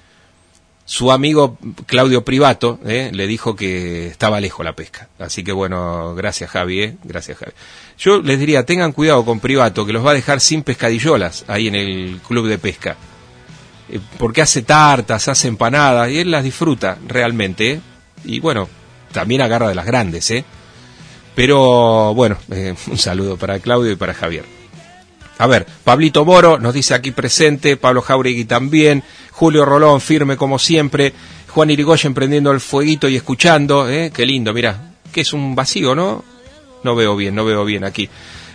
Su 0.89 1.11
amigo 1.11 1.57
Claudio 1.85 2.23
Privato 2.23 2.79
eh, 2.85 3.11
le 3.13 3.27
dijo 3.27 3.57
que 3.57 4.07
estaba 4.07 4.39
lejos 4.39 4.65
la 4.65 4.71
pesca. 4.71 5.09
Así 5.19 5.43
que 5.43 5.51
bueno, 5.51 6.15
gracias 6.15 6.49
Javi, 6.49 6.81
eh, 6.81 6.97
gracias 7.03 7.39
Javi. 7.39 7.51
Yo 7.99 8.21
les 8.21 8.39
diría, 8.39 8.65
tengan 8.65 8.93
cuidado 8.93 9.25
con 9.25 9.41
Privato, 9.41 9.85
que 9.85 9.91
los 9.91 10.05
va 10.05 10.11
a 10.11 10.13
dejar 10.13 10.39
sin 10.39 10.63
pescadillolas 10.63 11.43
ahí 11.49 11.67
en 11.67 11.75
el 11.75 12.21
club 12.25 12.47
de 12.47 12.57
pesca. 12.57 12.95
porque 14.17 14.41
hace 14.41 14.61
tartas, 14.61 15.27
hace 15.27 15.49
empanadas 15.49 16.09
y 16.09 16.19
él 16.19 16.31
las 16.31 16.45
disfruta 16.45 16.97
realmente. 17.05 17.81
Y 18.23 18.39
bueno, 18.39 18.69
también 19.11 19.41
agarra 19.41 19.67
de 19.67 19.75
las 19.75 19.85
grandes, 19.85 20.31
¿eh? 20.31 20.45
Pero 21.35 22.13
bueno, 22.13 22.37
eh, 22.49 22.75
un 22.87 22.97
saludo 22.97 23.35
para 23.35 23.59
Claudio 23.59 23.91
y 23.91 23.97
para 23.97 24.13
Javier. 24.13 24.45
A 25.37 25.47
ver, 25.47 25.65
Pablito 25.83 26.25
Moro 26.25 26.57
nos 26.57 26.73
dice 26.73 26.93
aquí 26.93 27.11
presente, 27.11 27.77
Pablo 27.77 28.01
Jauregui 28.01 28.45
también, 28.45 29.03
Julio 29.31 29.65
Rolón 29.65 30.01
firme 30.01 30.35
como 30.35 30.57
siempre, 30.57 31.13
Juan 31.49 31.69
Irigoyen 31.69 32.13
prendiendo 32.13 32.51
el 32.51 32.59
fueguito 32.59 33.07
y 33.07 33.15
escuchando, 33.15 33.89
¿eh? 33.89 34.11
qué 34.13 34.25
lindo, 34.25 34.53
mira, 34.53 34.93
que 35.11 35.21
es 35.21 35.33
un 35.33 35.55
vacío, 35.55 35.93
¿no? 35.93 36.23
No 36.83 36.95
veo 36.95 37.15
bien, 37.15 37.35
no 37.35 37.45
veo 37.45 37.65
bien 37.65 37.83
aquí. 37.83 38.09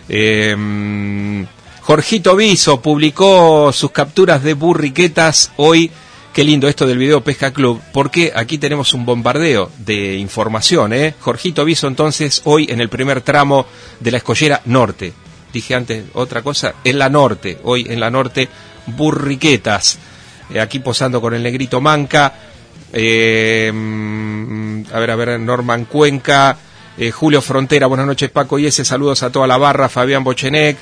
Eh, 0.09 1.45
Jorgito 1.81 2.35
Viso 2.35 2.81
publicó 2.81 3.71
sus 3.71 3.91
capturas 3.91 4.43
de 4.43 4.53
burriquetas 4.53 5.51
hoy 5.57 5.91
Qué 6.33 6.43
lindo 6.43 6.67
esto 6.67 6.87
del 6.87 6.97
video 6.97 7.23
Pesca 7.23 7.53
Club, 7.53 7.79
porque 7.91 8.31
aquí 8.35 8.57
tenemos 8.57 8.95
un 8.95 9.05
bombardeo 9.05 9.69
de 9.77 10.15
información, 10.15 10.91
¿eh? 10.91 11.13
Jorgito 11.19 11.61
aviso 11.61 11.85
entonces 11.85 12.41
hoy 12.45 12.65
en 12.71 12.81
el 12.81 12.89
primer 12.89 13.21
tramo 13.21 13.67
de 13.99 14.09
la 14.09 14.17
escollera 14.17 14.59
norte. 14.65 15.13
Dije 15.53 15.75
antes 15.75 16.05
otra 16.13 16.41
cosa, 16.41 16.73
en 16.83 16.97
la 16.97 17.09
norte, 17.09 17.59
hoy 17.63 17.85
en 17.87 17.99
la 17.99 18.09
norte, 18.09 18.49
burriquetas. 18.87 19.99
Eh, 20.51 20.59
aquí 20.59 20.79
posando 20.79 21.21
con 21.21 21.33
el 21.33 21.43
negrito 21.43 21.79
Manca. 21.79 22.33
Eh, 22.91 23.71
mm, 23.73 24.83
a 24.91 24.99
ver, 24.99 25.11
a 25.11 25.15
ver, 25.15 25.39
Norman 25.39 25.85
Cuenca. 25.85 26.57
Eh, 26.95 27.09
Julio 27.09 27.41
Frontera, 27.41 27.87
buenas 27.87 28.05
noches 28.05 28.29
Paco 28.29 28.59
y 28.59 28.69
saludos 28.69 29.23
a 29.23 29.31
toda 29.31 29.47
la 29.47 29.57
barra, 29.57 29.89
Fabián 29.89 30.23
Bochenec, 30.23 30.77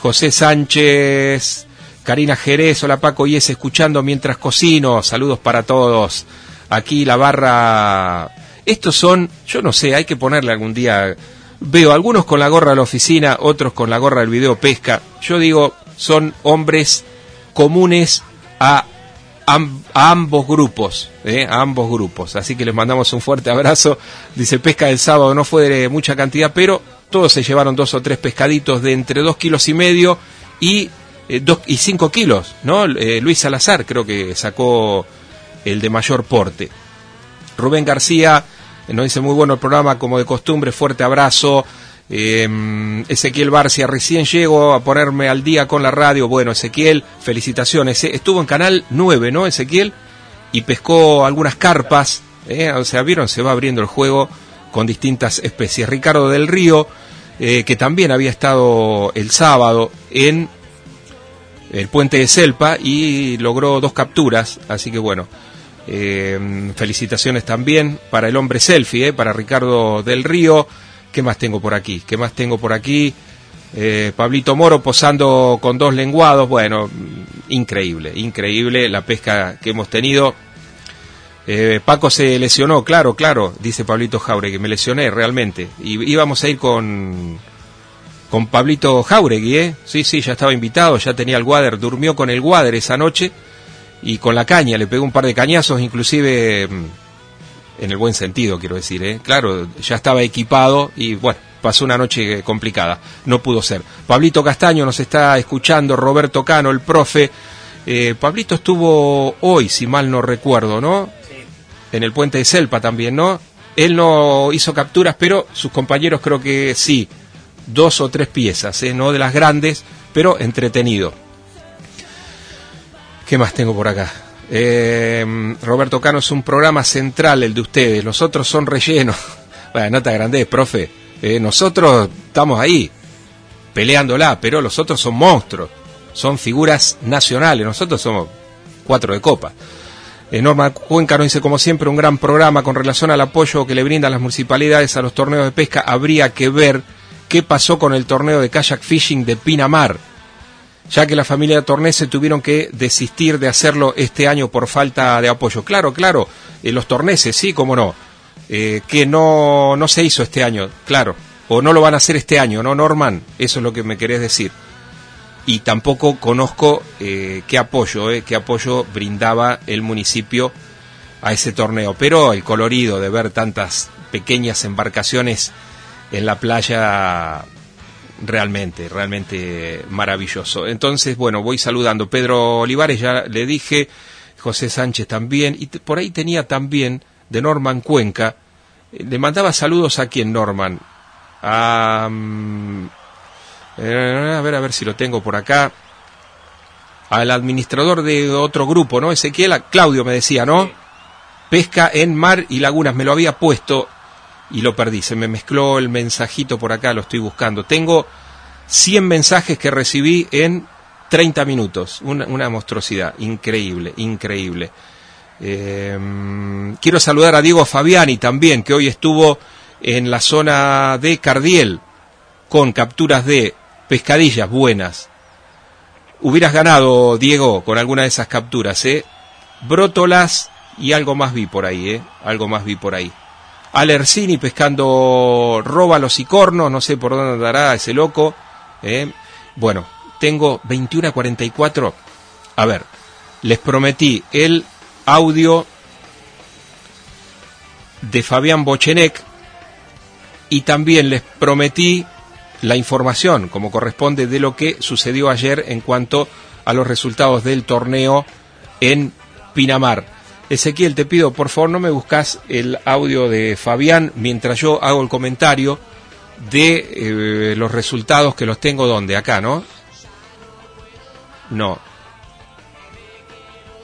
José 0.00 0.30
Sánchez, 0.30 1.66
Karina 2.04 2.36
Jerez, 2.36 2.84
hola 2.84 2.98
Paco 2.98 3.26
y 3.26 3.34
escuchando 3.34 4.00
mientras 4.00 4.36
cocino, 4.36 5.02
saludos 5.02 5.40
para 5.40 5.64
todos. 5.64 6.24
Aquí 6.70 7.04
la 7.04 7.16
barra, 7.16 8.30
estos 8.64 8.94
son, 8.94 9.28
yo 9.48 9.60
no 9.60 9.72
sé, 9.72 9.96
hay 9.96 10.04
que 10.04 10.14
ponerle 10.14 10.52
algún 10.52 10.72
día, 10.72 11.16
veo 11.60 11.92
algunos 11.92 12.24
con 12.24 12.40
la 12.40 12.48
gorra 12.48 12.70
de 12.70 12.76
la 12.76 12.82
oficina, 12.82 13.36
otros 13.40 13.72
con 13.72 13.90
la 13.90 13.98
gorra 13.98 14.20
del 14.20 14.30
video 14.30 14.56
pesca, 14.56 15.02
yo 15.20 15.38
digo, 15.38 15.74
son 15.96 16.34
hombres 16.42 17.04
comunes 17.54 18.22
a 18.60 18.84
a 19.46 20.10
ambos 20.10 20.46
grupos, 20.46 21.08
¿eh? 21.24 21.46
ambos 21.48 21.88
grupos. 21.88 22.34
Así 22.36 22.56
que 22.56 22.64
les 22.64 22.74
mandamos 22.74 23.12
un 23.12 23.20
fuerte 23.20 23.48
abrazo. 23.48 23.96
Dice, 24.34 24.58
pesca 24.58 24.86
del 24.86 24.98
sábado 24.98 25.34
no 25.34 25.44
fue 25.44 25.68
de 25.68 25.88
mucha 25.88 26.16
cantidad, 26.16 26.52
pero 26.52 26.82
todos 27.10 27.32
se 27.32 27.44
llevaron 27.44 27.76
dos 27.76 27.94
o 27.94 28.02
tres 28.02 28.18
pescaditos 28.18 28.82
de 28.82 28.92
entre 28.92 29.22
dos 29.22 29.36
kilos 29.36 29.68
y 29.68 29.74
medio 29.74 30.18
y, 30.58 30.90
eh, 31.28 31.40
dos, 31.40 31.60
y 31.66 31.76
cinco 31.76 32.10
kilos, 32.10 32.56
¿no? 32.64 32.86
Eh, 32.86 33.20
Luis 33.20 33.38
Salazar 33.38 33.86
creo 33.86 34.04
que 34.04 34.34
sacó 34.34 35.06
el 35.64 35.80
de 35.80 35.90
mayor 35.90 36.24
porte. 36.24 36.68
Rubén 37.56 37.84
García 37.84 38.44
nos 38.88 39.04
dice 39.04 39.20
muy 39.20 39.34
bueno 39.34 39.54
el 39.54 39.60
programa, 39.60 39.98
como 39.98 40.18
de 40.18 40.24
costumbre, 40.24 40.72
fuerte 40.72 41.04
abrazo. 41.04 41.64
Eh, 42.08 43.04
Ezequiel 43.08 43.50
Barcia, 43.50 43.86
recién 43.86 44.24
llego 44.24 44.74
a 44.74 44.80
ponerme 44.80 45.28
al 45.28 45.42
día 45.42 45.66
con 45.66 45.82
la 45.82 45.90
radio. 45.90 46.28
Bueno, 46.28 46.52
Ezequiel, 46.52 47.04
felicitaciones. 47.20 48.02
Eh, 48.04 48.10
estuvo 48.14 48.40
en 48.40 48.46
Canal 48.46 48.84
9, 48.90 49.32
¿no, 49.32 49.46
Ezequiel? 49.46 49.92
Y 50.52 50.62
pescó 50.62 51.26
algunas 51.26 51.56
carpas. 51.56 52.22
Eh, 52.48 52.70
o 52.72 52.84
sea, 52.84 53.02
vieron, 53.02 53.28
se 53.28 53.42
va 53.42 53.50
abriendo 53.50 53.80
el 53.80 53.88
juego 53.88 54.28
con 54.70 54.86
distintas 54.86 55.38
especies. 55.40 55.88
Ricardo 55.88 56.28
del 56.28 56.48
Río, 56.48 56.86
eh, 57.40 57.64
que 57.64 57.76
también 57.76 58.10
había 58.10 58.30
estado 58.30 59.10
el 59.14 59.30
sábado 59.30 59.90
en 60.10 60.48
el 61.72 61.88
puente 61.88 62.18
de 62.18 62.28
Selpa 62.28 62.76
y 62.78 63.36
logró 63.38 63.80
dos 63.80 63.92
capturas. 63.92 64.60
Así 64.68 64.90
que 64.90 64.98
bueno, 64.98 65.26
felicitaciones 65.86 67.44
también 67.44 67.98
para 68.10 68.28
el 68.28 68.36
hombre 68.36 68.60
selfie, 68.60 69.12
para 69.12 69.32
Ricardo 69.32 70.02
del 70.02 70.24
Río. 70.24 70.66
¿Qué 71.12 71.22
más 71.22 71.38
tengo 71.38 71.60
por 71.60 71.74
aquí? 71.74 72.02
¿Qué 72.06 72.16
más 72.16 72.32
tengo 72.32 72.58
por 72.58 72.72
aquí? 72.72 73.14
Eh, 73.74 74.12
Pablito 74.14 74.56
Moro 74.56 74.82
posando 74.82 75.58
con 75.60 75.78
dos 75.78 75.94
lenguados. 75.94 76.48
Bueno, 76.48 76.90
increíble, 77.48 78.12
increíble 78.14 78.88
la 78.88 79.02
pesca 79.02 79.58
que 79.60 79.70
hemos 79.70 79.88
tenido. 79.88 80.34
Eh, 81.46 81.80
Paco 81.84 82.10
se 82.10 82.38
lesionó, 82.38 82.82
claro, 82.82 83.14
claro, 83.14 83.54
dice 83.60 83.84
Pablito 83.84 84.18
Jauregui, 84.18 84.58
me 84.58 84.68
lesioné 84.68 85.10
realmente. 85.10 85.68
Y 85.80 86.10
íbamos 86.10 86.42
a 86.42 86.48
ir 86.48 86.58
con, 86.58 87.38
con 88.30 88.48
Pablito 88.48 89.02
Jauregui, 89.04 89.56
¿eh? 89.56 89.74
Sí, 89.84 90.02
sí, 90.02 90.20
ya 90.20 90.32
estaba 90.32 90.52
invitado, 90.52 90.96
ya 90.98 91.14
tenía 91.14 91.36
el 91.36 91.44
water, 91.44 91.78
durmió 91.78 92.16
con 92.16 92.30
el 92.30 92.40
water 92.40 92.74
esa 92.74 92.96
noche 92.96 93.30
y 94.02 94.18
con 94.18 94.34
la 94.34 94.44
caña, 94.44 94.78
le 94.78 94.86
pegó 94.86 95.04
un 95.04 95.12
par 95.12 95.26
de 95.26 95.34
cañazos, 95.34 95.80
inclusive 95.80 96.68
mm, 96.68 96.84
en 97.78 97.90
el 97.90 97.96
buen 97.96 98.14
sentido, 98.14 98.58
quiero 98.58 98.76
decir, 98.76 99.02
¿eh? 99.02 99.20
Claro, 99.22 99.68
ya 99.80 99.96
estaba 99.96 100.22
equipado 100.22 100.90
y 100.96 101.14
bueno, 101.14 101.38
pasó 101.60 101.84
una 101.84 101.98
noche 101.98 102.42
complicada, 102.42 103.00
no 103.24 103.42
pudo 103.42 103.62
ser. 103.62 103.82
Pablito 104.06 104.42
Castaño 104.44 104.84
nos 104.84 105.00
está 105.00 105.36
escuchando, 105.38 105.96
Roberto 105.96 106.44
Cano, 106.44 106.70
el 106.70 106.80
profe. 106.80 107.30
Eh, 107.84 108.14
Pablito 108.18 108.56
estuvo 108.56 109.36
hoy, 109.40 109.68
si 109.68 109.86
mal 109.86 110.10
no 110.10 110.22
recuerdo, 110.22 110.80
¿no? 110.80 111.10
En 111.92 112.02
el 112.02 112.12
puente 112.12 112.38
de 112.38 112.44
Selpa 112.44 112.80
también, 112.80 113.16
¿no? 113.16 113.38
Él 113.76 113.94
no 113.94 114.52
hizo 114.52 114.72
capturas, 114.72 115.16
pero 115.18 115.46
sus 115.52 115.70
compañeros 115.70 116.20
creo 116.22 116.40
que 116.40 116.74
sí, 116.74 117.08
dos 117.66 118.00
o 118.00 118.08
tres 118.08 118.28
piezas, 118.28 118.82
¿eh? 118.82 118.94
no 118.94 119.12
de 119.12 119.18
las 119.18 119.34
grandes, 119.34 119.84
pero 120.12 120.38
entretenido. 120.38 121.12
¿Qué 123.26 123.36
más 123.36 123.52
tengo 123.52 123.74
por 123.74 123.88
acá? 123.88 124.12
Eh, 124.48 125.56
Roberto 125.62 126.00
Cano 126.00 126.20
es 126.20 126.30
un 126.30 126.44
programa 126.44 126.84
central 126.84 127.42
el 127.42 127.54
de 127.54 127.60
ustedes, 127.60 128.04
los 128.04 128.22
otros 128.22 128.48
son 128.48 128.66
rellenos. 128.66 129.16
Bueno, 129.72 129.98
no 129.98 130.02
te 130.02 130.08
agrandes, 130.08 130.46
profe. 130.46 130.88
Eh, 131.20 131.38
nosotros 131.38 132.08
estamos 132.28 132.58
ahí, 132.58 132.90
peleándola, 133.74 134.40
pero 134.40 134.62
los 134.62 134.78
otros 134.78 134.98
son 134.98 135.16
monstruos, 135.16 135.68
son 136.14 136.38
figuras 136.38 136.96
nacionales, 137.02 137.66
nosotros 137.66 138.00
somos 138.00 138.26
cuatro 138.86 139.12
de 139.12 139.20
copa. 139.20 139.52
Eh, 140.30 140.40
Norma 140.40 140.70
Cuenca 140.70 141.18
nos 141.18 141.26
dice, 141.26 141.42
como 141.42 141.58
siempre, 141.58 141.90
un 141.90 141.96
gran 141.96 142.16
programa 142.16 142.62
con 142.62 142.74
relación 142.74 143.10
al 143.10 143.20
apoyo 143.20 143.66
que 143.66 143.74
le 143.74 143.82
brindan 143.82 144.12
las 144.12 144.20
municipalidades 144.20 144.96
a 144.96 145.02
los 145.02 145.12
torneos 145.12 145.44
de 145.44 145.52
pesca. 145.52 145.80
Habría 145.80 146.32
que 146.32 146.48
ver 146.48 146.82
qué 147.28 147.42
pasó 147.42 147.78
con 147.78 147.92
el 147.92 148.06
torneo 148.06 148.40
de 148.40 148.48
kayak 148.48 148.80
fishing 148.80 149.26
de 149.26 149.36
Pinamar 149.36 149.98
ya 150.90 151.06
que 151.06 151.16
la 151.16 151.24
familia 151.24 151.62
Tornese 151.62 152.06
tuvieron 152.06 152.40
que 152.40 152.70
desistir 152.72 153.38
de 153.38 153.48
hacerlo 153.48 153.94
este 153.96 154.28
año 154.28 154.48
por 154.48 154.66
falta 154.66 155.20
de 155.20 155.28
apoyo. 155.28 155.64
Claro, 155.64 155.92
claro, 155.92 156.28
eh, 156.62 156.72
los 156.72 156.86
Torneses, 156.86 157.34
sí, 157.36 157.52
cómo 157.52 157.74
no, 157.74 157.94
eh, 158.48 158.82
que 158.86 159.06
no, 159.06 159.76
no 159.76 159.88
se 159.88 160.02
hizo 160.02 160.22
este 160.22 160.44
año, 160.44 160.68
claro, 160.84 161.16
o 161.48 161.62
no 161.62 161.72
lo 161.72 161.80
van 161.80 161.94
a 161.94 161.98
hacer 161.98 162.16
este 162.16 162.38
año, 162.38 162.62
¿no, 162.62 162.74
Norman? 162.74 163.22
Eso 163.38 163.58
es 163.58 163.62
lo 163.62 163.72
que 163.72 163.82
me 163.82 163.96
querés 163.96 164.20
decir. 164.20 164.52
Y 165.46 165.60
tampoco 165.60 166.18
conozco 166.18 166.82
eh, 166.98 167.42
qué 167.46 167.58
apoyo, 167.58 168.08
qué 168.24 168.34
apoyo 168.34 168.84
brindaba 168.92 169.60
el 169.68 169.80
municipio 169.80 170.52
a 171.22 171.32
ese 171.32 171.52
torneo. 171.52 171.94
Pero 171.94 172.32
el 172.32 172.42
colorido 172.42 173.00
de 173.00 173.10
ver 173.10 173.30
tantas 173.30 173.90
pequeñas 174.10 174.64
embarcaciones 174.64 175.52
en 176.10 176.26
la 176.26 176.40
playa 176.40 177.44
realmente, 178.24 178.88
realmente 178.88 179.84
maravilloso. 179.90 180.66
Entonces, 180.66 181.16
bueno, 181.16 181.42
voy 181.42 181.58
saludando. 181.58 182.08
Pedro 182.08 182.60
Olivares, 182.60 183.00
ya 183.00 183.24
le 183.24 183.46
dije, 183.46 183.88
José 184.38 184.70
Sánchez 184.70 185.06
también, 185.06 185.56
y 185.58 185.66
por 185.66 185.98
ahí 185.98 186.10
tenía 186.10 186.46
también 186.46 187.02
de 187.28 187.42
Norman 187.42 187.80
Cuenca. 187.80 188.36
Le 188.92 189.18
mandaba 189.18 189.52
saludos 189.52 189.98
a 189.98 190.06
quien 190.06 190.32
Norman. 190.32 190.80
A, 191.42 192.08
mm, 192.10 192.86
a 193.78 194.40
ver, 194.40 194.54
a 194.54 194.60
ver 194.60 194.72
si 194.72 194.84
lo 194.84 194.96
tengo 194.96 195.22
por 195.22 195.36
acá. 195.36 195.72
Al 197.10 197.30
administrador 197.30 198.02
de 198.02 198.30
otro 198.30 198.66
grupo, 198.66 199.00
¿no? 199.00 199.12
Ezequiel, 199.12 199.62
Claudio 199.70 200.04
me 200.04 200.12
decía, 200.12 200.44
¿no? 200.44 200.70
Pesca 201.50 201.88
en 201.92 202.16
mar 202.16 202.46
y 202.48 202.58
lagunas, 202.58 202.96
me 202.96 203.04
lo 203.04 203.12
había 203.12 203.38
puesto 203.38 203.88
y 204.50 204.62
lo 204.62 204.76
perdí. 204.76 205.02
Se 205.02 205.16
me 205.16 205.28
mezcló 205.28 205.78
el 205.78 205.88
mensajito 205.88 206.58
por 206.58 206.72
acá, 206.72 206.92
lo 206.92 207.02
estoy 207.02 207.18
buscando. 207.18 207.64
Tengo 207.64 208.06
100 208.66 209.06
mensajes 209.06 209.58
que 209.58 209.70
recibí 209.70 210.28
en 210.30 210.66
30 211.08 211.44
minutos. 211.44 212.00
Una, 212.02 212.48
monstruosidad. 212.48 213.14
Increíble, 213.18 213.92
increíble. 213.96 214.70
Em, 215.40 216.76
quiero 216.76 216.98
saludar 216.98 217.34
a 217.34 217.42
Diego 217.42 217.64
Fabiani 217.64 218.16
también, 218.16 218.62
que 218.62 218.74
hoy 218.74 218.86
estuvo 218.86 219.38
en 219.82 220.10
la 220.10 220.20
zona 220.20 220.98
de 220.98 221.18
Cardiel 221.18 221.80
con 222.48 222.72
capturas 222.72 223.26
de 223.26 223.54
pescadillas 223.88 224.48
buenas. 224.48 225.08
Hubieras 226.20 226.52
ganado, 226.52 227.18
Diego, 227.18 227.62
con 227.62 227.76
alguna 227.76 228.02
de 228.02 228.08
esas 228.08 228.26
capturas, 228.26 228.84
¿eh? 228.86 229.04
Brótolas 229.68 230.50
y 230.78 230.92
algo 230.92 231.14
más 231.14 231.34
vi 231.34 231.46
por 231.46 231.66
ahí, 231.66 231.90
¿eh? 231.90 232.02
Algo 232.24 232.48
más 232.48 232.64
vi 232.64 232.76
por 232.76 232.94
ahí. 232.94 233.12
Alercini 233.76 234.38
pescando 234.38 235.60
róbalos 235.62 236.18
y 236.18 236.24
cornos, 236.24 236.70
no 236.70 236.80
sé 236.80 236.96
por 236.96 237.12
dónde 237.12 237.34
andará 237.34 237.74
ese 237.74 237.92
loco. 237.92 238.34
¿eh? 238.82 239.12
Bueno, 239.54 239.86
tengo 240.18 240.62
21 240.64 241.08
a 241.08 241.12
44. 241.12 241.94
A 242.56 242.64
ver, 242.64 242.84
les 243.42 243.58
prometí 243.58 244.24
el 244.32 244.64
audio 245.04 245.66
de 248.00 248.22
Fabián 248.22 248.64
Bochenec 248.64 249.22
y 250.48 250.62
también 250.62 251.10
les 251.10 251.20
prometí 251.20 252.06
la 252.62 252.76
información, 252.76 253.48
como 253.48 253.70
corresponde, 253.70 254.26
de 254.26 254.40
lo 254.40 254.56
que 254.56 254.78
sucedió 254.80 255.28
ayer 255.28 255.66
en 255.68 255.82
cuanto 255.82 256.28
a 256.64 256.72
los 256.72 256.86
resultados 256.86 257.44
del 257.44 257.64
torneo 257.64 258.24
en 258.80 259.12
Pinamar. 259.52 260.15
Ezequiel, 260.48 260.94
te 260.94 261.04
pido, 261.04 261.32
por 261.32 261.48
favor, 261.48 261.70
no 261.70 261.80
me 261.80 261.90
buscas 261.90 262.38
el 262.48 262.78
audio 262.84 263.28
de 263.28 263.56
Fabián 263.56 264.12
mientras 264.14 264.60
yo 264.60 264.82
hago 264.82 265.02
el 265.02 265.08
comentario 265.08 265.78
de 266.50 267.50
eh, 267.50 267.56
los 267.56 267.72
resultados 267.72 268.34
que 268.34 268.44
los 268.46 268.60
tengo 268.60 268.86
donde, 268.86 269.16
acá, 269.16 269.40
¿no? 269.40 269.64
No. 271.50 271.78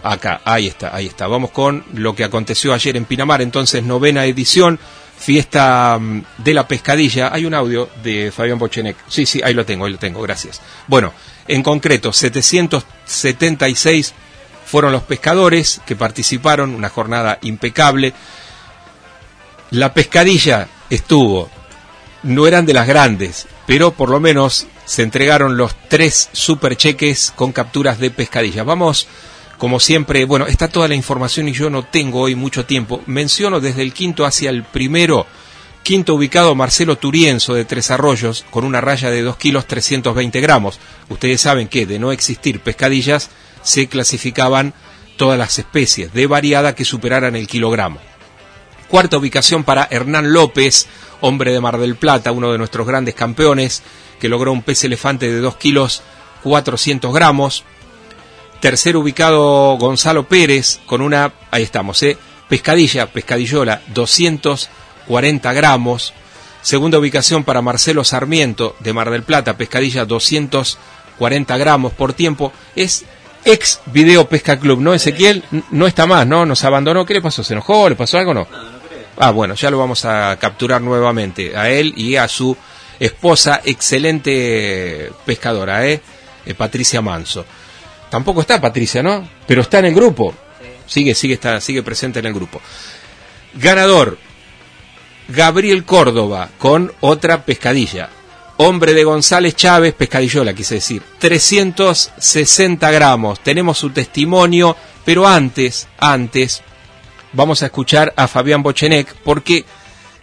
Acá, 0.05 0.41
ahí 0.45 0.69
está, 0.69 0.95
ahí 0.95 1.07
está. 1.07 1.27
Vamos 1.27 1.51
con 1.51 1.85
lo 1.95 2.15
que 2.15 2.23
aconteció 2.25 2.75
ayer 2.75 2.97
en 2.97 3.07
Pinamar, 3.07 3.43
entonces 3.43 3.83
novena 3.85 4.25
edición, 4.25 4.79
fiesta 5.17 5.99
mm, 6.01 6.23
de 6.39 6.55
la 6.55 6.69
pescadilla. 6.69 7.33
Hay 7.33 7.45
un 7.45 7.55
audio 7.55 7.89
de 8.03 8.33
Fabián 8.33 8.59
Bochenec. 8.59 8.97
Sí, 9.09 9.27
sí, 9.27 9.41
ahí 9.43 9.55
lo 9.55 9.65
tengo, 9.65 9.87
ahí 9.87 9.93
lo 9.93 9.99
tengo, 9.99 10.21
gracias. 10.23 10.61
Bueno, 10.87 11.13
en 11.47 11.63
concreto, 11.63 12.13
776 12.13 14.15
fueron 14.73 14.93
los 14.93 15.03
pescadores 15.03 15.83
que 15.85 15.97
participaron, 15.97 16.75
una 16.75 16.89
jornada 16.89 17.39
impecable. 17.43 18.15
La 19.71 19.93
pescadilla 19.93 20.67
estuvo 20.89 21.51
no 22.23 22.47
eran 22.47 22.65
de 22.65 22.73
las 22.73 22.87
grandes, 22.87 23.47
pero 23.67 23.91
por 23.91 24.09
lo 24.09 24.19
menos 24.19 24.67
se 24.87 25.03
entregaron 25.03 25.59
los 25.59 25.75
tres 25.91 26.31
super 26.33 26.75
cheques 26.75 27.35
con 27.37 27.53
capturas 27.53 27.99
de 27.99 28.11
pescadillas. 28.11 28.65
Vamos, 28.65 29.09
como 29.59 29.79
siempre, 29.79 30.25
bueno, 30.25 30.47
está 30.47 30.69
toda 30.69 30.89
la 30.89 30.95
información 30.95 31.51
y 31.51 31.53
yo 31.53 31.69
no 31.69 31.83
tengo 31.83 32.21
hoy 32.21 32.35
mucho 32.35 32.65
tiempo. 32.65 33.03
Menciono 33.05 33.61
desde 33.61 33.83
el 33.83 33.93
quinto 33.93 34.25
hacia 34.25 34.49
el 34.49 34.65
primero. 34.65 35.27
Quinto 35.83 36.15
ubicado 36.15 36.55
Marcelo 36.55 36.97
Turienzo 36.97 37.53
de 37.53 37.67
Tres 37.67 37.91
Arroyos 37.91 38.47
con 38.51 38.65
una 38.65 38.81
raya 38.81 39.11
de 39.11 39.21
2 39.21 39.37
kilos 39.37 39.67
320 39.67 40.41
gramos. 40.41 40.81
Ustedes 41.11 41.43
saben 41.43 41.69
que 41.69 41.85
de 41.85 41.99
no 41.99 42.11
existir 42.11 42.61
pescadillas 42.61 43.29
se 43.63 43.89
clasificaban 43.89 44.75
todas 45.17 45.39
las 45.39 45.59
especies 45.59 46.13
de 46.13 46.27
variada 46.27 46.75
que 46.75 46.85
superaran 46.85 47.37
el 47.37 47.47
kilogramo. 47.47 47.99
Cuarta 48.89 49.17
ubicación 49.17 49.65
para 49.65 49.89
Hernán 49.91 50.33
López, 50.33 50.87
hombre 51.21 51.53
de 51.53 51.61
Mar 51.61 51.79
del 51.79 51.97
Plata, 51.97 52.33
uno 52.33 52.53
de 52.53 52.59
nuestros 52.59 52.87
grandes 52.87 53.15
campeones, 53.15 53.83
que 54.21 54.29
logró 54.29 54.53
un 54.53 54.63
pez 54.63 54.85
elefante 54.85 55.31
de 55.31 55.39
2 55.39 55.57
kilos 55.57 56.03
400 56.43 57.13
gramos. 57.13 57.65
Tercer 58.61 58.97
ubicado 58.97 59.77
Gonzalo 59.79 60.29
Pérez 60.29 60.81
con 60.87 61.01
una, 61.01 61.33
ahí 61.51 61.63
estamos, 61.63 62.03
¿eh? 62.03 62.19
pescadilla, 62.49 63.07
pescadillola, 63.07 63.83
240 63.95 65.53
gramos. 65.53 66.13
Segunda 66.61 66.99
ubicación 66.99 67.45
para 67.45 67.63
Marcelo 67.63 68.05
Sarmiento 68.05 68.77
de 68.81 68.93
Mar 68.93 69.11
del 69.11 69.23
Plata, 69.23 69.57
pescadilla 69.57 70.05
240 70.05 71.57
gramos 71.57 71.93
por 71.93 72.13
tiempo. 72.13 72.53
Es 72.77 73.05
ex 73.45 73.81
Video 73.87 74.29
Pesca 74.29 74.59
Club, 74.59 74.81
¿no, 74.81 74.95
Ezequiel? 74.95 75.45
No 75.71 75.87
está 75.87 76.07
más, 76.07 76.27
¿no? 76.27 76.47
Nos 76.47 76.65
abandonó. 76.65 77.05
¿Qué 77.05 77.15
le 77.15 77.23
pasó? 77.23 77.43
¿Se 77.45 77.55
enojó? 77.55 77.89
¿Le 77.89 77.97
pasó 77.97 78.19
algo? 78.19 78.35
No. 78.35 78.47
Ah, 79.17 79.31
bueno, 79.31 79.55
ya 79.55 79.71
lo 79.71 79.79
vamos 79.79 80.05
a 80.05 80.37
capturar 80.39 80.81
nuevamente, 80.81 81.57
a 81.57 81.71
él 81.71 81.93
y 81.97 82.17
a 82.17 82.27
su 82.29 82.57
esposa, 82.99 83.61
excelente 83.65 85.13
pescadora, 85.27 85.87
¿eh? 85.87 86.01
¿eh? 86.47 86.55
Patricia 86.55 87.03
Manso. 87.03 87.45
Tampoco 88.11 88.41
está 88.41 88.61
Patricia, 88.61 89.03
¿no? 89.03 89.29
Pero 89.47 89.63
está 89.63 89.79
en 89.81 89.87
el 89.87 89.95
grupo. 89.95 90.35
Sigue, 90.87 91.15
sigue, 91.15 91.35
está, 91.35 91.61
sigue 91.61 91.83
presente 91.83 92.19
en 92.21 92.27
el 92.27 92.35
grupo. 92.35 92.61
Ganador, 93.55 94.19
Gabriel 95.29 95.85
Córdoba, 95.85 96.51
con 96.59 96.93
otra 97.01 97.45
pescadilla. 97.45 98.09
Hombre 98.65 98.95
de 98.95 99.03
González 99.03 99.57
Chávez, 99.57 99.93
pescadillola, 99.93 100.55
quise 100.55 100.77
decir. 100.77 101.03
360 101.19 102.93
gramos. 102.93 103.41
Tenemos 103.41 103.77
su 103.77 103.91
testimonio, 103.91 104.77
pero 105.05 105.27
antes, 105.27 105.89
antes, 105.99 106.63
vamos 107.33 107.63
a 107.63 107.67
escuchar 107.67 108.15
a 108.15 108.29
Fabián 108.29 108.63
Bochenek 108.63 109.17
porque 109.25 109.65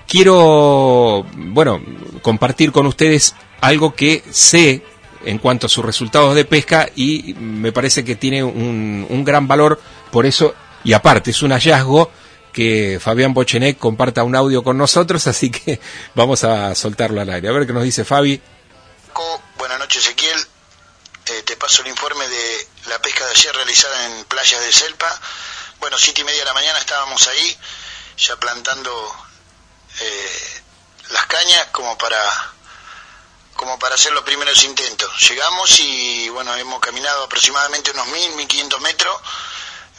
quiero, 0.08 1.26
bueno, 1.36 1.82
compartir 2.22 2.72
con 2.72 2.86
ustedes 2.86 3.36
algo 3.60 3.94
que 3.94 4.24
sé 4.32 4.84
en 5.26 5.38
cuanto 5.40 5.66
a 5.66 5.70
sus 5.70 5.84
resultados 5.84 6.34
de 6.34 6.46
pesca 6.46 6.88
y 6.96 7.36
me 7.42 7.74
parece 7.74 8.06
que 8.06 8.16
tiene 8.16 8.42
un, 8.42 9.06
un 9.10 9.26
gran 9.26 9.50
valor, 9.50 9.82
por 10.12 10.26
eso, 10.26 10.56
y 10.86 10.94
aparte 10.94 11.32
es 11.32 11.44
un 11.44 11.52
hallazgo 11.52 12.10
que 12.60 13.00
Fabián 13.02 13.34
Bochenek 13.34 13.78
comparta 13.78 14.24
un 14.24 14.36
audio 14.36 14.64
con 14.64 14.78
nosotros, 14.78 15.28
así 15.28 15.50
que 15.50 15.80
vamos 16.16 16.44
a 16.44 16.76
soltarlo 16.76 17.22
al 17.22 17.30
aire. 17.30 17.48
A 17.48 17.54
ver 17.54 17.66
qué 17.66 17.72
nos 17.72 17.84
dice 17.84 18.04
Fabi. 18.04 18.42
Buenas 19.58 19.80
noches, 19.80 20.04
Ezequiel. 20.04 20.40
Eh, 21.28 21.44
te 21.46 21.56
paso 21.56 21.84
el 21.84 21.88
informe 21.88 22.28
de 22.28 22.68
la 22.90 23.00
pesca 23.02 23.26
de 23.26 23.32
ayer 23.32 23.56
realizada 23.56 24.06
en 24.08 24.26
playas 24.26 24.60
de 24.62 24.72
Selpa 24.74 25.08
bueno, 25.80 25.98
siete 25.98 26.22
y 26.22 26.24
media 26.26 26.40
de 26.40 26.46
la 26.46 26.54
mañana 26.54 26.78
estábamos 26.80 27.26
ahí, 27.28 27.58
ya 28.18 28.36
plantando 28.36 28.92
eh, 30.02 30.62
las 31.12 31.26
cañas 31.28 31.68
como 31.72 31.98
para 31.98 32.20
como 33.56 33.78
para 33.78 33.96
hacer 33.96 34.14
los 34.14 34.24
primeros 34.24 34.64
intentos. 34.64 35.30
Llegamos 35.30 35.80
y 35.80 36.30
bueno, 36.30 36.56
hemos 36.56 36.80
caminado 36.80 37.24
aproximadamente 37.24 37.92
unos 37.92 38.08
mil, 38.08 38.36
mil 38.36 38.48
quinientos 38.48 38.80
metros. 38.82 39.16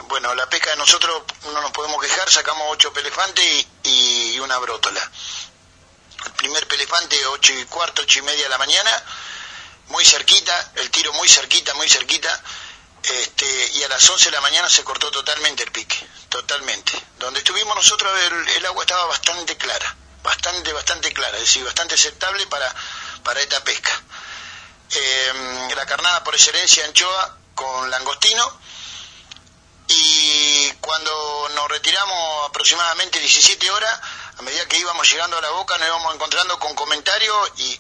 Bueno, 0.09 0.35
la 0.35 0.49
pesca 0.49 0.71
de 0.71 0.77
nosotros 0.77 1.23
no 1.45 1.61
nos 1.61 1.71
podemos 1.73 2.01
quejar, 2.01 2.31
sacamos 2.31 2.67
ocho 2.71 2.93
pelefantes 2.93 3.67
y, 3.85 4.39
una 4.41 4.57
brótola. 4.59 5.01
El 6.25 6.33
primer 6.33 6.67
pelefante, 6.67 7.27
ocho 7.27 7.53
y 7.53 7.65
cuarto, 7.67 8.03
ocho 8.03 8.19
y 8.19 8.23
media 8.23 8.45
de 8.45 8.49
la 8.49 8.59
mañana, 8.59 8.91
muy 9.89 10.05
cerquita, 10.05 10.73
el 10.77 10.91
tiro 10.91 11.13
muy 11.13 11.29
cerquita, 11.29 11.75
muy 11.75 11.89
cerquita 11.89 12.43
este, 13.03 13.71
y 13.75 13.83
a 13.83 13.89
las 13.89 14.09
11 14.09 14.27
de 14.27 14.31
la 14.31 14.41
mañana 14.41 14.69
se 14.69 14.83
cortó 14.85 15.11
totalmente 15.11 15.63
el 15.63 15.71
pique, 15.71 16.07
totalmente. 16.29 16.93
Donde 17.19 17.41
estuvimos 17.41 17.77
nosotros 17.77 18.13
el, 18.57 18.67
agua 18.67 18.85
estaba 18.85 19.05
bastante 19.07 19.57
clara, 19.57 19.97
bastante, 20.23 20.73
bastante 20.73 21.13
clara, 21.13 21.37
es 21.37 21.45
decir, 21.45 21.65
bastante 21.65 21.95
aceptable 21.95 22.47
para, 22.47 22.75
para 23.23 23.41
esta 23.41 23.63
pesca. 23.63 24.03
Em, 24.91 25.71
la 25.77 25.87
carnada 25.87 26.25
por 26.25 26.35
excelencia 26.35 26.85
anchoa 26.87 27.37
con 27.55 27.91
langostino 27.91 28.61
y 29.91 30.73
cuando 30.81 31.51
nos 31.55 31.69
retiramos 31.69 32.49
aproximadamente 32.49 33.19
17 33.19 33.71
horas, 33.71 34.01
a 34.39 34.43
medida 34.43 34.67
que 34.67 34.79
íbamos 34.79 35.11
llegando 35.11 35.37
a 35.37 35.41
la 35.41 35.51
boca 35.51 35.77
nos 35.79 35.89
íbamos 35.89 36.15
encontrando 36.15 36.59
con 36.59 36.75
comentarios 36.75 37.53
y, 37.57 37.71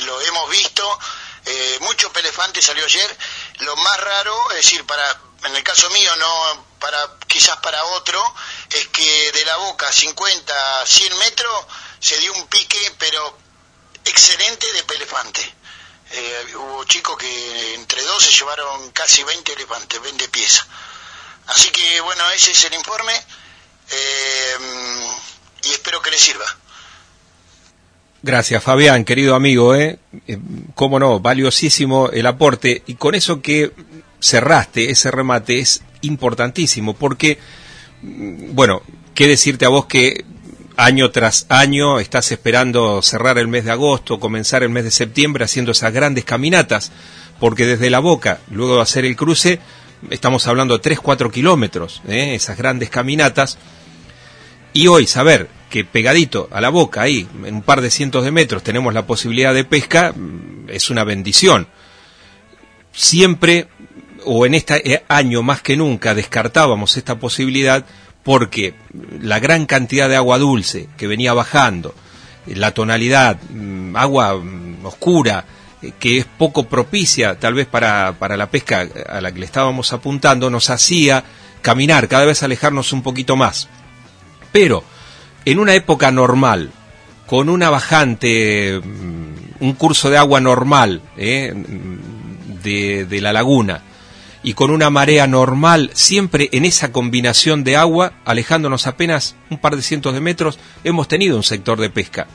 lo 0.00 0.20
hemos 0.20 0.50
visto 0.50 0.98
eh, 1.44 1.78
mucho 1.80 2.12
pelefante 2.12 2.62
salió 2.62 2.84
ayer. 2.84 3.18
Lo 3.60 3.74
más 3.76 4.00
raro, 4.00 4.50
es 4.50 4.56
decir, 4.58 4.86
para 4.86 5.20
en 5.44 5.56
el 5.56 5.62
caso 5.62 5.88
mío, 5.90 6.14
no 6.16 6.66
para 6.78 6.98
quizás 7.26 7.56
para 7.58 7.84
otro, 7.84 8.22
es 8.70 8.88
que 8.88 9.32
de 9.32 9.44
la 9.44 9.56
boca 9.56 9.90
50 9.90 10.86
100 10.86 11.18
metros 11.18 11.66
se 12.00 12.18
dio 12.18 12.32
un 12.34 12.46
pique, 12.46 12.94
pero 12.98 13.38
excelente 14.04 14.72
de 14.72 14.82
pelefante. 14.84 15.55
Eh, 16.12 16.54
hubo 16.56 16.84
chicos 16.84 17.16
que 17.16 17.74
entre 17.74 18.02
dos 18.02 18.24
se 18.24 18.32
llevaron 18.32 18.90
casi 18.92 19.24
20 19.24 19.52
elefantes, 19.52 20.00
20 20.00 20.28
piezas. 20.28 20.66
Así 21.48 21.70
que 21.70 22.00
bueno, 22.00 22.22
ese 22.30 22.52
es 22.52 22.64
el 22.64 22.74
informe 22.74 23.12
eh, 23.90 24.56
y 25.64 25.68
espero 25.70 26.00
que 26.00 26.10
les 26.10 26.20
sirva. 26.20 26.44
Gracias, 28.22 28.62
Fabián, 28.62 29.04
querido 29.04 29.36
amigo, 29.36 29.74
¿eh? 29.74 29.98
¿eh? 30.26 30.38
Cómo 30.74 30.98
no, 30.98 31.20
valiosísimo 31.20 32.10
el 32.10 32.26
aporte. 32.26 32.82
Y 32.86 32.94
con 32.94 33.14
eso 33.14 33.40
que 33.40 33.72
cerraste, 34.20 34.90
ese 34.90 35.10
remate, 35.12 35.60
es 35.60 35.82
importantísimo, 36.00 36.94
porque, 36.94 37.38
mm, 38.02 38.54
bueno, 38.54 38.82
qué 39.14 39.28
decirte 39.28 39.64
a 39.64 39.68
vos 39.68 39.86
que 39.86 40.24
año 40.76 41.10
tras 41.10 41.46
año 41.48 41.98
estás 41.98 42.30
esperando 42.32 43.00
cerrar 43.02 43.38
el 43.38 43.48
mes 43.48 43.64
de 43.64 43.72
agosto, 43.72 44.20
comenzar 44.20 44.62
el 44.62 44.68
mes 44.68 44.84
de 44.84 44.90
septiembre 44.90 45.44
haciendo 45.44 45.72
esas 45.72 45.92
grandes 45.92 46.24
caminatas, 46.24 46.92
porque 47.40 47.66
desde 47.66 47.90
la 47.90 47.98
boca, 47.98 48.40
luego 48.50 48.76
de 48.76 48.82
hacer 48.82 49.04
el 49.04 49.16
cruce, 49.16 49.58
estamos 50.10 50.46
hablando 50.46 50.74
de 50.74 50.80
3, 50.80 51.00
4 51.00 51.30
kilómetros, 51.30 52.02
¿eh? 52.06 52.34
esas 52.34 52.58
grandes 52.58 52.90
caminatas, 52.90 53.58
y 54.72 54.88
hoy 54.88 55.06
saber 55.06 55.48
que 55.70 55.84
pegadito 55.84 56.48
a 56.52 56.60
la 56.60 56.68
boca, 56.68 57.02
ahí, 57.02 57.26
en 57.44 57.56
un 57.56 57.62
par 57.62 57.80
de 57.80 57.90
cientos 57.90 58.24
de 58.24 58.30
metros, 58.30 58.62
tenemos 58.62 58.92
la 58.92 59.06
posibilidad 59.06 59.54
de 59.54 59.64
pesca, 59.64 60.12
mm, 60.12 60.68
es 60.68 60.90
una 60.90 61.04
bendición. 61.04 61.66
Siempre, 62.92 63.68
o 64.24 64.44
en 64.44 64.54
este 64.54 65.04
año 65.08 65.42
más 65.42 65.62
que 65.62 65.76
nunca, 65.76 66.14
descartábamos 66.14 66.96
esta 66.96 67.18
posibilidad 67.18 67.84
porque 68.26 68.74
la 69.22 69.38
gran 69.38 69.66
cantidad 69.66 70.08
de 70.08 70.16
agua 70.16 70.38
dulce 70.38 70.88
que 70.96 71.06
venía 71.06 71.32
bajando, 71.32 71.94
la 72.46 72.72
tonalidad, 72.72 73.38
mm, 73.50 73.94
agua 73.94 74.34
mm, 74.34 74.84
oscura, 74.84 75.44
eh, 75.80 75.92
que 75.96 76.18
es 76.18 76.24
poco 76.24 76.64
propicia 76.64 77.38
tal 77.38 77.54
vez 77.54 77.68
para, 77.68 78.16
para 78.18 78.36
la 78.36 78.50
pesca 78.50 78.88
a 79.08 79.20
la 79.20 79.30
que 79.30 79.38
le 79.38 79.46
estábamos 79.46 79.92
apuntando, 79.92 80.50
nos 80.50 80.70
hacía 80.70 81.22
caminar, 81.62 82.08
cada 82.08 82.24
vez 82.24 82.42
alejarnos 82.42 82.92
un 82.92 83.02
poquito 83.02 83.36
más. 83.36 83.68
Pero, 84.50 84.82
en 85.44 85.60
una 85.60 85.74
época 85.74 86.10
normal, 86.10 86.72
con 87.28 87.48
una 87.48 87.70
bajante, 87.70 88.80
mm, 88.82 89.64
un 89.64 89.72
curso 89.74 90.10
de 90.10 90.18
agua 90.18 90.40
normal 90.40 91.00
eh, 91.16 91.54
de, 92.64 93.20
la 93.20 93.32
laguna, 93.32 93.82
y 94.46 94.54
con 94.54 94.70
una 94.70 94.90
marea 94.90 95.26
normal, 95.26 95.90
siempre 95.92 96.48
en 96.52 96.64
esa 96.64 96.92
combinación 96.92 97.64
de 97.64 97.74
agua, 97.74 98.12
alejándonos 98.24 98.86
apenas 98.86 99.34
un 99.50 99.58
par 99.58 99.74
de 99.74 99.82
cientos 99.82 100.14
de 100.14 100.20
metros, 100.20 100.60
hemos 100.84 101.08
tenido 101.08 101.36
un 101.36 101.42
sector 101.42 101.80
de 101.80 101.90
pesca. 101.90 102.28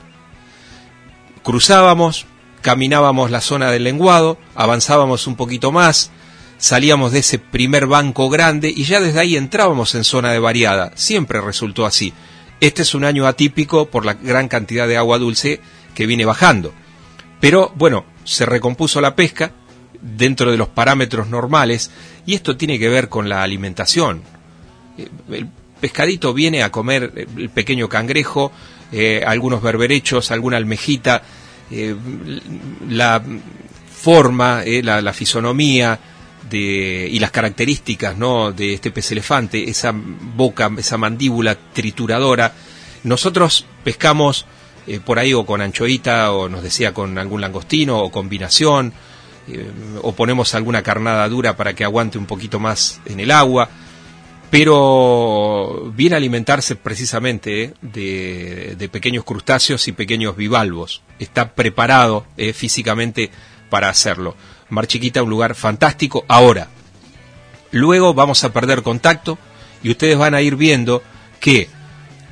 Cruzábamos, 1.42 2.26
caminábamos 2.60 3.30
la 3.30 3.40
zona 3.40 3.70
del 3.70 3.84
lenguado, 3.84 4.36
avanzábamos 4.54 5.26
un 5.26 5.36
poquito 5.36 5.72
más, 5.72 6.10
salíamos 6.58 7.12
de 7.12 7.20
ese 7.20 7.38
primer 7.38 7.86
banco 7.86 8.28
grande 8.28 8.68
y 8.68 8.84
ya 8.84 9.00
desde 9.00 9.20
ahí 9.20 9.34
entrábamos 9.34 9.94
en 9.94 10.04
zona 10.04 10.32
de 10.32 10.38
variada. 10.38 10.92
Siempre 10.96 11.40
resultó 11.40 11.86
así. 11.86 12.12
Este 12.60 12.82
es 12.82 12.94
un 12.94 13.06
año 13.06 13.26
atípico 13.26 13.86
por 13.86 14.04
la 14.04 14.12
gran 14.12 14.48
cantidad 14.48 14.86
de 14.86 14.98
agua 14.98 15.16
dulce 15.16 15.62
que 15.94 16.04
viene 16.04 16.26
bajando. 16.26 16.74
Pero 17.40 17.72
bueno, 17.74 18.04
se 18.24 18.44
recompuso 18.44 19.00
la 19.00 19.16
pesca 19.16 19.52
dentro 20.02 20.50
de 20.50 20.58
los 20.58 20.68
parámetros 20.68 21.28
normales 21.28 21.90
y 22.26 22.34
esto 22.34 22.56
tiene 22.56 22.78
que 22.78 22.88
ver 22.88 23.08
con 23.08 23.28
la 23.28 23.42
alimentación. 23.42 24.22
Eh, 24.98 25.46
pescadito 25.82 26.32
viene 26.32 26.62
a 26.62 26.70
comer 26.70 27.26
el 27.36 27.50
pequeño 27.50 27.88
cangrejo, 27.88 28.52
eh, 28.92 29.24
algunos 29.26 29.60
berberechos, 29.60 30.30
alguna 30.30 30.56
almejita, 30.56 31.22
eh, 31.72 31.96
la 32.88 33.20
forma, 33.92 34.62
eh, 34.64 34.80
la, 34.82 35.12
fisonomía 35.12 35.98
de, 36.48 37.08
y 37.10 37.18
las 37.18 37.32
características 37.32 38.16
¿no? 38.16 38.52
de 38.52 38.74
este 38.74 38.92
pez 38.92 39.10
elefante, 39.10 39.68
esa 39.68 39.92
boca, 39.92 40.70
esa 40.78 40.98
mandíbula 40.98 41.56
trituradora. 41.72 42.54
Nosotros 43.02 43.66
pescamos 43.82 44.46
por 45.04 45.18
ahí 45.18 45.32
o 45.32 45.44
con 45.44 45.60
anchoita 45.60 46.32
o 46.32 46.48
nos 46.48 46.62
decía 46.62 46.92
con 46.94 47.18
algún 47.18 47.40
langostino 47.40 47.98
o 47.98 48.10
combinación 48.10 48.92
o 50.02 50.12
ponemos 50.12 50.54
alguna 50.54 50.82
carnada 50.82 51.28
dura 51.28 51.56
para 51.56 51.74
que 51.74 51.84
aguante 51.84 52.18
un 52.18 52.26
poquito 52.26 52.60
más 52.60 53.00
en 53.06 53.20
el 53.20 53.30
agua 53.30 53.68
pero 54.52 55.90
viene 55.96 56.14
a 56.14 56.18
alimentarse 56.18 56.76
precisamente 56.76 57.72
eh, 57.94 58.74
de, 58.76 58.88
pequeños 58.90 59.24
crustáceos 59.24 59.88
y 59.88 59.92
pequeños 59.92 60.36
bivalvos. 60.36 61.00
Está 61.18 61.54
preparado 61.54 62.26
eh, 62.36 62.52
físicamente 62.52 63.30
para 63.70 63.88
hacerlo. 63.88 64.36
Mar 64.68 64.86
Chiquita, 64.86 65.22
un 65.22 65.30
lugar 65.30 65.54
fantástico. 65.54 66.26
Ahora, 66.28 66.68
luego 67.70 68.12
vamos 68.12 68.44
a 68.44 68.52
perder 68.52 68.82
contacto 68.82 69.38
y 69.82 69.90
ustedes 69.90 70.18
van 70.18 70.34
a 70.34 70.42
ir 70.42 70.56
viendo 70.56 71.02
que 71.40 71.70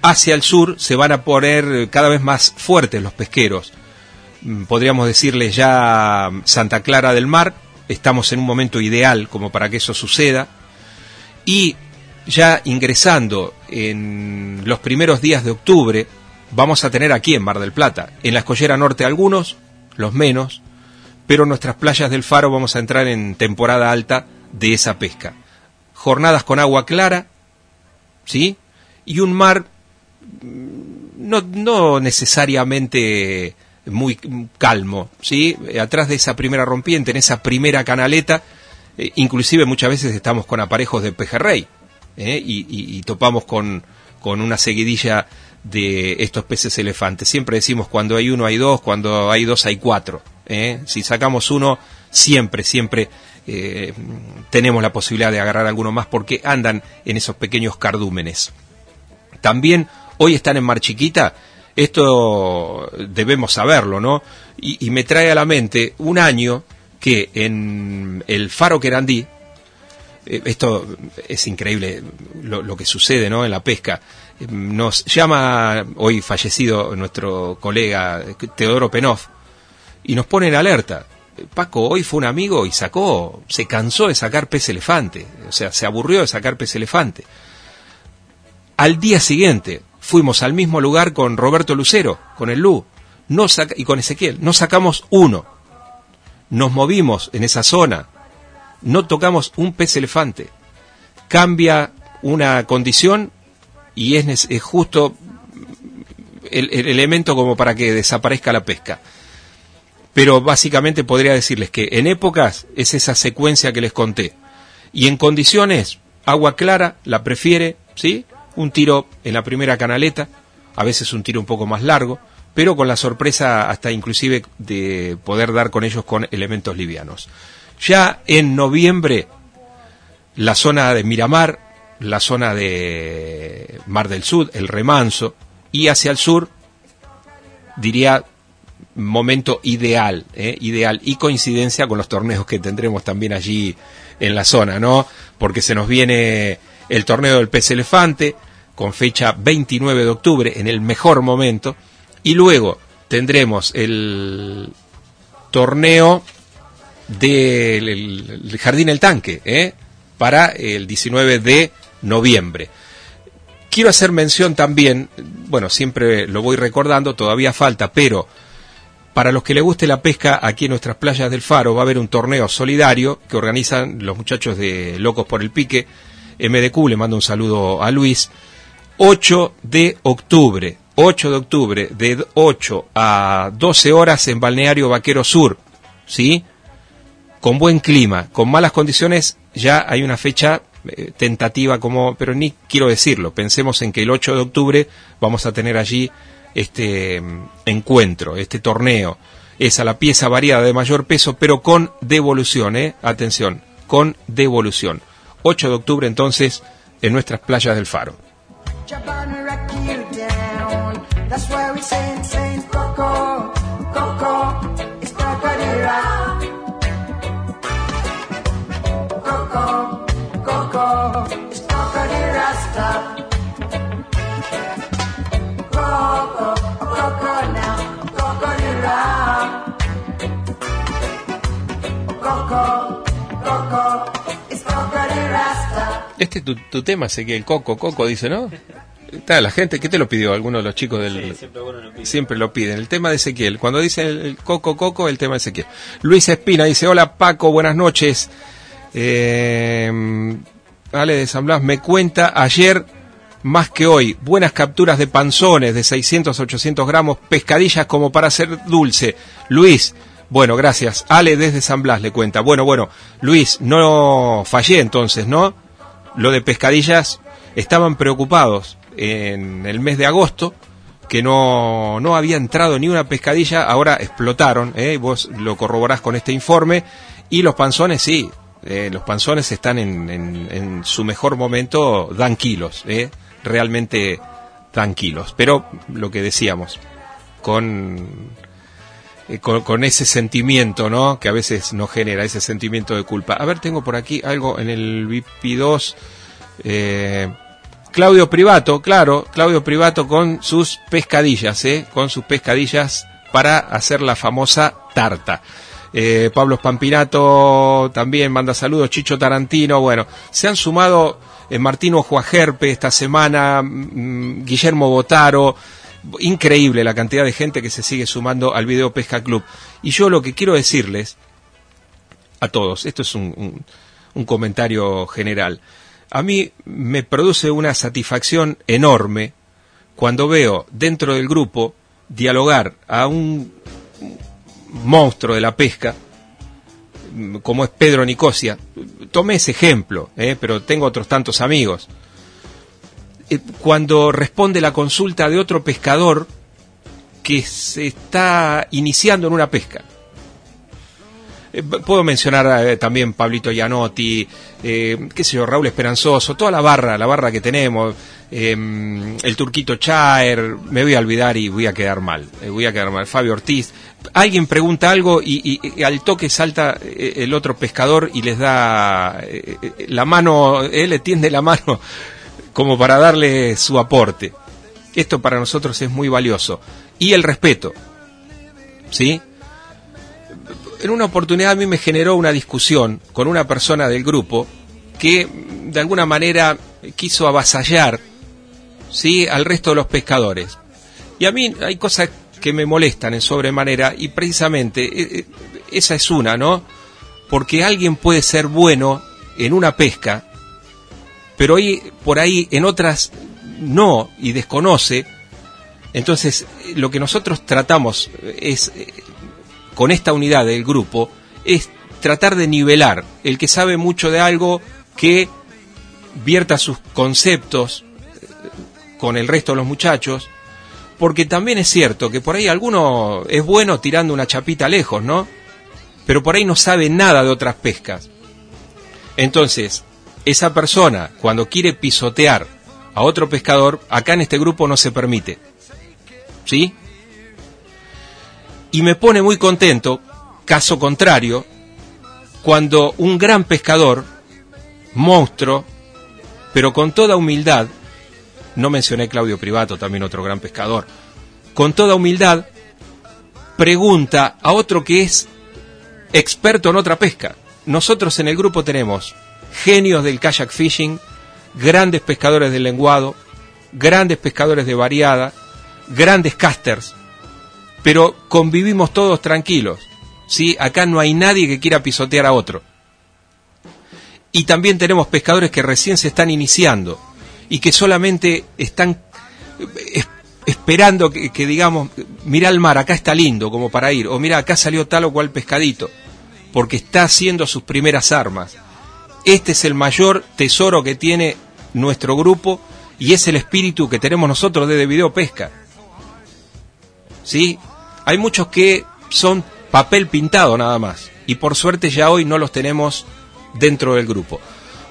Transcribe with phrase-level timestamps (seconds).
[0.02, 3.72] hacia el sur se van a poner cada vez más fuertes los pesqueros.
[4.42, 7.54] Mm, podríamos decirles ya Santa Clara del Mar,
[7.88, 10.48] estamos en un momento ideal como para que eso suceda.
[11.44, 11.76] Y
[12.26, 16.06] ya ingresando en los primeros días de octubre,
[16.52, 19.56] vamos a tener aquí en Mar del Plata, en la escollera norte algunos,
[19.96, 20.62] los menos,
[21.26, 25.34] pero nuestras playas del Faro vamos a entrar en temporada alta de esa pesca.
[25.94, 27.26] Jornadas con agua clara,
[28.24, 28.56] ¿sí?
[29.04, 29.66] Y un mar
[30.42, 33.54] no, no necesariamente
[33.86, 34.18] muy
[34.58, 35.56] calmo, ¿sí?
[35.80, 38.42] Atrás de esa primera rompiente, en esa primera canaleta,
[38.98, 41.66] eh, inclusive muchas veces estamos con aparejos de pejerrey,
[42.16, 42.42] ¿eh?
[42.44, 43.82] y, topamos con,
[44.20, 45.26] con una seguidilla
[45.64, 47.28] de estos peces elefantes.
[47.28, 50.22] Siempre decimos cuando hay uno hay dos, cuando hay dos hay cuatro.
[50.46, 50.80] ¿eh?
[50.86, 51.78] Si sacamos uno,
[52.10, 53.08] siempre, siempre
[54.50, 58.52] tenemos la posibilidad de agarrar alguno más porque andan en esos pequeños cardúmenes.
[59.40, 59.88] También
[60.18, 61.34] hoy están en Mar Chiquita,
[61.76, 64.22] esto debemos saberlo, ¿no?
[64.60, 66.64] Y, me trae a la mente un año
[66.98, 69.26] que en el Faro Querandí,
[70.26, 70.86] eh, esto
[71.26, 72.02] es increíble
[72.42, 73.44] lo, que sucede ¿no?
[73.44, 74.00] en la pesca.
[74.50, 78.22] Nos llama hoy fallecido nuestro colega
[78.54, 79.28] Teodoro Penoff
[80.04, 81.06] y nos pone en alerta.
[81.54, 85.72] Paco hoy fue un amigo y sacó, se cansó de sacar pez elefante, o sea,
[85.72, 87.24] se aburrió de sacar pez elefante.
[88.76, 89.80] Al día siguiente
[90.10, 92.84] fuimos al mismo lugar con Roberto Lucero, con el Lu,
[93.28, 93.46] no
[93.76, 95.46] y con Ezequiel, no sacamos uno.
[96.50, 98.08] Nos movimos en esa zona,
[98.82, 100.48] no tocamos un pez elefante.
[101.28, 101.92] Cambia
[102.22, 103.30] una condición
[103.94, 105.14] y es, justo
[106.50, 109.00] el, elemento como para que desaparezca la pesca.
[110.12, 114.34] Pero básicamente podría decirles que en épocas es esa secuencia que les conté.
[114.92, 118.24] Y en condiciones, agua clara la prefiere, ¿sí?
[118.56, 120.28] Un tiro en la primera canaleta,
[120.76, 122.18] a veces un tiro un poco más largo,
[122.54, 127.28] pero con la sorpresa hasta inclusive de poder dar con ellos con elementos livianos.
[127.80, 129.28] Ya en noviembre,
[130.36, 131.58] la zona de Miramar,
[132.00, 135.34] la zona de Mar del Sur, el remanso,
[135.72, 136.48] y hacia el sur,
[137.76, 138.24] diría
[138.94, 140.56] momento ideal, ¿eh?
[140.60, 143.76] ideal y coincidencia con los torneos que tendremos también allí
[144.18, 145.06] en la zona, ¿no?
[145.38, 146.58] Porque se nos viene
[146.90, 148.36] el torneo del pez elefante
[148.74, 151.76] con fecha 29 de octubre en el mejor momento
[152.22, 154.68] y luego tendremos el
[155.50, 156.22] torneo
[157.08, 159.72] del Jardín El Tanque, ¿eh?
[160.16, 161.72] para el 19 de
[162.02, 162.68] noviembre.
[163.70, 165.08] Quiero hacer mención también,
[165.48, 168.28] bueno, siempre lo voy recordando, todavía falta, pero
[169.14, 171.84] para los que les guste la pesca aquí en nuestras playas del Faro va a
[171.84, 175.86] haber un torneo solidario que organizan los muchachos de Locos por el Pique.
[176.40, 178.30] MDQ, le mando un saludo a Luis.
[178.98, 185.58] 8 de octubre, 8 de octubre, de 8 a 12 horas en Balneario Vaquero Sur,
[186.06, 186.44] ¿sí?
[187.40, 192.54] con buen clima, con malas condiciones, ya hay una fecha eh, tentativa como, pero ni
[192.68, 194.88] quiero decirlo, pensemos en que el 8 de octubre
[195.20, 196.10] vamos a tener allí
[196.54, 199.18] este mm, encuentro, este torneo.
[199.58, 202.94] Es a la pieza variada de mayor peso, pero con devolución, ¿eh?
[203.02, 205.02] Atención, con devolución.
[205.42, 206.62] 8 de octubre entonces
[207.02, 208.14] en nuestras playas del Faro.
[236.18, 238.50] Este es tu, tema, sé que el Coco, Coco dice, ¿no?
[239.10, 240.34] Está, la gente, ¿qué te lo pidió?
[240.34, 241.34] Alguno de los chicos del...
[242.02, 242.78] siempre, lo piden.
[242.78, 243.58] El tema de Ezequiel.
[243.58, 245.66] Cuando dice el, Coco, Coco, el tema de Ezequiel.
[246.02, 248.28] Luis Espina dice, hola Paco, buenas noches.
[248.92, 249.90] Eh,
[250.92, 252.84] Ale de San Blas me cuenta, ayer
[253.42, 254.16] más que hoy.
[254.20, 259.16] Buenas capturas de panzones de 600 800 gramos, pescadillas como para hacer dulce.
[259.48, 259.94] Luis,
[260.30, 261.04] bueno, gracias.
[261.08, 262.40] Ale desde San Blas le cuenta.
[262.40, 262.88] Bueno, bueno,
[263.20, 265.54] Luis, no fallé entonces, ¿no?
[266.16, 267.20] Lo de pescadillas,
[267.56, 270.54] estaban preocupados en el mes de agosto
[271.08, 274.96] que no, no había entrado ni una pescadilla, ahora explotaron, ¿eh?
[274.96, 276.84] vos lo corroborás con este informe,
[277.28, 278.30] y los panzones sí,
[278.64, 283.10] eh, los panzones están en, en, su mejor momento, dan kilos, ¿eh?
[283.42, 284.20] realmente
[284.72, 286.78] dan kilos, pero lo que decíamos,
[287.42, 288.30] con,
[289.30, 291.20] eh, con, ese sentimiento, ¿no?
[291.20, 293.34] Que a veces nos genera ese sentimiento de culpa.
[293.34, 295.94] A ver, tengo por aquí algo en el VIP2.
[296.64, 297.32] Eh,
[297.92, 301.86] Claudio Privato, claro, Claudio Privato con sus pescadillas, ¿eh?
[301.94, 305.42] con sus pescadillas para hacer la famosa tarta.
[305.92, 311.20] Eh, Pablo Spampinato también manda saludos, Chicho Tarantino, bueno, se han sumado
[311.58, 315.54] Martino Juajerpe esta semana, mm, Guillermo Botaro,
[316.18, 319.42] increíble la cantidad de gente que se sigue sumando al Video Pesca Club.
[319.82, 321.16] Y yo lo que quiero decirles
[322.40, 323.64] a todos, esto es un
[324.26, 325.60] comentario general,
[326.10, 329.32] a mí me produce una satisfacción enorme
[329.94, 331.74] cuando veo dentro del grupo
[332.08, 333.52] dialogar a un
[334.72, 335.94] monstruo de la pesca,
[337.42, 338.58] como es Pedro Nicosia.
[339.12, 340.36] Tomé ese ejemplo, ¿eh?
[340.40, 341.88] pero tengo otros tantos amigos.
[343.30, 346.26] Eh, cuando responde la consulta de otro pescador
[347.22, 349.84] que se está iniciando en una pesca.
[351.52, 354.26] Eh, puedo mencionar eh, también Pablito Gianotti,
[354.62, 357.94] eh, qué sé yo, Raúl Esperanzoso, toda la barra, la barra que tenemos,
[358.30, 362.72] em, el Turquito Chaer, me voy a olvidar y voy a quedar mal, voy a
[362.72, 363.72] quedar mal, Fabio Ortiz.
[364.14, 369.20] Alguien pregunta algo y, al toque salta el otro pescador y les da
[369.88, 371.80] la mano, él le tiende la mano
[372.52, 374.32] como para darle su aporte.
[374.94, 376.60] Esto para nosotros es muy valioso.
[376.98, 377.72] Y el respeto,
[378.90, 379.20] ¿sí?
[380.82, 384.46] en una oportunidad a mí me generó una discusión con una persona del grupo
[384.98, 385.28] que
[385.66, 386.56] de alguna manera
[386.96, 388.00] quiso avasallar
[388.90, 389.26] ¿sí?
[389.26, 390.58] al resto de los pescadores.
[391.18, 392.08] Y a mí hay cosas
[392.40, 395.26] que me molestan en sobremanera y precisamente eh, eh,
[395.70, 396.64] esa es una, ¿no?
[397.28, 399.02] Porque alguien puede ser bueno
[399.36, 400.29] en una pesca,
[401.40, 403.12] pero ahí, por ahí en otras
[403.60, 405.06] no y desconoce.
[405.94, 406.44] Entonces,
[406.76, 408.92] lo que nosotros tratamos es eh,
[409.74, 411.10] con esta unidad del grupo
[411.46, 411.70] es
[412.02, 414.60] tratar de nivelar el que sabe mucho de algo
[414.98, 415.30] que
[416.26, 417.86] vierta sus conceptos
[418.20, 418.26] eh,
[418.98, 420.28] con el resto de los muchachos,
[420.98, 425.26] porque también es cierto que por ahí alguno es bueno tirando una chapita lejos, ¿no?
[426.04, 428.10] Pero por ahí no sabe nada de otras pescas.
[429.16, 429.84] Entonces,
[430.24, 432.46] esa persona, cuando quiere pisotear
[432.94, 435.38] a otro pescador, acá en este grupo no se permite.
[436.44, 436.74] ¿Sí?
[438.72, 440.00] Y me pone muy contento,
[440.44, 441.44] caso contrario,
[442.42, 444.04] cuando un gran pescador,
[444.94, 445.64] monstruo,
[446.52, 447.66] pero con toda humildad,
[448.56, 450.86] no mencioné Claudio Privato, también otro gran pescador,
[451.54, 452.46] con toda humildad,
[453.56, 455.28] pregunta a otro que es
[456.12, 457.36] experto en otra pesca.
[457.66, 459.14] Nosotros en el grupo tenemos
[459.52, 460.98] genios del kayak fishing,
[461.54, 463.14] grandes pescadores del lenguado,
[463.72, 465.32] grandes pescadores de variada,
[465.88, 466.94] grandes casters,
[467.82, 469.80] pero convivimos todos tranquilos.
[470.26, 470.56] ¿sí?
[470.58, 472.62] Acá no hay nadie que quiera pisotear a otro.
[474.32, 477.00] Y también tenemos pescadores que recién se están iniciando
[477.48, 479.00] y que solamente están
[479.58, 480.04] eh,
[480.46, 481.90] esperando que, digamos,
[482.24, 485.12] mira el mar, acá está lindo como para ir, o mira, acá salió tal o
[485.12, 485.90] cual pescadito,
[486.52, 488.56] porque está haciendo sus primeras armas.
[489.24, 491.36] Este es el mayor tesoro que tiene
[491.74, 492.60] nuestro grupo
[492.98, 495.50] y es el espíritu que tenemos nosotros desde Video Pesca.
[497.22, 497.58] ¿Sí?
[498.10, 501.10] hay muchos que son papel pintado nada más.
[501.26, 503.06] Y por suerte ya hoy no los tenemos
[503.54, 504.40] dentro del grupo.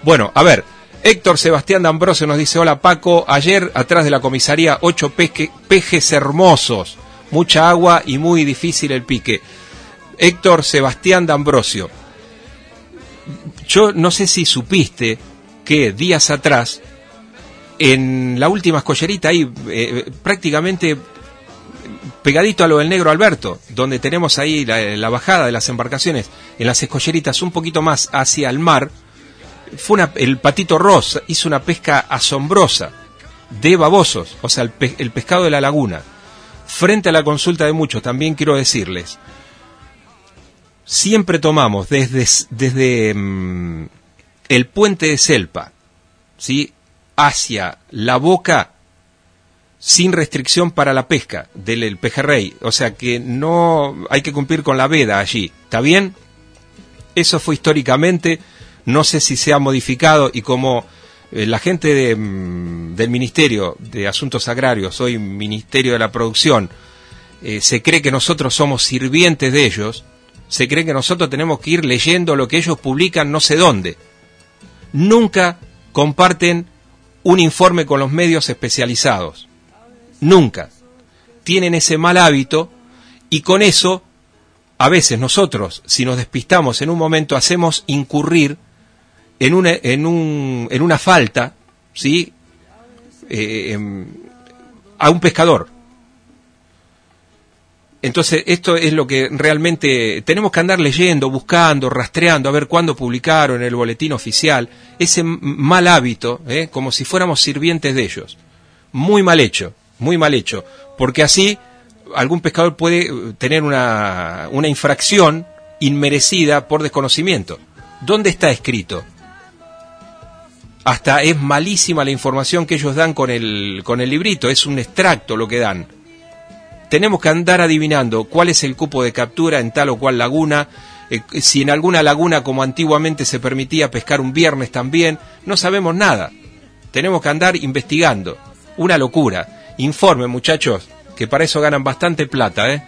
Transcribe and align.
Bueno, 0.03 0.31
a 0.33 0.41
ver, 0.43 0.63
Héctor 1.03 1.37
Sebastián 1.37 1.83
D'Ambrosio 1.83 2.27
nos 2.27 2.37
dice, 2.37 2.59
hola 2.59 2.79
Paco, 2.79 3.25
ayer 3.27 3.71
atrás 3.73 4.05
de 4.05 4.11
la 4.11 4.21
comisaría 4.21 4.77
ocho 4.81 5.11
pejes 5.11 6.11
hermosos, 6.13 6.97
mucha 7.31 7.69
agua 7.69 8.03
y 8.05 8.17
muy 8.17 8.45
difícil 8.45 8.93
el 8.93 9.03
pique. 9.03 9.41
Héctor 10.17 10.63
Sebastián 10.63 11.25
D'Ambrosio, 11.25 11.89
yo 13.67 13.91
no 13.93 14.11
sé 14.11 14.27
si 14.27 14.45
supiste 14.45 15.17
que 15.65 15.91
días 15.91 16.29
atrás, 16.29 16.81
en 17.77 18.39
la 18.39 18.49
última 18.49 18.79
escollerita 18.79 19.29
ahí, 19.29 19.51
eh, 19.69 20.11
prácticamente 20.23 20.97
pegadito 22.21 22.63
a 22.63 22.67
lo 22.67 22.79
del 22.79 22.89
negro 22.89 23.11
Alberto, 23.11 23.59
donde 23.69 23.99
tenemos 23.99 24.39
ahí 24.39 24.65
la, 24.65 25.09
bajada 25.09 25.45
de 25.45 25.51
las 25.51 25.69
embarcaciones 25.69 26.29
en 26.57 26.67
las 26.67 26.81
escolleritas 26.83 27.41
un 27.41 27.51
poquito 27.51 27.81
más 27.81 28.09
hacia 28.11 28.49
el 28.49 28.59
mar, 28.59 28.89
fue 29.77 29.95
una, 29.95 30.11
el 30.15 30.37
patito 30.39 30.77
Ross 30.77 31.21
hizo 31.27 31.47
una 31.47 31.61
pesca 31.61 31.99
asombrosa 32.09 32.91
de 33.61 33.75
babosos, 33.75 34.35
o 34.41 34.49
sea, 34.49 34.63
el, 34.63 35.11
pescado 35.11 35.43
de 35.43 35.49
la 35.49 35.61
laguna. 35.61 36.01
Frente 36.67 37.09
a 37.09 37.11
la 37.11 37.23
consulta 37.23 37.65
de 37.65 37.73
muchos, 37.73 38.01
también 38.01 38.35
quiero 38.35 38.55
decirles, 38.55 39.17
siempre 40.89 41.37
tomamos 41.37 41.87
desde, 41.87 42.25
desde 42.49 43.13
mm, 43.13 43.89
el 44.49 44.65
puente 44.65 45.05
de 45.05 45.19
Selpa, 45.19 45.71
¿sí? 46.35 46.73
hacia 47.15 47.77
la 47.91 48.17
boca 48.17 48.71
sin 49.77 50.13
restricción 50.13 50.71
para 50.71 50.95
la 50.95 51.07
pesca 51.07 51.47
del 51.53 51.97
pejerrey. 51.97 52.55
O 52.61 52.71
sea 52.71 52.95
que 52.95 53.19
no 53.19 54.07
hay 54.09 54.23
que 54.23 54.33
cumplir 54.33 54.63
con 54.63 54.77
la 54.77 54.87
veda 54.87 55.19
allí. 55.19 55.51
¿Está 55.63 55.79
bien? 55.79 56.15
Eso 57.13 57.39
fue 57.39 57.53
históricamente. 57.53 58.39
No 58.85 59.03
sé 59.03 59.19
si 59.19 59.37
se 59.37 59.53
ha 59.53 59.59
modificado 59.59 60.31
y 60.33 60.41
como 60.41 60.85
eh, 61.31 61.45
la 61.45 61.59
gente 61.59 62.15
mm, 62.15 62.95
del 62.95 63.11
Ministerio 63.11 63.77
de 63.77 64.07
Asuntos 64.07 64.47
Agrarios, 64.47 64.99
hoy 65.01 65.19
Ministerio 65.19 65.93
de 65.93 65.99
la 65.99 66.11
Producción, 66.11 66.67
eh, 67.43 67.61
se 67.61 67.83
cree 67.83 68.01
que 68.01 68.11
nosotros 68.11 68.55
somos 68.55 68.81
sirvientes 68.81 69.53
de 69.53 69.65
ellos, 69.65 70.03
se 70.49 70.67
cree 70.67 70.83
que 70.83 70.93
nosotros 70.93 71.29
tenemos 71.29 71.59
que 71.59 71.69
ir 71.69 71.85
leyendo 71.85 72.35
lo 72.35 72.47
que 72.47 72.57
ellos 72.57 72.77
publican 72.77 73.31
no 73.31 73.39
sé 73.39 73.55
dónde. 73.55 73.97
Nunca 74.91 75.59
comparten 75.93 76.65
un 77.23 77.39
informe 77.39 77.85
con 77.85 77.99
los 77.99 78.11
medios 78.11 78.49
especializados. 78.49 79.47
Nunca. 80.19 80.69
Tienen 81.43 81.75
ese 81.75 81.97
mal 81.97 82.17
hábito 82.17 82.71
y 83.29 83.41
con 83.41 83.61
eso, 83.61 84.03
a 84.79 84.89
veces 84.89 85.19
nosotros, 85.19 85.83
si 85.85 86.03
nos 86.03 86.17
despistamos 86.17 86.81
en 86.81 86.89
un 86.89 86.97
momento, 86.97 87.35
hacemos 87.35 87.83
incurrir 87.85 88.57
en 89.39 89.53
una, 89.53 89.71
en 89.71 90.07
un, 90.07 90.67
en 90.71 90.81
una 90.81 90.97
falta, 90.97 91.53
¿sí? 91.93 92.33
Eh, 93.29 93.73
em, 93.73 94.07
a 94.97 95.11
un 95.11 95.19
pescador. 95.19 95.69
Entonces, 98.01 98.43
esto 98.47 98.77
es 98.77 98.93
lo 98.93 99.05
que 99.05 99.27
realmente 99.29 100.21
tenemos 100.21 100.51
que 100.51 100.61
andar 100.61 100.79
leyendo, 100.79 101.29
buscando, 101.29 101.89
rastreando, 101.89 102.47
a 102.47 102.53
ver 102.53 102.67
cuándo 102.67 102.95
publicaron 102.95 103.57
en 103.57 103.67
el 103.67 103.75
boletín 103.75 104.13
oficial. 104.13 104.69
Ese 104.97 105.21
mal 105.23 105.85
hábito, 105.87 106.39
¿eh? 106.47 106.69
como 106.71 106.93
si 106.93 107.03
fuéramos 107.03 107.41
sirvientes 107.41 107.93
de 107.93 108.03
ellos. 108.03 108.37
Muy 108.93 109.21
mal 109.21 109.41
hecho, 109.41 109.73
muy 109.99 110.17
mal 110.17 110.33
hecho. 110.33 110.63
Porque 110.97 111.23
así 111.23 111.57
algún 112.15 112.39
pescador 112.39 112.77
puede 112.77 113.07
eh, 113.07 113.11
tener 113.37 113.63
una, 113.63 114.47
una 114.51 114.69
infracción 114.69 115.45
inmerecida 115.81 116.69
por 116.69 116.83
desconocimiento. 116.83 117.59
¿Dónde 117.99 118.29
está 118.29 118.49
escrito? 118.49 119.03
Hasta 120.85 121.21
es 121.21 121.37
malísima 121.37 122.05
la 122.05 122.11
información 122.11 122.65
que 122.65 122.75
ellos 122.75 122.95
dan 122.95 123.13
con 123.13 123.29
el, 123.29 123.81
con 123.83 123.99
el 123.99 124.09
librito, 124.09 124.49
es 124.49 124.65
un 124.65 124.79
extracto 124.79 125.35
lo 125.35 125.49
que 125.49 125.59
dan 125.59 125.98
tenemos 126.89 127.21
que 127.21 127.29
andar 127.29 127.61
adivinando 127.61 128.25
cuál 128.25 128.49
es 128.49 128.63
el 128.63 128.75
cupo 128.75 129.03
de 129.03 129.13
captura 129.13 129.59
en 129.59 129.71
tal 129.71 129.89
o 129.89 129.97
cual 129.97 130.17
laguna, 130.17 130.67
eh, 131.09 131.21
si 131.39 131.61
en 131.61 131.69
alguna 131.69 132.03
laguna 132.03 132.43
como 132.43 132.63
antiguamente 132.63 133.25
se 133.25 133.39
permitía 133.39 133.91
pescar 133.91 134.19
un 134.19 134.33
viernes 134.33 134.71
también, 134.71 135.19
no 135.45 135.55
sabemos 135.55 135.95
nada. 135.95 136.31
Tenemos 136.91 137.21
que 137.21 137.29
andar 137.29 137.55
investigando. 137.55 138.37
Una 138.77 138.97
locura. 138.97 139.75
Informe, 139.77 140.27
muchachos, 140.27 140.89
que 141.15 141.27
para 141.27 141.43
eso 141.43 141.61
ganan 141.61 141.83
bastante 141.83 142.27
plata, 142.27 142.73
¿eh? 142.73 142.83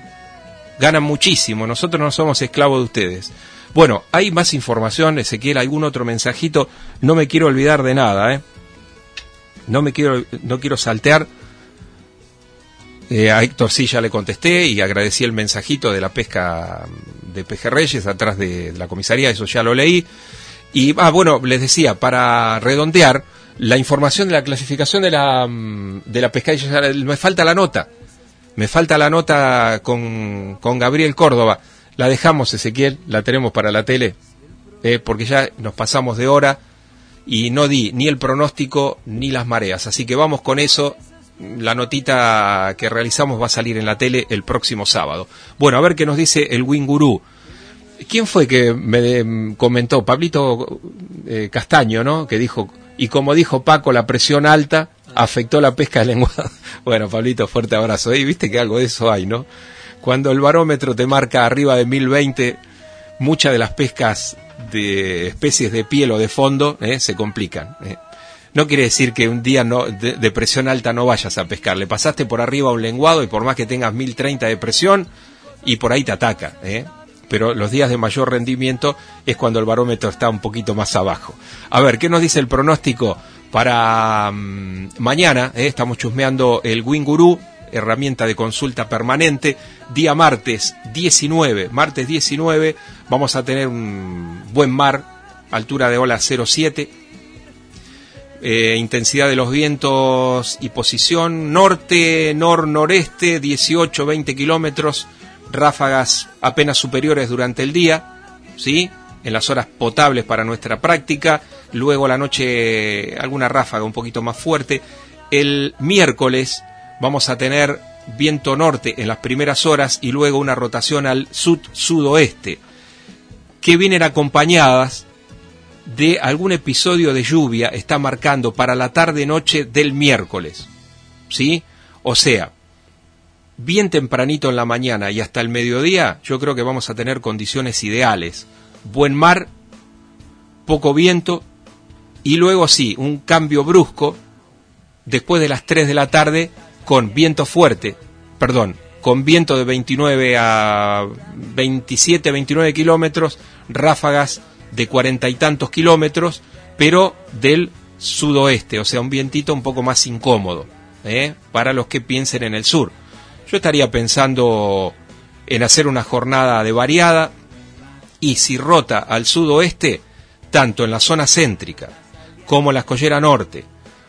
Ganan 0.80 1.04
muchísimo, 1.04 1.68
nosotros 1.68 2.02
no 2.02 2.12
somos 2.12 2.42
esclavos 2.42 2.80
de 2.80 2.86
ustedes. 2.86 3.32
Bueno, 3.74 4.04
hay 4.12 4.32
más 4.32 4.54
información, 4.54 5.20
Ezequiel, 5.20 5.58
algún 5.58 5.84
otro 5.84 6.04
mensajito, 6.04 6.68
no 7.02 7.14
me 7.14 7.28
quiero 7.28 7.48
olvidar 7.48 7.84
de 7.84 7.94
nada, 7.94 8.34
¿eh? 8.34 8.42
No 9.68 9.82
me 9.82 9.94
quiero, 9.94 10.24
no 10.42 10.60
quiero 10.60 10.76
saltear 10.76 11.28
eh, 13.14 13.30
a 13.30 13.44
Héctor 13.44 13.70
sí 13.70 13.88
ya 13.88 14.00
le 14.00 14.10
contesté 14.10 14.68
y 14.68 14.80
agradecí 14.80 15.26
el 15.26 15.34
mensajito 15.34 15.92
de 15.92 16.00
la 16.00 16.14
pesca 16.14 16.86
de 17.34 17.44
pejerreyes 17.44 18.08
atrás 18.08 18.38
de, 18.38 18.72
la 18.78 18.88
comisaría, 18.88 19.30
eso 19.30 19.44
ya 19.44 19.64
lo 19.64 19.76
leí. 19.76 20.06
Y, 20.72 20.96
ah, 20.98 21.10
bueno, 21.10 21.42
les 21.44 21.60
decía, 21.60 22.00
para 22.00 22.58
redondear, 22.62 23.26
la 23.58 23.76
información 23.76 24.30
de 24.30 24.36
la 24.36 24.46
clasificación 24.46 25.04
de 25.04 25.12
la, 25.12 25.46
mm, 25.46 26.04
de 26.06 26.22
la 26.22 26.32
pesca, 26.32 26.54
me 26.94 27.18
falta 27.18 27.44
la 27.44 27.54
nota, 27.54 27.90
me 28.56 28.70
falta 28.70 28.98
la 28.98 29.10
nota 29.10 29.82
con, 29.84 30.58
con 30.62 30.80
Gabriel 30.80 31.14
Córdoba. 31.14 31.60
La 31.98 32.08
dejamos, 32.08 32.54
Ezequiel, 32.54 32.98
la 33.08 33.24
tenemos 33.24 33.52
para 33.52 33.74
la 33.74 33.84
tele, 33.84 34.16
eh, 34.84 35.00
porque 35.00 35.26
ya 35.26 35.50
nos 35.58 35.74
pasamos 35.74 36.18
de 36.18 36.30
hora 36.30 36.60
y 37.26 37.50
no 37.50 37.68
di 37.68 37.92
ni 37.92 38.08
el 38.08 38.18
pronóstico 38.18 39.00
ni 39.06 39.32
las 39.32 39.46
mareas. 39.46 39.86
Así 39.86 40.06
que 40.06 40.16
vamos 40.16 40.40
con 40.40 40.60
eso 40.60 40.96
la 41.58 41.76
notita 41.76 42.76
que 42.78 42.90
realizamos 42.90 43.42
va 43.42 43.48
a 43.48 43.50
salir 43.50 43.78
en 43.78 43.86
la 43.86 43.98
tele 43.98 44.28
el 44.30 44.44
próximo 44.44 44.86
sábado. 44.86 45.28
Bueno, 45.58 45.78
a 45.78 45.82
ver 45.82 45.96
qué 45.96 46.06
nos 46.06 46.18
dice 46.18 46.48
el 46.52 46.64
Wingurú. 46.64 47.22
¿Quién 48.08 48.26
fue 48.26 48.48
que 48.48 48.74
me 48.74 49.56
comentó? 49.58 50.04
Pablito 50.04 50.80
eh, 51.28 51.50
Castaño, 51.52 52.04
¿no? 52.04 52.28
Que 52.28 52.40
dijo, 52.40 52.70
y 52.98 53.08
como 53.08 53.36
dijo 53.36 53.64
Paco, 53.64 53.92
la 53.92 54.08
presión 54.08 54.46
alta 54.46 54.90
afectó 55.16 55.62
la 55.62 55.76
pesca 55.76 56.00
de 56.00 56.08
lenguado. 56.08 56.50
Bueno, 56.84 57.10
Pablito, 57.10 57.48
fuerte 57.48 57.76
abrazo. 57.76 58.14
Y 58.16 58.24
viste 58.24 58.50
que 58.50 58.60
algo 58.60 58.80
de 58.80 58.86
eso 58.86 59.12
hay, 59.12 59.28
¿no? 59.28 59.46
Cuando 60.02 60.32
el 60.32 60.42
barómetro 60.42 60.96
te 60.96 61.06
marca 61.06 61.46
arriba 61.46 61.76
de 61.76 61.86
1020, 61.86 62.58
muchas 63.20 63.52
de 63.52 63.60
las 63.60 63.74
pescas 63.74 64.36
de 64.72 65.28
especies 65.28 65.72
de 65.72 65.84
piel 65.84 66.12
o 66.12 66.18
de 66.18 66.28
fondo 66.28 66.78
¿eh? 66.82 67.00
se 67.00 67.16
complican. 67.16 67.78
¿eh? 67.86 67.98
No 68.54 68.68
quiere 68.68 68.84
decir 68.84 69.14
que 69.14 69.30
un 69.30 69.42
día 69.44 69.64
no, 69.64 69.86
de, 69.86 70.32
presión 70.32 70.68
alta 70.68 70.92
no 70.92 71.06
vayas 71.06 71.38
a 71.38 71.46
pescar. 71.46 71.78
Le 71.78 71.88
pasaste 71.88 72.26
por 72.26 72.42
arriba 72.42 72.72
un 72.72 72.82
lenguado 72.82 73.24
y 73.24 73.28
por 73.28 73.44
más 73.44 73.56
que 73.56 73.66
tengas 73.66 73.94
1030 73.94 74.46
de 74.48 74.58
presión, 74.58 75.08
y 75.64 75.78
por 75.78 75.94
ahí 75.94 76.04
te 76.04 76.12
ataca. 76.12 76.58
¿eh? 76.64 76.86
Pero 77.30 77.54
los 77.54 77.72
días 77.72 77.90
de 77.90 77.98
mayor 77.98 78.30
rendimiento 78.30 78.98
es 79.26 79.38
cuando 79.38 79.60
el 79.60 79.66
barómetro 79.66 80.10
está 80.10 80.30
un 80.30 80.40
poquito 80.40 80.76
más 80.76 80.96
abajo. 80.96 81.34
A 81.70 81.80
ver, 81.80 81.98
¿qué 81.98 82.10
nos 82.10 82.22
dice 82.22 82.40
el 82.40 82.48
pronóstico 82.48 83.18
para 83.52 84.30
mm, 84.32 84.90
mañana? 84.98 85.52
¿eh? 85.56 85.68
Estamos 85.68 85.98
chusmeando 85.98 86.60
el 86.66 86.82
Winguru, 86.82 87.40
herramienta 87.72 88.26
de 88.26 88.36
consulta 88.36 88.90
permanente. 88.90 89.56
Día 89.94 90.14
martes 90.14 90.76
19, 90.94 91.70
martes 91.70 92.06
19, 92.06 92.76
vamos 93.10 93.38
a 93.38 93.46
tener 93.46 93.68
un 93.68 94.44
buen 94.52 94.72
mar, 94.72 95.06
altura 95.52 95.90
de 95.90 95.98
ola 95.98 96.20
07 96.20 97.01
eh, 98.42 98.76
intensidad 98.78 99.30
de 99.30 99.36
los 99.36 99.52
vientos 99.52 100.58
y 100.62 100.70
posición 100.70 101.54
norte, 101.54 102.34
nor-noreste, 102.36 103.40
18-20 103.40 104.36
kilómetros, 104.36 105.08
ráfagas 105.52 106.28
apenas 106.42 106.78
superiores 106.78 107.30
durante 107.30 107.62
el 107.62 107.72
día, 107.72 108.40
¿sí? 108.58 108.90
En 109.24 109.34
las 109.34 109.50
horas 109.52 109.68
potables 109.68 110.24
para 110.24 110.44
nuestra 110.44 110.82
práctica, 110.82 111.42
luego 111.74 112.08
la 112.08 112.18
noche 112.18 113.16
alguna 113.18 113.48
ráfaga 113.48 113.84
un 113.84 113.94
poquito 113.94 114.24
más 114.24 114.38
fuerte. 114.38 114.82
El 115.30 115.76
miércoles 115.80 116.64
vamos 117.00 117.30
a 117.30 117.38
tener 117.38 117.80
viento 118.18 118.56
norte 118.56 118.96
en 118.98 119.08
las 119.08 119.18
primeras 119.18 119.68
horas 119.68 120.00
y 120.02 120.12
luego 120.12 120.40
una 120.40 120.56
rotación 120.56 121.06
al 121.06 121.28
sud-sudoeste, 121.30 122.58
que 123.62 123.78
vienen 123.78 124.02
acompañadas 124.02 125.06
de 125.96 126.20
algún 126.20 126.52
episodio 126.52 127.14
de 127.14 127.24
lluvia 127.24 127.68
está 127.68 128.00
marcando 128.00 128.54
para 128.54 128.76
la 128.76 128.94
tarde-noche 128.94 129.66
del 129.66 129.94
miércoles. 129.94 130.68
¿Sí? 131.30 131.64
O 132.04 132.16
sea, 132.16 132.52
bien 133.58 133.90
tempranito 133.90 134.50
en 134.50 134.56
la 134.56 134.66
mañana 134.66 135.12
y 135.12 135.22
hasta 135.22 135.42
el 135.42 135.50
mediodía, 135.50 136.20
yo 136.24 136.40
creo 136.40 136.56
que 136.56 136.64
vamos 136.64 136.90
a 136.90 136.96
tener 136.96 137.22
condiciones 137.22 137.84
ideales. 137.84 138.48
Buen 138.84 139.16
mar, 139.16 139.48
poco 140.66 140.94
viento 140.94 141.44
y 142.24 142.38
luego 142.38 142.68
sí, 142.68 142.96
un 142.98 143.18
cambio 143.18 143.64
brusco 143.64 144.16
después 145.06 145.42
de 145.42 145.50
las 145.50 145.66
3 145.66 145.88
de 145.88 145.94
la 145.94 146.10
tarde 146.10 146.52
con 146.86 147.14
viento 147.14 147.46
fuerte, 147.46 147.96
perdón, 148.40 148.76
con 149.02 149.26
viento 149.26 149.58
de 149.58 149.64
29 149.64 150.38
a 150.38 151.08
27, 151.56 152.32
29 152.32 152.74
kilómetros, 152.74 153.40
ráfagas 153.70 154.42
de 154.72 154.88
cuarenta 154.88 155.30
y 155.30 155.36
tantos 155.36 155.70
kilómetros, 155.70 156.42
pero 156.78 157.16
del 157.34 157.72
sudoeste, 157.98 158.80
o 158.80 158.86
sea, 158.86 159.02
un 159.02 159.10
vientito 159.10 159.54
un 159.54 159.62
poco 159.62 159.84
más 159.84 160.08
incómodo, 160.08 160.66
¿eh? 161.04 161.36
para 161.52 161.74
los 161.74 161.88
que 161.88 162.02
piensen 162.02 162.44
en 162.44 162.56
el 162.56 162.66
sur. 162.66 162.92
Yo 163.50 163.58
estaría 163.58 163.92
pensando 163.92 164.94
en 165.46 165.64
hacer 165.64 165.88
una 165.88 166.04
jornada 166.04 166.64
de 166.64 166.72
variada 166.72 167.32
y 168.20 168.36
si 168.36 168.58
rota 168.58 169.00
al 169.00 169.26
sudoeste, 169.26 170.02
tanto 170.50 170.84
en 170.84 170.92
la 170.92 171.00
zona 171.00 171.28
céntrica 171.28 171.90
como 172.46 172.72
en 172.72 172.76
la 172.76 172.80
escollera 172.82 173.22
norte, 173.22 173.66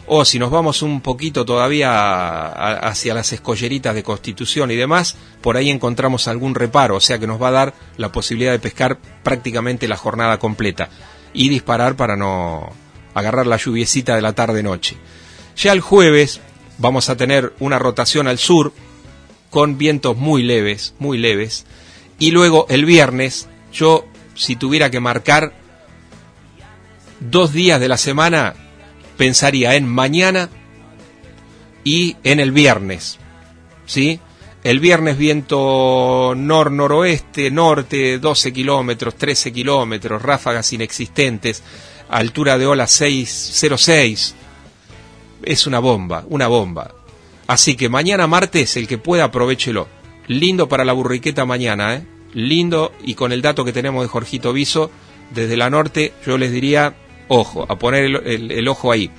o 0.07 0.25
si 0.25 0.39
nos 0.39 0.51
vamos 0.51 0.83
un 0.83 1.01
poquito 1.01 1.45
todavía 1.45 2.47
hacia 2.87 3.15
las 3.15 3.33
escolleritas 3.33 3.95
de 3.95 4.03
Constitución 4.03 4.71
y 4.71 4.77
demás, 4.77 5.17
por 5.41 5.57
ahí 5.57 5.71
encontramos 5.71 6.29
algún 6.29 6.55
reparo, 6.55 6.97
o 6.97 7.01
sea 7.01 7.19
que 7.19 7.27
nos 7.27 7.41
va 7.41 7.49
a 7.49 7.53
dar 7.53 7.75
la 7.97 8.11
posibilidad 8.11 8.53
de 8.53 8.59
pescar 8.59 8.99
prácticamente 9.23 9.89
la 9.89 9.97
jornada 9.97 10.39
completa 10.39 10.89
y 11.33 11.49
disparar 11.49 11.97
para 11.97 12.17
no 12.17 12.71
agarrar 13.15 13.47
la 13.47 13.57
lluviecita 13.57 14.17
de 14.17 14.23
la 14.23 14.33
tarde-noche. 14.33 14.97
Ya 15.57 15.73
el 15.73 15.81
jueves 15.81 16.41
vamos 16.79 17.09
a 17.09 17.17
tener 17.17 17.53
una 17.61 17.79
rotación 17.79 18.27
al 18.27 18.39
sur 18.39 18.73
con 19.51 19.79
vientos 19.79 20.17
muy 20.17 20.43
leves, 20.43 20.95
muy 20.99 21.19
leves, 21.19 21.67
y 22.19 22.31
luego 22.31 22.67
el 22.69 22.85
viernes 22.85 23.49
yo 23.73 24.07
si 24.35 24.57
tuviera 24.57 24.91
que 24.91 25.01
marcar 25.01 25.53
dos 27.21 27.53
días 27.53 27.81
de 27.81 27.89
la 27.89 27.99
semana 27.99 28.55
pensaría 29.23 29.77
en 29.77 29.87
mañana 29.87 30.49
y 31.85 32.17
en 32.25 32.41
el 32.41 32.51
viernes. 32.51 33.21
¿Sí? 33.87 34.19
El 34.65 34.81
viernes 34.81 35.17
viento 35.17 36.35
nor-noroeste, 36.37 37.53
norte, 37.53 38.19
12 38.19 38.53
kilómetros, 38.53 39.15
13 39.15 39.53
kilómetros, 39.53 40.21
ráfagas 40.23 40.73
inexistentes, 40.73 41.63
altura 42.09 42.59
de 42.59 42.67
ola 42.67 42.89
606. 42.89 44.35
Es 45.45 45.69
una 45.69 45.79
bomba, 45.79 46.25
una 46.29 46.49
bomba. 46.49 46.93
Así 47.47 47.77
que 47.77 47.89
mañana 47.89 48.27
martes, 48.27 48.77
el 48.77 48.89
que 48.89 48.99
pueda, 48.99 49.23
aprovechelo. 49.23 49.87
Lindo 50.27 50.69
para 50.69 50.85
la 50.85 50.95
burriqueta 50.95 51.45
mañana, 51.45 51.95
¿eh? 51.95 52.07
Lindo 52.35 52.91
y 53.05 53.15
con 53.15 53.31
el 53.31 53.41
dato 53.41 53.65
que 53.65 53.73
tenemos 53.73 54.03
de 54.03 54.09
Jorgito 54.09 54.53
Viso, 54.53 54.91
desde 55.33 55.57
la 55.57 55.71
norte, 55.71 56.13
yo 56.27 56.39
les 56.39 56.51
diría, 56.51 56.97
ojo, 57.33 57.67
a 57.69 57.79
poner 57.79 58.05
el, 58.25 58.69
ojo 58.69 58.93
ahí. 58.93 59.11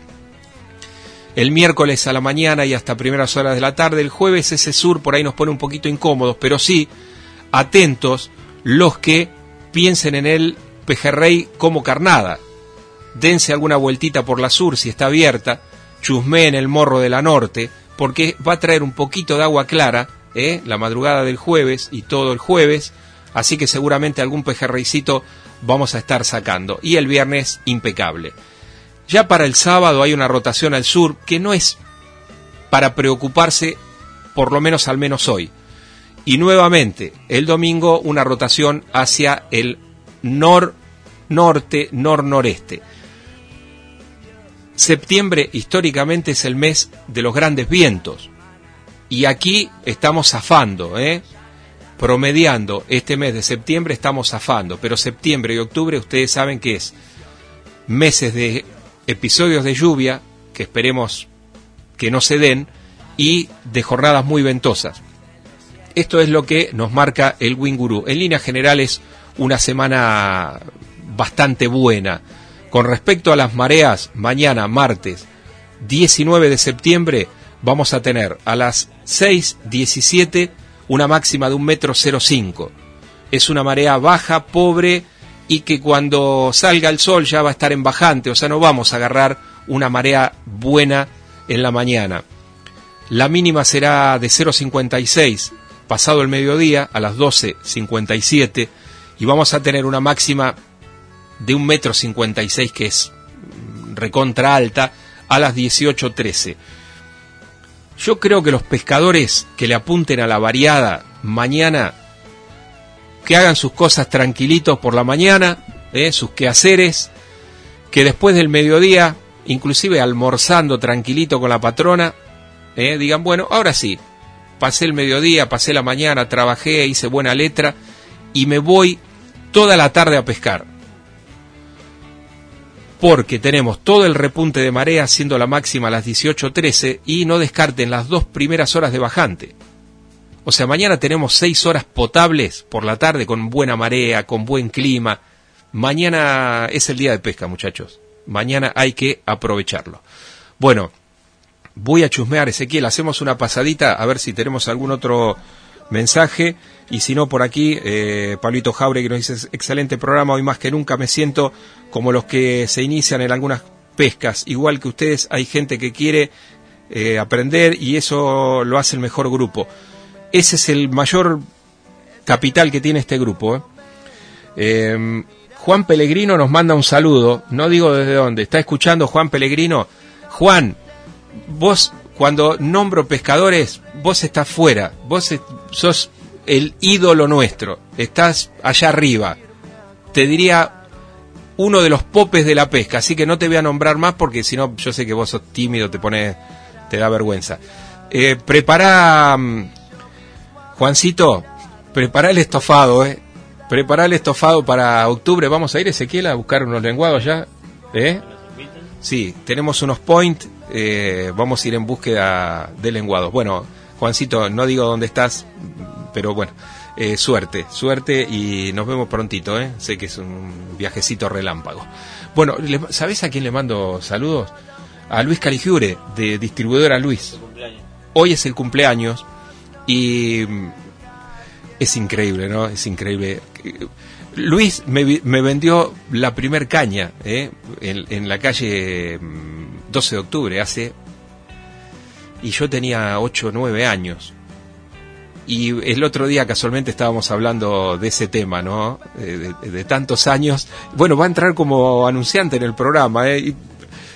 El 1.36 1.52
miércoles 1.52 2.06
a 2.06 2.14
la 2.14 2.22
mañana 2.22 2.66
y 2.66 2.74
hasta 2.74 2.96
primeras 2.96 3.36
horas 3.38 3.56
de 3.56 3.62
la 3.62 3.76
tarde, 3.76 4.02
el 4.02 4.10
jueves 4.10 4.52
ese 4.52 4.72
sur 4.72 5.02
por 5.02 5.16
ahí 5.16 5.24
nos 5.24 5.34
pone 5.34 5.52
un 5.52 5.58
poquito 5.58 5.90
incómodos, 5.90 6.38
pero 6.40 6.60
sí, 6.60 6.88
atentos 7.52 8.30
los 8.64 9.00
que 9.00 9.30
piensen 9.72 10.14
en 10.14 10.28
el 10.28 10.58
pejerrey 10.86 11.50
como 11.58 11.82
carnada. 11.82 12.38
Dense 13.16 13.52
alguna 13.52 13.78
vueltita 13.78 14.24
por 14.24 14.40
la 14.40 14.50
sur 14.50 14.78
si 14.78 14.90
está 14.90 15.08
abierta, 15.08 15.62
en 16.08 16.56
el 16.56 16.68
morro 16.68 17.00
de 17.00 17.10
la 17.10 17.22
norte, 17.22 17.70
porque 17.98 18.36
va 18.46 18.54
a 18.54 18.60
traer 18.60 18.84
un 18.84 18.92
poquito 18.92 19.38
de 19.38 19.44
agua 19.44 19.66
clara, 19.66 20.10
¿eh? 20.36 20.62
la 20.66 20.78
madrugada 20.78 21.24
del 21.24 21.38
jueves 21.38 21.88
y 21.92 22.04
todo 22.04 22.34
el 22.34 22.40
jueves, 22.40 22.94
así 23.34 23.58
que 23.58 23.68
seguramente 23.68 24.22
algún 24.22 24.44
pejerreycito 24.44 25.24
vamos 25.66 25.96
a 25.96 26.00
estar 26.00 26.26
sacando. 26.26 26.80
Y 26.82 26.98
el 26.98 27.08
viernes 27.08 27.62
impecable. 27.66 28.34
Ya 29.08 29.28
para 29.28 29.46
el 29.46 29.56
sábado 29.56 30.02
hay 30.02 30.14
una 30.14 30.28
rotación 30.28 30.74
al 30.74 30.84
sur 30.84 31.18
que 31.26 31.40
no 31.40 31.54
es 31.54 31.78
para 32.70 32.96
preocuparse, 32.96 33.78
por 34.34 34.52
lo 34.52 34.62
menos 34.62 34.88
al 34.88 34.98
menos 34.98 35.28
hoy. 35.28 35.52
Y 36.26 36.38
nuevamente, 36.38 37.14
el 37.28 37.46
domingo 37.46 38.00
una 38.00 38.24
rotación 38.24 38.86
hacia 38.94 39.44
el 39.52 39.78
nor-norte, 40.22 41.90
nor-noreste. 41.92 42.82
Septiembre 44.76 45.50
históricamente 45.54 46.32
es 46.32 46.46
el 46.46 46.56
mes 46.56 46.90
de 47.08 47.22
los 47.22 47.34
grandes 47.34 47.70
vientos. 47.70 48.30
Y 49.10 49.26
aquí 49.26 49.70
estamos 49.86 50.32
zafando, 50.32 50.98
¿eh? 50.98 51.22
Promediando 51.98 52.84
este 52.90 53.18
mes 53.18 53.34
de 53.34 53.44
septiembre 53.44 53.94
estamos 53.94 54.30
zafando, 54.30 54.78
pero 54.78 54.98
septiembre 54.98 55.56
y 55.56 55.60
octubre 55.60 55.98
ustedes 55.98 56.32
saben 56.32 56.60
que 56.60 56.76
es 56.76 56.94
meses 57.88 58.34
de 58.34 58.66
episodios 59.08 59.64
de 59.64 59.74
lluvia, 59.74 60.22
que 60.54 60.64
esperemos 60.64 61.28
que 61.98 62.12
no 62.12 62.22
se 62.22 62.38
den, 62.38 62.68
y 63.18 63.50
de 63.72 63.84
jornadas 63.84 64.26
muy 64.26 64.42
ventosas. 64.42 65.02
Esto 65.96 66.20
es 66.20 66.30
lo 66.30 66.46
que 66.46 66.72
nos 66.74 66.92
marca 66.92 67.36
el 67.40 67.56
Winguru. 67.56 68.06
En 68.08 68.20
líneas 68.20 68.42
generales, 68.42 69.02
una 69.38 69.60
semana 69.60 70.60
bastante 71.16 71.68
buena. 71.68 72.22
Con 72.70 72.86
respecto 72.88 73.32
a 73.32 73.36
las 73.36 73.54
mareas, 73.54 74.10
mañana, 74.16 74.68
martes 74.68 75.26
19 75.88 76.50
de 76.50 76.58
septiembre, 76.58 77.28
vamos 77.62 77.94
a 77.94 78.02
tener 78.02 78.40
a 78.46 78.56
las 78.56 78.90
6.17 79.06 80.50
una 80.88 81.08
máxima 81.08 81.50
de 81.50 81.56
un 81.56 81.66
metro 81.66 81.94
cinco. 81.94 82.72
Es 83.32 83.50
una 83.50 83.64
marea 83.64 83.98
baja, 83.98 84.46
pobre 84.46 85.04
y 85.48 85.62
que 85.62 85.80
cuando 85.80 86.52
salga 86.54 86.90
el 86.90 87.00
sol 87.00 87.26
ya 87.26 87.42
va 87.42 87.50
a 87.50 87.54
estar 87.54 87.72
en 87.72 87.84
bajante, 87.84 88.30
o 88.30 88.36
sea, 88.36 88.50
no 88.50 88.60
vamos 88.60 88.94
a 88.94 88.98
agarrar 88.98 89.38
una 89.68 89.90
marea 89.90 90.34
buena 90.46 91.08
en 91.48 91.64
la 91.64 91.72
mañana. 91.72 92.24
La 93.10 93.28
mínima 93.28 93.66
será 93.66 94.18
de 94.20 94.28
0,56 94.28 95.52
pasado 95.88 96.22
el 96.22 96.28
mediodía 96.28 96.90
a 96.92 97.00
las 97.00 97.16
12.57 97.18 98.70
y 99.20 99.26
vamos 99.26 99.54
a 99.54 99.62
tener 99.62 99.86
una 99.86 100.00
máxima 100.00 100.56
de 101.40 101.56
un 101.56 101.66
metro 101.66 101.94
cincuenta 101.94 102.42
que 102.74 102.86
es 102.86 103.12
recontra 103.94 104.56
alta 104.56 104.94
a 105.28 105.40
las 105.40 105.56
18.13. 105.56 106.56
Yo 107.98 108.20
creo 108.20 108.44
que 108.44 108.52
los 108.52 108.64
pescadores 108.64 109.48
que 109.56 109.68
le 109.68 109.76
apunten 109.76 110.20
a 110.20 110.28
la 110.28 110.40
variada 110.40 111.06
mañana, 111.22 111.94
que 113.26 113.36
hagan 113.38 113.56
sus 113.56 113.72
cosas 113.72 114.10
tranquilitos 114.10 114.80
por 114.80 114.94
la 114.94 115.04
mañana, 115.04 115.66
¿eh? 115.94 116.12
sus 116.12 116.32
quehaceres, 116.32 117.12
que 117.92 118.04
después 118.04 118.36
del 118.36 118.50
mediodía, 118.50 119.16
inclusive 119.46 120.02
almorzando 120.02 120.80
tranquilito 120.80 121.40
con 121.40 121.50
la 121.50 121.62
patrona, 121.62 122.14
¿eh? 122.76 122.98
digan, 122.98 123.24
bueno, 123.24 123.48
ahora 123.52 123.74
sí, 123.74 124.00
pasé 124.60 124.86
el 124.86 124.94
mediodía, 124.94 125.50
pasé 125.50 125.74
la 125.74 125.84
mañana, 125.84 126.28
trabajé, 126.28 126.88
hice 126.88 127.08
buena 127.08 127.36
letra 127.36 127.76
y 128.34 128.48
me 128.48 128.58
voy 128.58 129.00
toda 129.52 129.78
la 129.78 129.94
tarde 129.94 130.18
a 130.18 130.26
pescar 130.26 130.73
porque 133.04 133.38
tenemos 133.38 133.84
todo 133.84 134.06
el 134.06 134.16
repunte 134.16 134.62
de 134.62 134.72
marea 134.72 135.08
siendo 135.08 135.38
la 135.38 135.46
máxima 135.46 135.90
a 135.90 135.92
las 135.92 136.08
18.13 136.08 137.02
y 137.06 137.26
no 137.26 137.38
descarten 137.38 137.92
las 137.92 138.08
dos 138.08 138.24
primeras 138.24 138.78
horas 138.78 138.94
de 138.94 139.00
bajante. 139.00 139.56
O 140.46 140.54
sea, 140.54 140.68
mañana 140.68 140.96
tenemos 140.96 141.34
seis 141.34 141.66
horas 141.66 141.84
potables 141.84 142.64
por 142.64 142.86
la 142.86 142.96
tarde 142.96 143.26
con 143.26 143.50
buena 143.50 143.76
marea, 143.76 144.26
con 144.26 144.46
buen 144.46 144.70
clima. 144.70 145.20
Mañana 145.74 146.70
es 146.72 146.90
el 146.90 146.96
día 146.96 147.12
de 147.12 147.20
pesca, 147.20 147.48
muchachos. 147.48 148.00
Mañana 148.26 148.72
hay 148.74 148.94
que 148.94 149.22
aprovecharlo. 149.26 150.02
Bueno, 150.58 150.90
voy 151.76 152.04
a 152.04 152.10
chusmear, 152.10 152.48
Ezequiel, 152.48 152.86
hacemos 152.86 153.20
una 153.20 153.38
pasadita 153.38 153.96
a 153.96 154.06
ver 154.06 154.18
si 154.18 154.32
tenemos 154.32 154.70
algún 154.70 154.92
otro 154.92 155.36
mensaje. 155.90 156.56
Y 156.90 157.00
si 157.00 157.16
no, 157.16 157.28
por 157.28 157.42
aquí, 157.42 157.80
eh, 157.84 158.38
Pablito 158.42 158.74
Jaure 158.74 159.02
que 159.02 159.10
nos 159.10 159.28
dice, 159.28 159.48
excelente 159.52 159.98
programa, 159.98 160.34
hoy 160.34 160.44
más 160.44 160.58
que 160.58 160.72
nunca 160.72 160.98
me 160.98 161.08
siento 161.08 161.54
como 161.90 162.12
los 162.12 162.26
que 162.26 162.68
se 162.68 162.84
inician 162.84 163.22
en 163.22 163.32
algunas 163.32 163.64
pescas. 163.96 164.44
Igual 164.48 164.80
que 164.80 164.90
ustedes, 164.90 165.28
hay 165.32 165.46
gente 165.46 165.78
que 165.78 165.92
quiere 165.92 166.32
eh, 166.90 167.18
aprender 167.18 167.82
y 167.82 167.96
eso 167.96 168.64
lo 168.64 168.78
hace 168.78 168.96
el 168.96 169.02
mejor 169.02 169.30
grupo. 169.32 169.68
Ese 170.32 170.56
es 170.58 170.70
el 170.70 170.90
mayor 170.90 171.40
capital 172.26 172.72
que 172.72 172.82
tiene 172.82 173.00
este 173.00 173.18
grupo. 173.18 173.56
¿eh? 173.56 173.62
Em, 174.56 175.24
Juan 175.58 175.86
Pellegrino 175.86 176.38
nos 176.38 176.50
manda 176.50 176.76
un 176.76 176.84
saludo, 176.84 177.44
no 177.50 177.70
digo 177.70 177.94
desde 177.94 178.16
dónde, 178.16 178.44
está 178.44 178.60
escuchando 178.60 179.08
Juan 179.08 179.30
Pellegrino. 179.30 179.88
Juan, 180.30 180.76
vos 181.48 181.94
cuando 182.18 182.58
nombro 182.60 183.08
pescadores, 183.08 183.82
vos 184.02 184.24
estás 184.24 184.48
fuera, 184.48 184.94
vos 185.08 185.34
sos 185.72 186.10
el 186.46 186.76
ídolo 186.80 187.28
nuestro, 187.28 187.80
estás 187.98 188.52
allá 188.62 188.90
arriba. 188.90 189.38
Te 190.12 190.28
diría 190.28 190.84
uno 191.58 191.82
de 191.82 191.90
los 191.90 192.04
popes 192.04 192.46
de 192.46 192.56
la 192.56 192.70
pesca, 192.70 193.00
así 193.00 193.16
que 193.16 193.26
no 193.26 193.38
te 193.38 193.48
voy 193.48 193.58
a 193.58 193.62
nombrar 193.62 193.98
más 193.98 194.14
porque 194.14 194.44
si 194.44 194.56
no, 194.56 194.76
yo 194.76 194.94
sé 194.94 195.06
que 195.06 195.14
vos 195.14 195.30
sos 195.30 195.42
tímido, 195.52 195.90
te 195.90 196.00
pone, 196.00 196.36
te 196.90 196.98
da 196.98 197.10
vergüenza. 197.10 197.60
Eh, 198.10 198.36
prepara, 198.36 199.36
mm, 199.38 199.70
Juancito, 200.78 201.44
prepara 201.94 202.32
el 202.32 202.38
estofado, 202.38 203.06
eh. 203.06 203.20
Prepara 203.70 204.06
el 204.06 204.14
estofado 204.14 204.64
para 204.64 205.08
octubre. 205.08 205.48
Vamos 205.48 205.74
a 205.74 205.80
ir, 205.80 205.88
Ezequiel, 205.88 206.28
a 206.28 206.36
buscar 206.36 206.64
unos 206.64 206.82
lenguados 206.82 207.24
ya. 207.24 207.48
¿Eh? 207.94 208.20
Sí, 209.00 209.34
tenemos 209.46 209.82
unos 209.82 210.00
point. 210.00 210.44
Eh, 210.74 211.32
vamos 211.36 211.64
a 211.64 211.68
ir 211.68 211.76
en 211.76 211.86
búsqueda 211.86 212.72
de 212.82 212.92
lenguados. 212.92 213.32
Bueno, 213.32 213.64
Juancito, 214.00 214.50
no 214.50 214.66
digo 214.66 214.86
dónde 214.86 215.06
estás, 215.06 215.46
pero 216.14 216.34
bueno, 216.34 216.52
eh, 216.98 217.16
suerte, 217.16 217.66
suerte 217.70 218.22
y 218.24 218.74
nos 218.74 218.88
vemos 218.88 219.08
prontito, 219.08 219.60
¿eh? 219.60 219.72
Sé 219.78 219.98
que 219.98 220.08
es 220.08 220.18
un 220.18 220.76
viajecito 220.78 221.30
relámpago. 221.30 221.86
Bueno, 222.36 222.58
¿sabes 222.90 223.24
a 223.24 223.30
quién 223.30 223.44
le 223.44 223.52
mando 223.52 224.02
saludos? 224.02 224.52
A 225.10 225.22
Luis 225.22 225.40
Caligiure, 225.40 225.98
de 226.16 226.38
Distribuidora 226.40 226.98
Luis. 226.98 227.38
Hoy 228.14 228.34
es 228.34 228.46
el 228.46 228.56
cumpleaños 228.56 229.26
y 229.86 230.46
mm, 230.48 230.72
es 231.80 231.98
increíble, 231.98 232.50
¿no? 232.50 232.68
Es 232.68 232.88
increíble. 232.88 233.42
Luis 234.36 234.84
me, 234.88 235.22
me 235.24 235.42
vendió 235.42 235.94
la 236.12 236.34
primer 236.34 236.68
caña 236.68 237.12
¿eh? 237.24 237.52
en, 237.82 238.06
en, 238.10 238.28
la 238.28 238.40
calle 238.40 239.20
12 239.94 240.16
mm, 240.16 240.16
de 240.16 240.20
octubre, 240.20 240.62
hace... 240.62 240.94
Y 242.42 242.50
yo 242.50 242.70
tenía 242.70 243.20
8 243.22 243.48
o 243.48 243.52
9 243.54 243.86
años 243.86 244.34
y 245.46 245.92
el 245.92 246.04
otro 246.04 246.28
día 246.28 246.46
casualmente 246.46 246.92
estábamos 246.92 247.30
hablando 247.32 247.98
de 247.98 248.08
ese 248.08 248.28
tema, 248.28 248.62
¿no? 248.62 249.00
De, 249.16 249.84
tantos 249.84 250.28
años. 250.28 250.68
Bueno, 250.96 251.18
va 251.18 251.26
a 251.26 251.28
entrar 251.28 251.54
como 251.54 252.08
anunciante 252.08 252.56
en 252.56 252.64
el 252.64 252.74
programa, 252.74 253.30
¿eh? 253.30 253.40
Y 253.40 253.56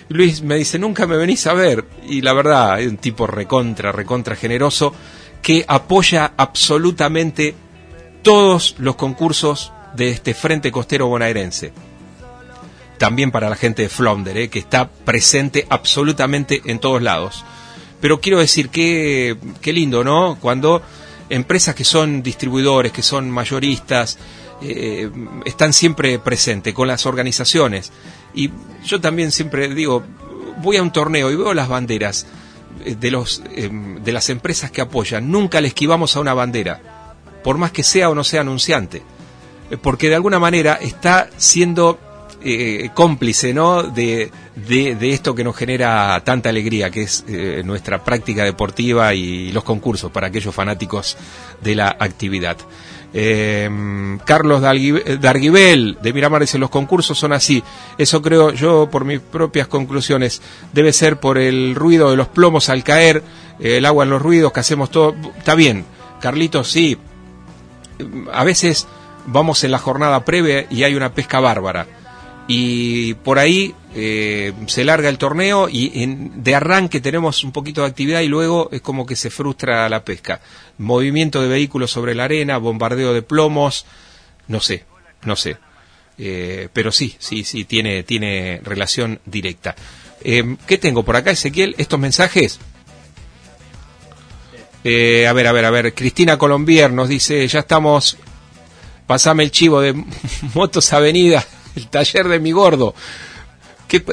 Luis 0.09 0.41
me 0.41 0.55
dice, 0.55 0.79
nunca 0.79 1.05
me 1.05 1.17
venís 1.17 1.45
a 1.47 1.53
ver. 1.53 1.83
Y 2.07 2.21
la 2.21 2.33
verdad, 2.33 2.79
es 2.79 2.87
un 2.87 2.97
tipo 2.97 3.27
recontra, 3.27 3.91
recontra 3.91 4.35
generoso 4.35 4.93
que 5.41 5.65
apoya 5.67 6.33
absolutamente 6.37 7.55
todos 8.21 8.75
los 8.79 8.95
concursos 8.95 9.73
de 9.95 10.09
este 10.11 10.33
Frente 10.33 10.71
Costero 10.71 11.07
Bonaerense. 11.07 11.73
También 12.97 13.31
para 13.31 13.49
la 13.49 13.55
gente 13.55 13.83
de 13.83 13.89
Flounder, 13.89 14.37
¿eh? 14.37 14.49
que 14.49 14.59
está 14.59 14.89
presente 14.89 15.65
absolutamente 15.69 16.61
en 16.65 16.79
todos 16.79 17.01
lados. 17.01 17.43
Pero 18.01 18.21
quiero 18.21 18.39
decir 18.39 18.69
que 18.69 19.37
qué 19.61 19.73
lindo, 19.73 20.03
¿no? 20.03 20.37
Cuando 20.39 20.81
empresas 21.29 21.75
que 21.75 21.83
son 21.83 22.21
distribuidores, 22.21 22.91
que 22.91 23.01
son 23.01 23.29
mayoristas, 23.29 24.17
eh, 24.61 25.09
están 25.45 25.73
siempre 25.73 26.17
presentes 26.19 26.73
con 26.73 26.87
las 26.87 27.05
organizaciones. 27.05 27.91
Y 28.33 28.51
yo 28.85 29.01
también 29.01 29.31
siempre 29.31 29.73
digo, 29.73 30.03
voy 30.61 30.77
a 30.77 30.83
un 30.83 30.91
torneo 30.91 31.31
y 31.31 31.35
veo 31.35 31.53
las 31.53 31.67
banderas 31.67 32.27
eh, 32.85 32.95
de, 32.99 33.11
los, 33.11 33.41
em, 33.55 34.03
de 34.03 34.11
las 34.11 34.29
empresas 34.29 34.71
que 34.71 34.81
apoyan. 34.81 35.31
Nunca 35.31 35.61
le 35.61 35.69
esquivamos 35.69 36.15
a 36.15 36.19
una 36.19 36.33
bandera, 36.33 37.15
por 37.43 37.57
más 37.57 37.71
que 37.71 37.83
sea 37.83 38.09
o 38.09 38.15
no 38.15 38.23
sea 38.23 38.41
anunciante. 38.41 39.01
Porque 39.81 40.07
de 40.07 40.15
alguna 40.15 40.39
manera 40.39 40.75
está 40.75 41.29
siendo 41.35 41.99
cómplice 42.93 43.53
¿no? 43.53 43.83
De, 43.83 44.31
de, 44.55 45.09
esto 45.09 45.35
que 45.35 45.43
nos 45.43 45.55
genera 45.55 46.21
tanta 46.23 46.49
alegría, 46.49 46.89
que 46.89 47.03
es 47.03 47.25
nuestra 47.63 48.03
práctica 48.03 48.43
deportiva 48.43 49.13
y 49.13 49.51
los 49.51 49.63
concursos 49.63 50.11
para 50.11 50.27
aquellos 50.27 50.53
fanáticos 50.53 51.17
de 51.61 51.75
la 51.75 51.95
actividad. 51.99 52.57
Eh, 53.13 53.69
Carlos 54.25 54.61
Darguibel 54.61 55.97
de 56.01 56.13
Miramar 56.13 56.41
dice, 56.41 56.57
los 56.57 56.69
concursos 56.69 57.17
son 57.17 57.33
así. 57.33 57.63
Eso 57.97 58.21
creo 58.21 58.51
yo, 58.51 58.89
por 58.89 59.05
mis 59.05 59.19
propias 59.19 59.67
conclusiones, 59.67 60.41
debe 60.73 60.93
ser 60.93 61.19
por 61.19 61.37
el 61.37 61.75
ruido 61.75 62.11
de 62.11 62.17
los 62.17 62.27
plomos 62.27 62.69
al 62.69 62.83
caer, 62.83 63.23
el 63.59 63.85
agua 63.85 64.03
en 64.03 64.09
los 64.09 64.21
ruidos 64.21 64.51
que 64.51 64.59
hacemos 64.59 64.91
todo. 64.91 65.15
Está 65.37 65.55
bien, 65.55 65.85
Carlitos, 66.21 66.69
sí. 66.69 66.97
A 68.31 68.43
veces 68.43 68.87
vamos 69.25 69.63
en 69.63 69.71
la 69.71 69.79
jornada 69.79 70.23
previa 70.25 70.67
y 70.69 70.83
hay 70.83 70.95
una 70.95 71.13
pesca 71.13 71.39
bárbara. 71.39 71.87
Y 72.47 73.13
por 73.15 73.39
ahí 73.39 73.75
eh, 73.93 74.53
se 74.67 74.85
larga 74.85 75.09
el 75.09 75.17
torneo 75.17 75.67
y 75.69 76.05
de 76.05 76.55
arranque 76.55 77.01
tenemos 77.01 77.43
un 77.43 77.51
poquito 77.51 77.81
de 77.81 77.87
actividad 77.87 78.21
y 78.21 78.27
luego 78.27 78.69
es 78.71 78.79
como 78.81 79.05
que 79.05 79.17
se 79.17 79.29
frustra 79.29 79.89
la 79.89 80.05
pesca. 80.05 80.39
Movimiento 80.77 81.41
de 81.41 81.49
vehículos 81.49 81.91
sobre 81.91 82.15
la 82.15 82.23
arena, 82.23 82.57
bombardeo 82.57 83.13
de 83.13 83.21
plomos, 83.21 83.85
no 84.47 84.61
sé, 84.61 84.85
no 85.23 85.35
sé. 85.35 85.57
Eh, 86.17 86.69
pero 86.71 86.91
sí, 86.91 87.15
sí, 87.19 87.43
sí, 87.43 87.65
tiene, 87.65 88.03
tiene 88.03 88.61
relación 88.63 89.19
directa. 89.25 89.75
Eh, 90.21 90.55
¿Qué 90.65 90.77
tengo 90.77 91.03
por 91.03 91.17
acá, 91.17 91.31
Ezequiel? 91.31 91.75
Estos 91.77 91.99
mensajes. 91.99 92.59
a 94.83 95.33
ver, 95.33 95.47
a 95.47 95.51
ver, 95.51 95.65
a 95.65 95.69
ver. 95.69 95.93
Cristina 95.93 96.37
Colombier 96.37 96.93
nos 96.93 97.09
dice, 97.09 97.45
ya 97.45 97.59
estamos, 97.59 98.17
pasame 99.05 99.43
el 99.43 99.51
chivo 99.51 99.81
de 99.81 99.93
Motos 100.53 100.93
Avenida, 100.93 101.45
el 101.77 101.87
taller 101.87 102.27
de 102.27 102.39
mi 102.39 102.51
gordo. 102.51 102.93
¿Qué, 103.87 104.03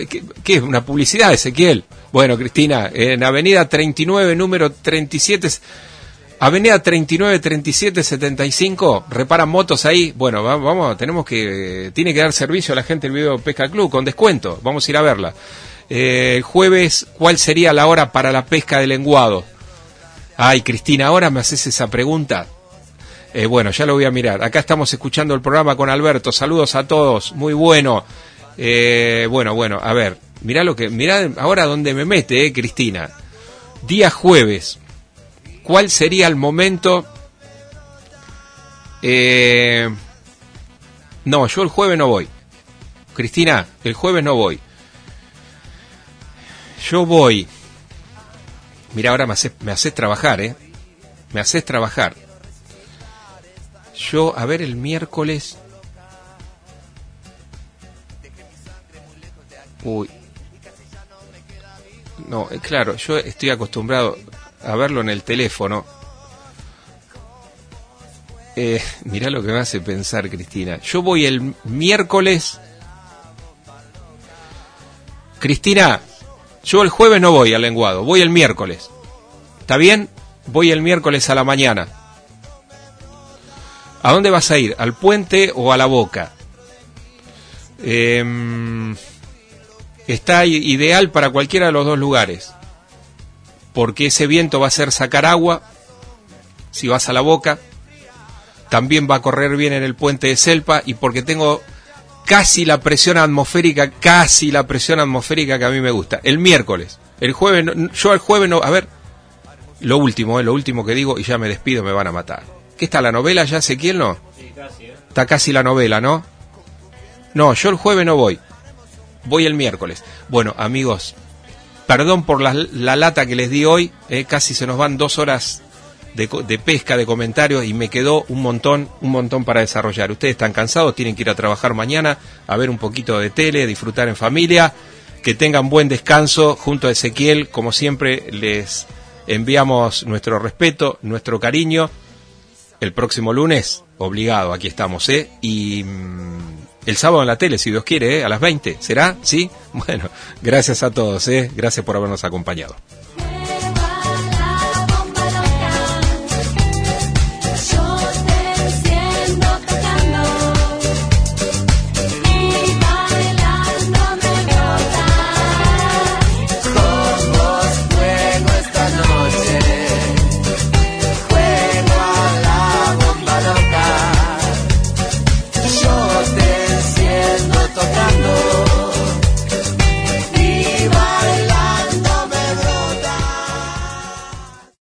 es 0.47 0.63
una 0.63 0.85
publicidad, 0.85 1.33
Ezequiel? 1.33 1.85
Bueno, 2.13 2.39
Cristina, 2.39 2.91
en 2.95 3.25
Avenida 3.25 3.69
39, 3.69 4.37
número 4.37 4.71
37, 4.71 5.49
Avenida 6.39 6.81
39, 6.81 7.41
37, 7.41 8.05
75, 8.05 9.07
reparan 9.11 9.49
motos 9.49 9.85
ahí. 9.85 10.13
Bueno, 10.17 10.45
vamos, 10.45 10.97
tenemos 10.97 11.25
que, 11.25 11.91
tiene 11.93 12.15
que 12.15 12.21
dar 12.21 12.33
servicio 12.33 12.73
a 12.73 12.77
la 12.77 12.85
gente 12.85 13.09
del 13.09 13.17
video 13.17 13.39
Pesca 13.39 13.69
Club 13.69 13.91
con 13.91 14.05
descuento. 14.05 14.61
Vamos 14.63 14.87
a 14.87 14.91
ir 14.91 14.97
a 14.97 15.03
verla. 15.03 15.35
Eh, 15.91 16.35
el 16.37 16.43
jueves, 16.43 17.07
¿cuál 17.19 17.39
sería 17.39 17.73
la 17.73 17.87
hora 17.87 18.13
para 18.13 18.31
la 18.31 18.47
pesca 18.47 18.79
del 18.79 18.91
lenguado? 18.91 19.45
Ay, 20.37 20.63
Cristina, 20.63 21.07
ahora 21.07 21.31
me 21.31 21.41
haces 21.41 21.67
esa 21.67 21.89
pregunta. 21.89 22.47
Eh, 23.35 23.47
bueno, 23.47 23.73
ya 23.73 23.85
lo 23.85 23.95
voy 23.95 24.05
a 24.05 24.13
mirar. 24.13 24.45
Acá 24.45 24.61
estamos 24.61 24.93
escuchando 24.93 25.35
el 25.35 25.41
programa 25.41 25.77
con 25.77 25.91
Alberto. 25.91 26.31
Saludos 26.31 26.77
a 26.77 26.87
todos. 26.87 27.33
Muy 27.33 27.53
bueno. 27.53 28.05
Eh, 28.57 29.27
bueno, 29.29 29.55
bueno, 29.55 29.81
a 29.83 29.93
ver, 29.93 30.19
mirá 30.43 30.63
lo 30.63 30.77
que, 30.77 30.89
mirá 30.89 31.29
ahora 31.39 31.65
dónde 31.65 31.95
me 31.95 32.05
mete, 32.05 32.47
eh, 32.47 32.53
Cristina. 32.53 33.11
Día 33.83 34.09
jueves. 34.09 34.79
¿Cuál 35.65 35.91
sería 35.91 36.29
el 36.29 36.37
momento? 36.37 37.05
Eh, 39.03 39.91
no, 41.25 41.47
yo 41.49 41.63
el 41.63 41.69
jueves 41.69 41.99
no 41.99 42.07
voy. 42.07 42.29
Cristina, 43.15 43.67
el 43.83 43.95
jueves 43.95 44.23
no 44.23 44.37
voy. 44.37 44.61
Yo 46.89 47.05
voy. 47.05 47.49
Mira, 48.95 49.11
ahora 49.11 49.27
me 49.27 49.33
haces, 49.33 49.53
me 49.61 49.73
haces 49.73 49.93
trabajar, 49.93 50.41
¿eh? 50.41 50.55
Me 51.33 51.41
haces 51.41 51.65
trabajar. 51.65 52.15
Yo, 54.11 54.37
a 54.37 54.45
ver, 54.45 54.63
el 54.63 54.77
miércoles. 54.77 55.57
Uy. 59.83 60.11
No, 62.29 62.49
eh, 62.51 62.59
claro, 62.61 62.97
yo 62.97 63.19
estoy 63.19 63.51
acostumbrado 63.51 64.17
a 64.63 64.77
verlo 64.77 65.01
en 65.01 65.11
el 65.11 65.23
teléfono. 65.23 65.85
Eh, 68.57 68.83
mirá 69.05 69.31
lo 69.31 69.43
que 69.43 69.53
me 69.53 69.59
hace 69.59 69.81
pensar, 69.81 70.29
Cristina. 70.29 70.81
Yo 70.81 71.03
voy 71.03 71.27
el 71.27 71.55
miércoles. 71.65 72.61
Cristina, 75.39 76.01
yo 76.63 76.83
el 76.83 76.89
jueves 76.89 77.21
no 77.21 77.33
voy 77.33 77.53
al 77.53 77.63
lenguado, 77.63 78.05
voy 78.05 78.23
el 78.23 78.31
miércoles. 78.31 78.89
¿Está 79.61 79.77
bien? 79.77 80.09
Voy 80.47 80.71
el 80.71 80.81
miércoles 80.81 81.29
a 81.29 81.35
la 81.35 81.45
mañana. 81.45 82.04
¿A 84.05 84.13
dónde 84.13 84.29
vas 84.29 84.51
a 84.51 84.59
ir? 84.59 84.77
¿Al 84.77 84.93
puente 84.93 85.51
o 85.55 85.73
a 85.73 85.79
la 85.79 85.87
boca? 85.87 86.33
Eh, 87.83 88.95
está 90.07 90.45
ideal 90.45 91.11
para 91.11 91.31
cualquiera 91.31 91.67
de 91.67 91.73
los 91.73 91.87
dos 91.87 91.99
lugares, 91.99 92.53
porque 93.73 94.07
ese 94.07 94.27
viento 94.27 94.61
va 94.61 94.67
a 94.67 94.69
hacer 94.69 94.93
sacar 94.93 95.25
agua, 95.25 95.63
si 96.71 96.87
vas 96.87 97.09
a 97.09 97.15
la 97.15 97.23
boca, 97.23 97.59
también 98.69 99.09
va 99.11 99.17
a 99.17 99.23
correr 99.23 99.57
bien 99.57 99.73
en 99.73 99.83
el 99.83 99.95
puente 99.95 100.27
de 100.27 100.37
Selpa 100.37 100.83
y 100.85 100.93
porque 100.93 101.23
tengo 101.23 101.63
casi 102.27 102.67
la 102.67 102.81
presión 102.81 103.17
atmosférica, 103.17 103.91
casi 103.91 104.51
la 104.51 104.67
presión 104.67 105.01
atmosférica 105.01 105.59
que 105.59 105.65
a 105.65 105.71
mí 105.71 105.81
me 105.81 105.91
gusta. 105.91 106.21
El 106.25 106.39
miércoles, 106.39 106.99
el 107.21 107.33
jueves, 107.33 107.75
yo 107.95 108.13
el 108.13 108.19
jueves 108.19 108.51
no, 108.51 108.61
a 108.63 108.69
ver, 108.69 108.87
lo 109.81 109.97
último, 109.97 110.41
eh, 110.41 110.43
lo 110.43 110.53
último 110.53 110.85
que 110.85 110.95
digo 110.95 111.19
y 111.19 111.23
ya 111.23 111.39
me 111.39 111.49
despido, 111.49 111.83
me 111.83 111.93
van 111.93 112.09
a 112.09 112.13
matar. 112.13 112.64
¿Qué 112.77 112.87
está 112.87 113.01
la 113.01 113.13
novela 113.13 113.45
ya, 113.45 113.59
Ezequiel, 113.59 113.99
no? 113.99 114.19
Sí, 114.37 114.53
casi, 114.55 114.85
¿eh? 114.87 114.95
Está 115.09 115.27
casi 115.27 115.53
la 115.53 115.63
novela, 115.63 116.01
¿no? 116.01 116.25
No, 117.35 117.55
yo 117.55 117.71
el 117.71 117.77
jueves 117.77 118.07
no 118.07 118.17
voy 118.17 118.39
voy 119.25 119.47
el 119.47 119.55
miércoles. 119.55 120.05
Bueno, 120.29 120.55
amigos, 120.59 121.15
perdón 121.87 122.25
por 122.25 122.41
la, 122.41 122.55
lata 122.97 123.27
que 123.27 123.37
les 123.37 123.51
di 123.51 123.65
hoy, 123.65 123.93
eh, 124.09 124.25
casi 124.25 124.55
se 124.55 124.67
nos 124.67 124.79
van 124.79 124.97
dos 124.97 125.19
horas 125.19 125.63
de, 126.15 126.29
de, 126.47 126.59
pesca, 126.59 126.97
de 126.97 127.07
comentarios 127.07 127.65
y 127.65 127.75
me 127.75 127.89
quedó 127.89 128.25
un 128.29 128.43
montón, 128.43 128.89
un 129.01 129.11
montón 129.11 129.45
para 129.45 129.61
desarrollar. 129.61 130.11
Ustedes 130.11 130.33
están 130.33 130.53
cansados, 130.53 130.95
tienen 130.95 131.17
que 131.17 131.23
ir 131.23 131.31
a 131.31 131.35
trabajar 131.35 131.75
mañana, 131.75 132.19
a 132.47 132.57
ver 132.57 132.71
un 132.71 132.79
poquito 132.79 133.19
de 133.19 133.31
tele, 133.31 133.67
disfrutar 133.67 134.09
en 134.09 134.17
familia, 134.17 134.73
que 135.23 135.35
tengan 135.35 135.71
buen 135.71 135.89
descanso 135.89 136.57
junto 136.57 136.89
a 136.89 136.93
Ezequiel, 136.93 137.49
como 137.49 137.73
siempre 137.73 138.31
les 138.31 138.87
enviamos 139.27 140.07
nuestro 140.07 140.39
respeto, 140.39 140.99
nuestro 141.03 141.41
cariño. 141.41 141.91
El 142.85 142.93
próximo 142.93 143.33
lunes, 143.33 143.83
obligado, 143.97 144.53
aquí 144.53 144.69
estamos, 144.69 145.09
¿eh? 145.09 145.31
Y... 145.41 145.85
Mm, 145.85 146.65
el 146.85 146.99
sábado 146.99 147.23
en 147.23 147.29
la 147.29 147.39
tele, 147.39 147.57
si 147.57 147.71
Dios 147.71 147.83
quiere, 147.83 148.19
¿eh? 148.19 148.25
a 148.25 148.29
las 148.29 148.41
20. 148.41 148.77
¿Será? 148.81 149.17
¿Sí? 149.23 149.51
Bueno, 149.73 150.11
gracias 150.43 150.83
a 150.83 150.91
todos, 150.91 151.27
¿eh? 151.29 151.51
gracias 151.57 151.85
por 151.87 151.97
habernos 151.97 152.25
acompañado. 152.25 152.77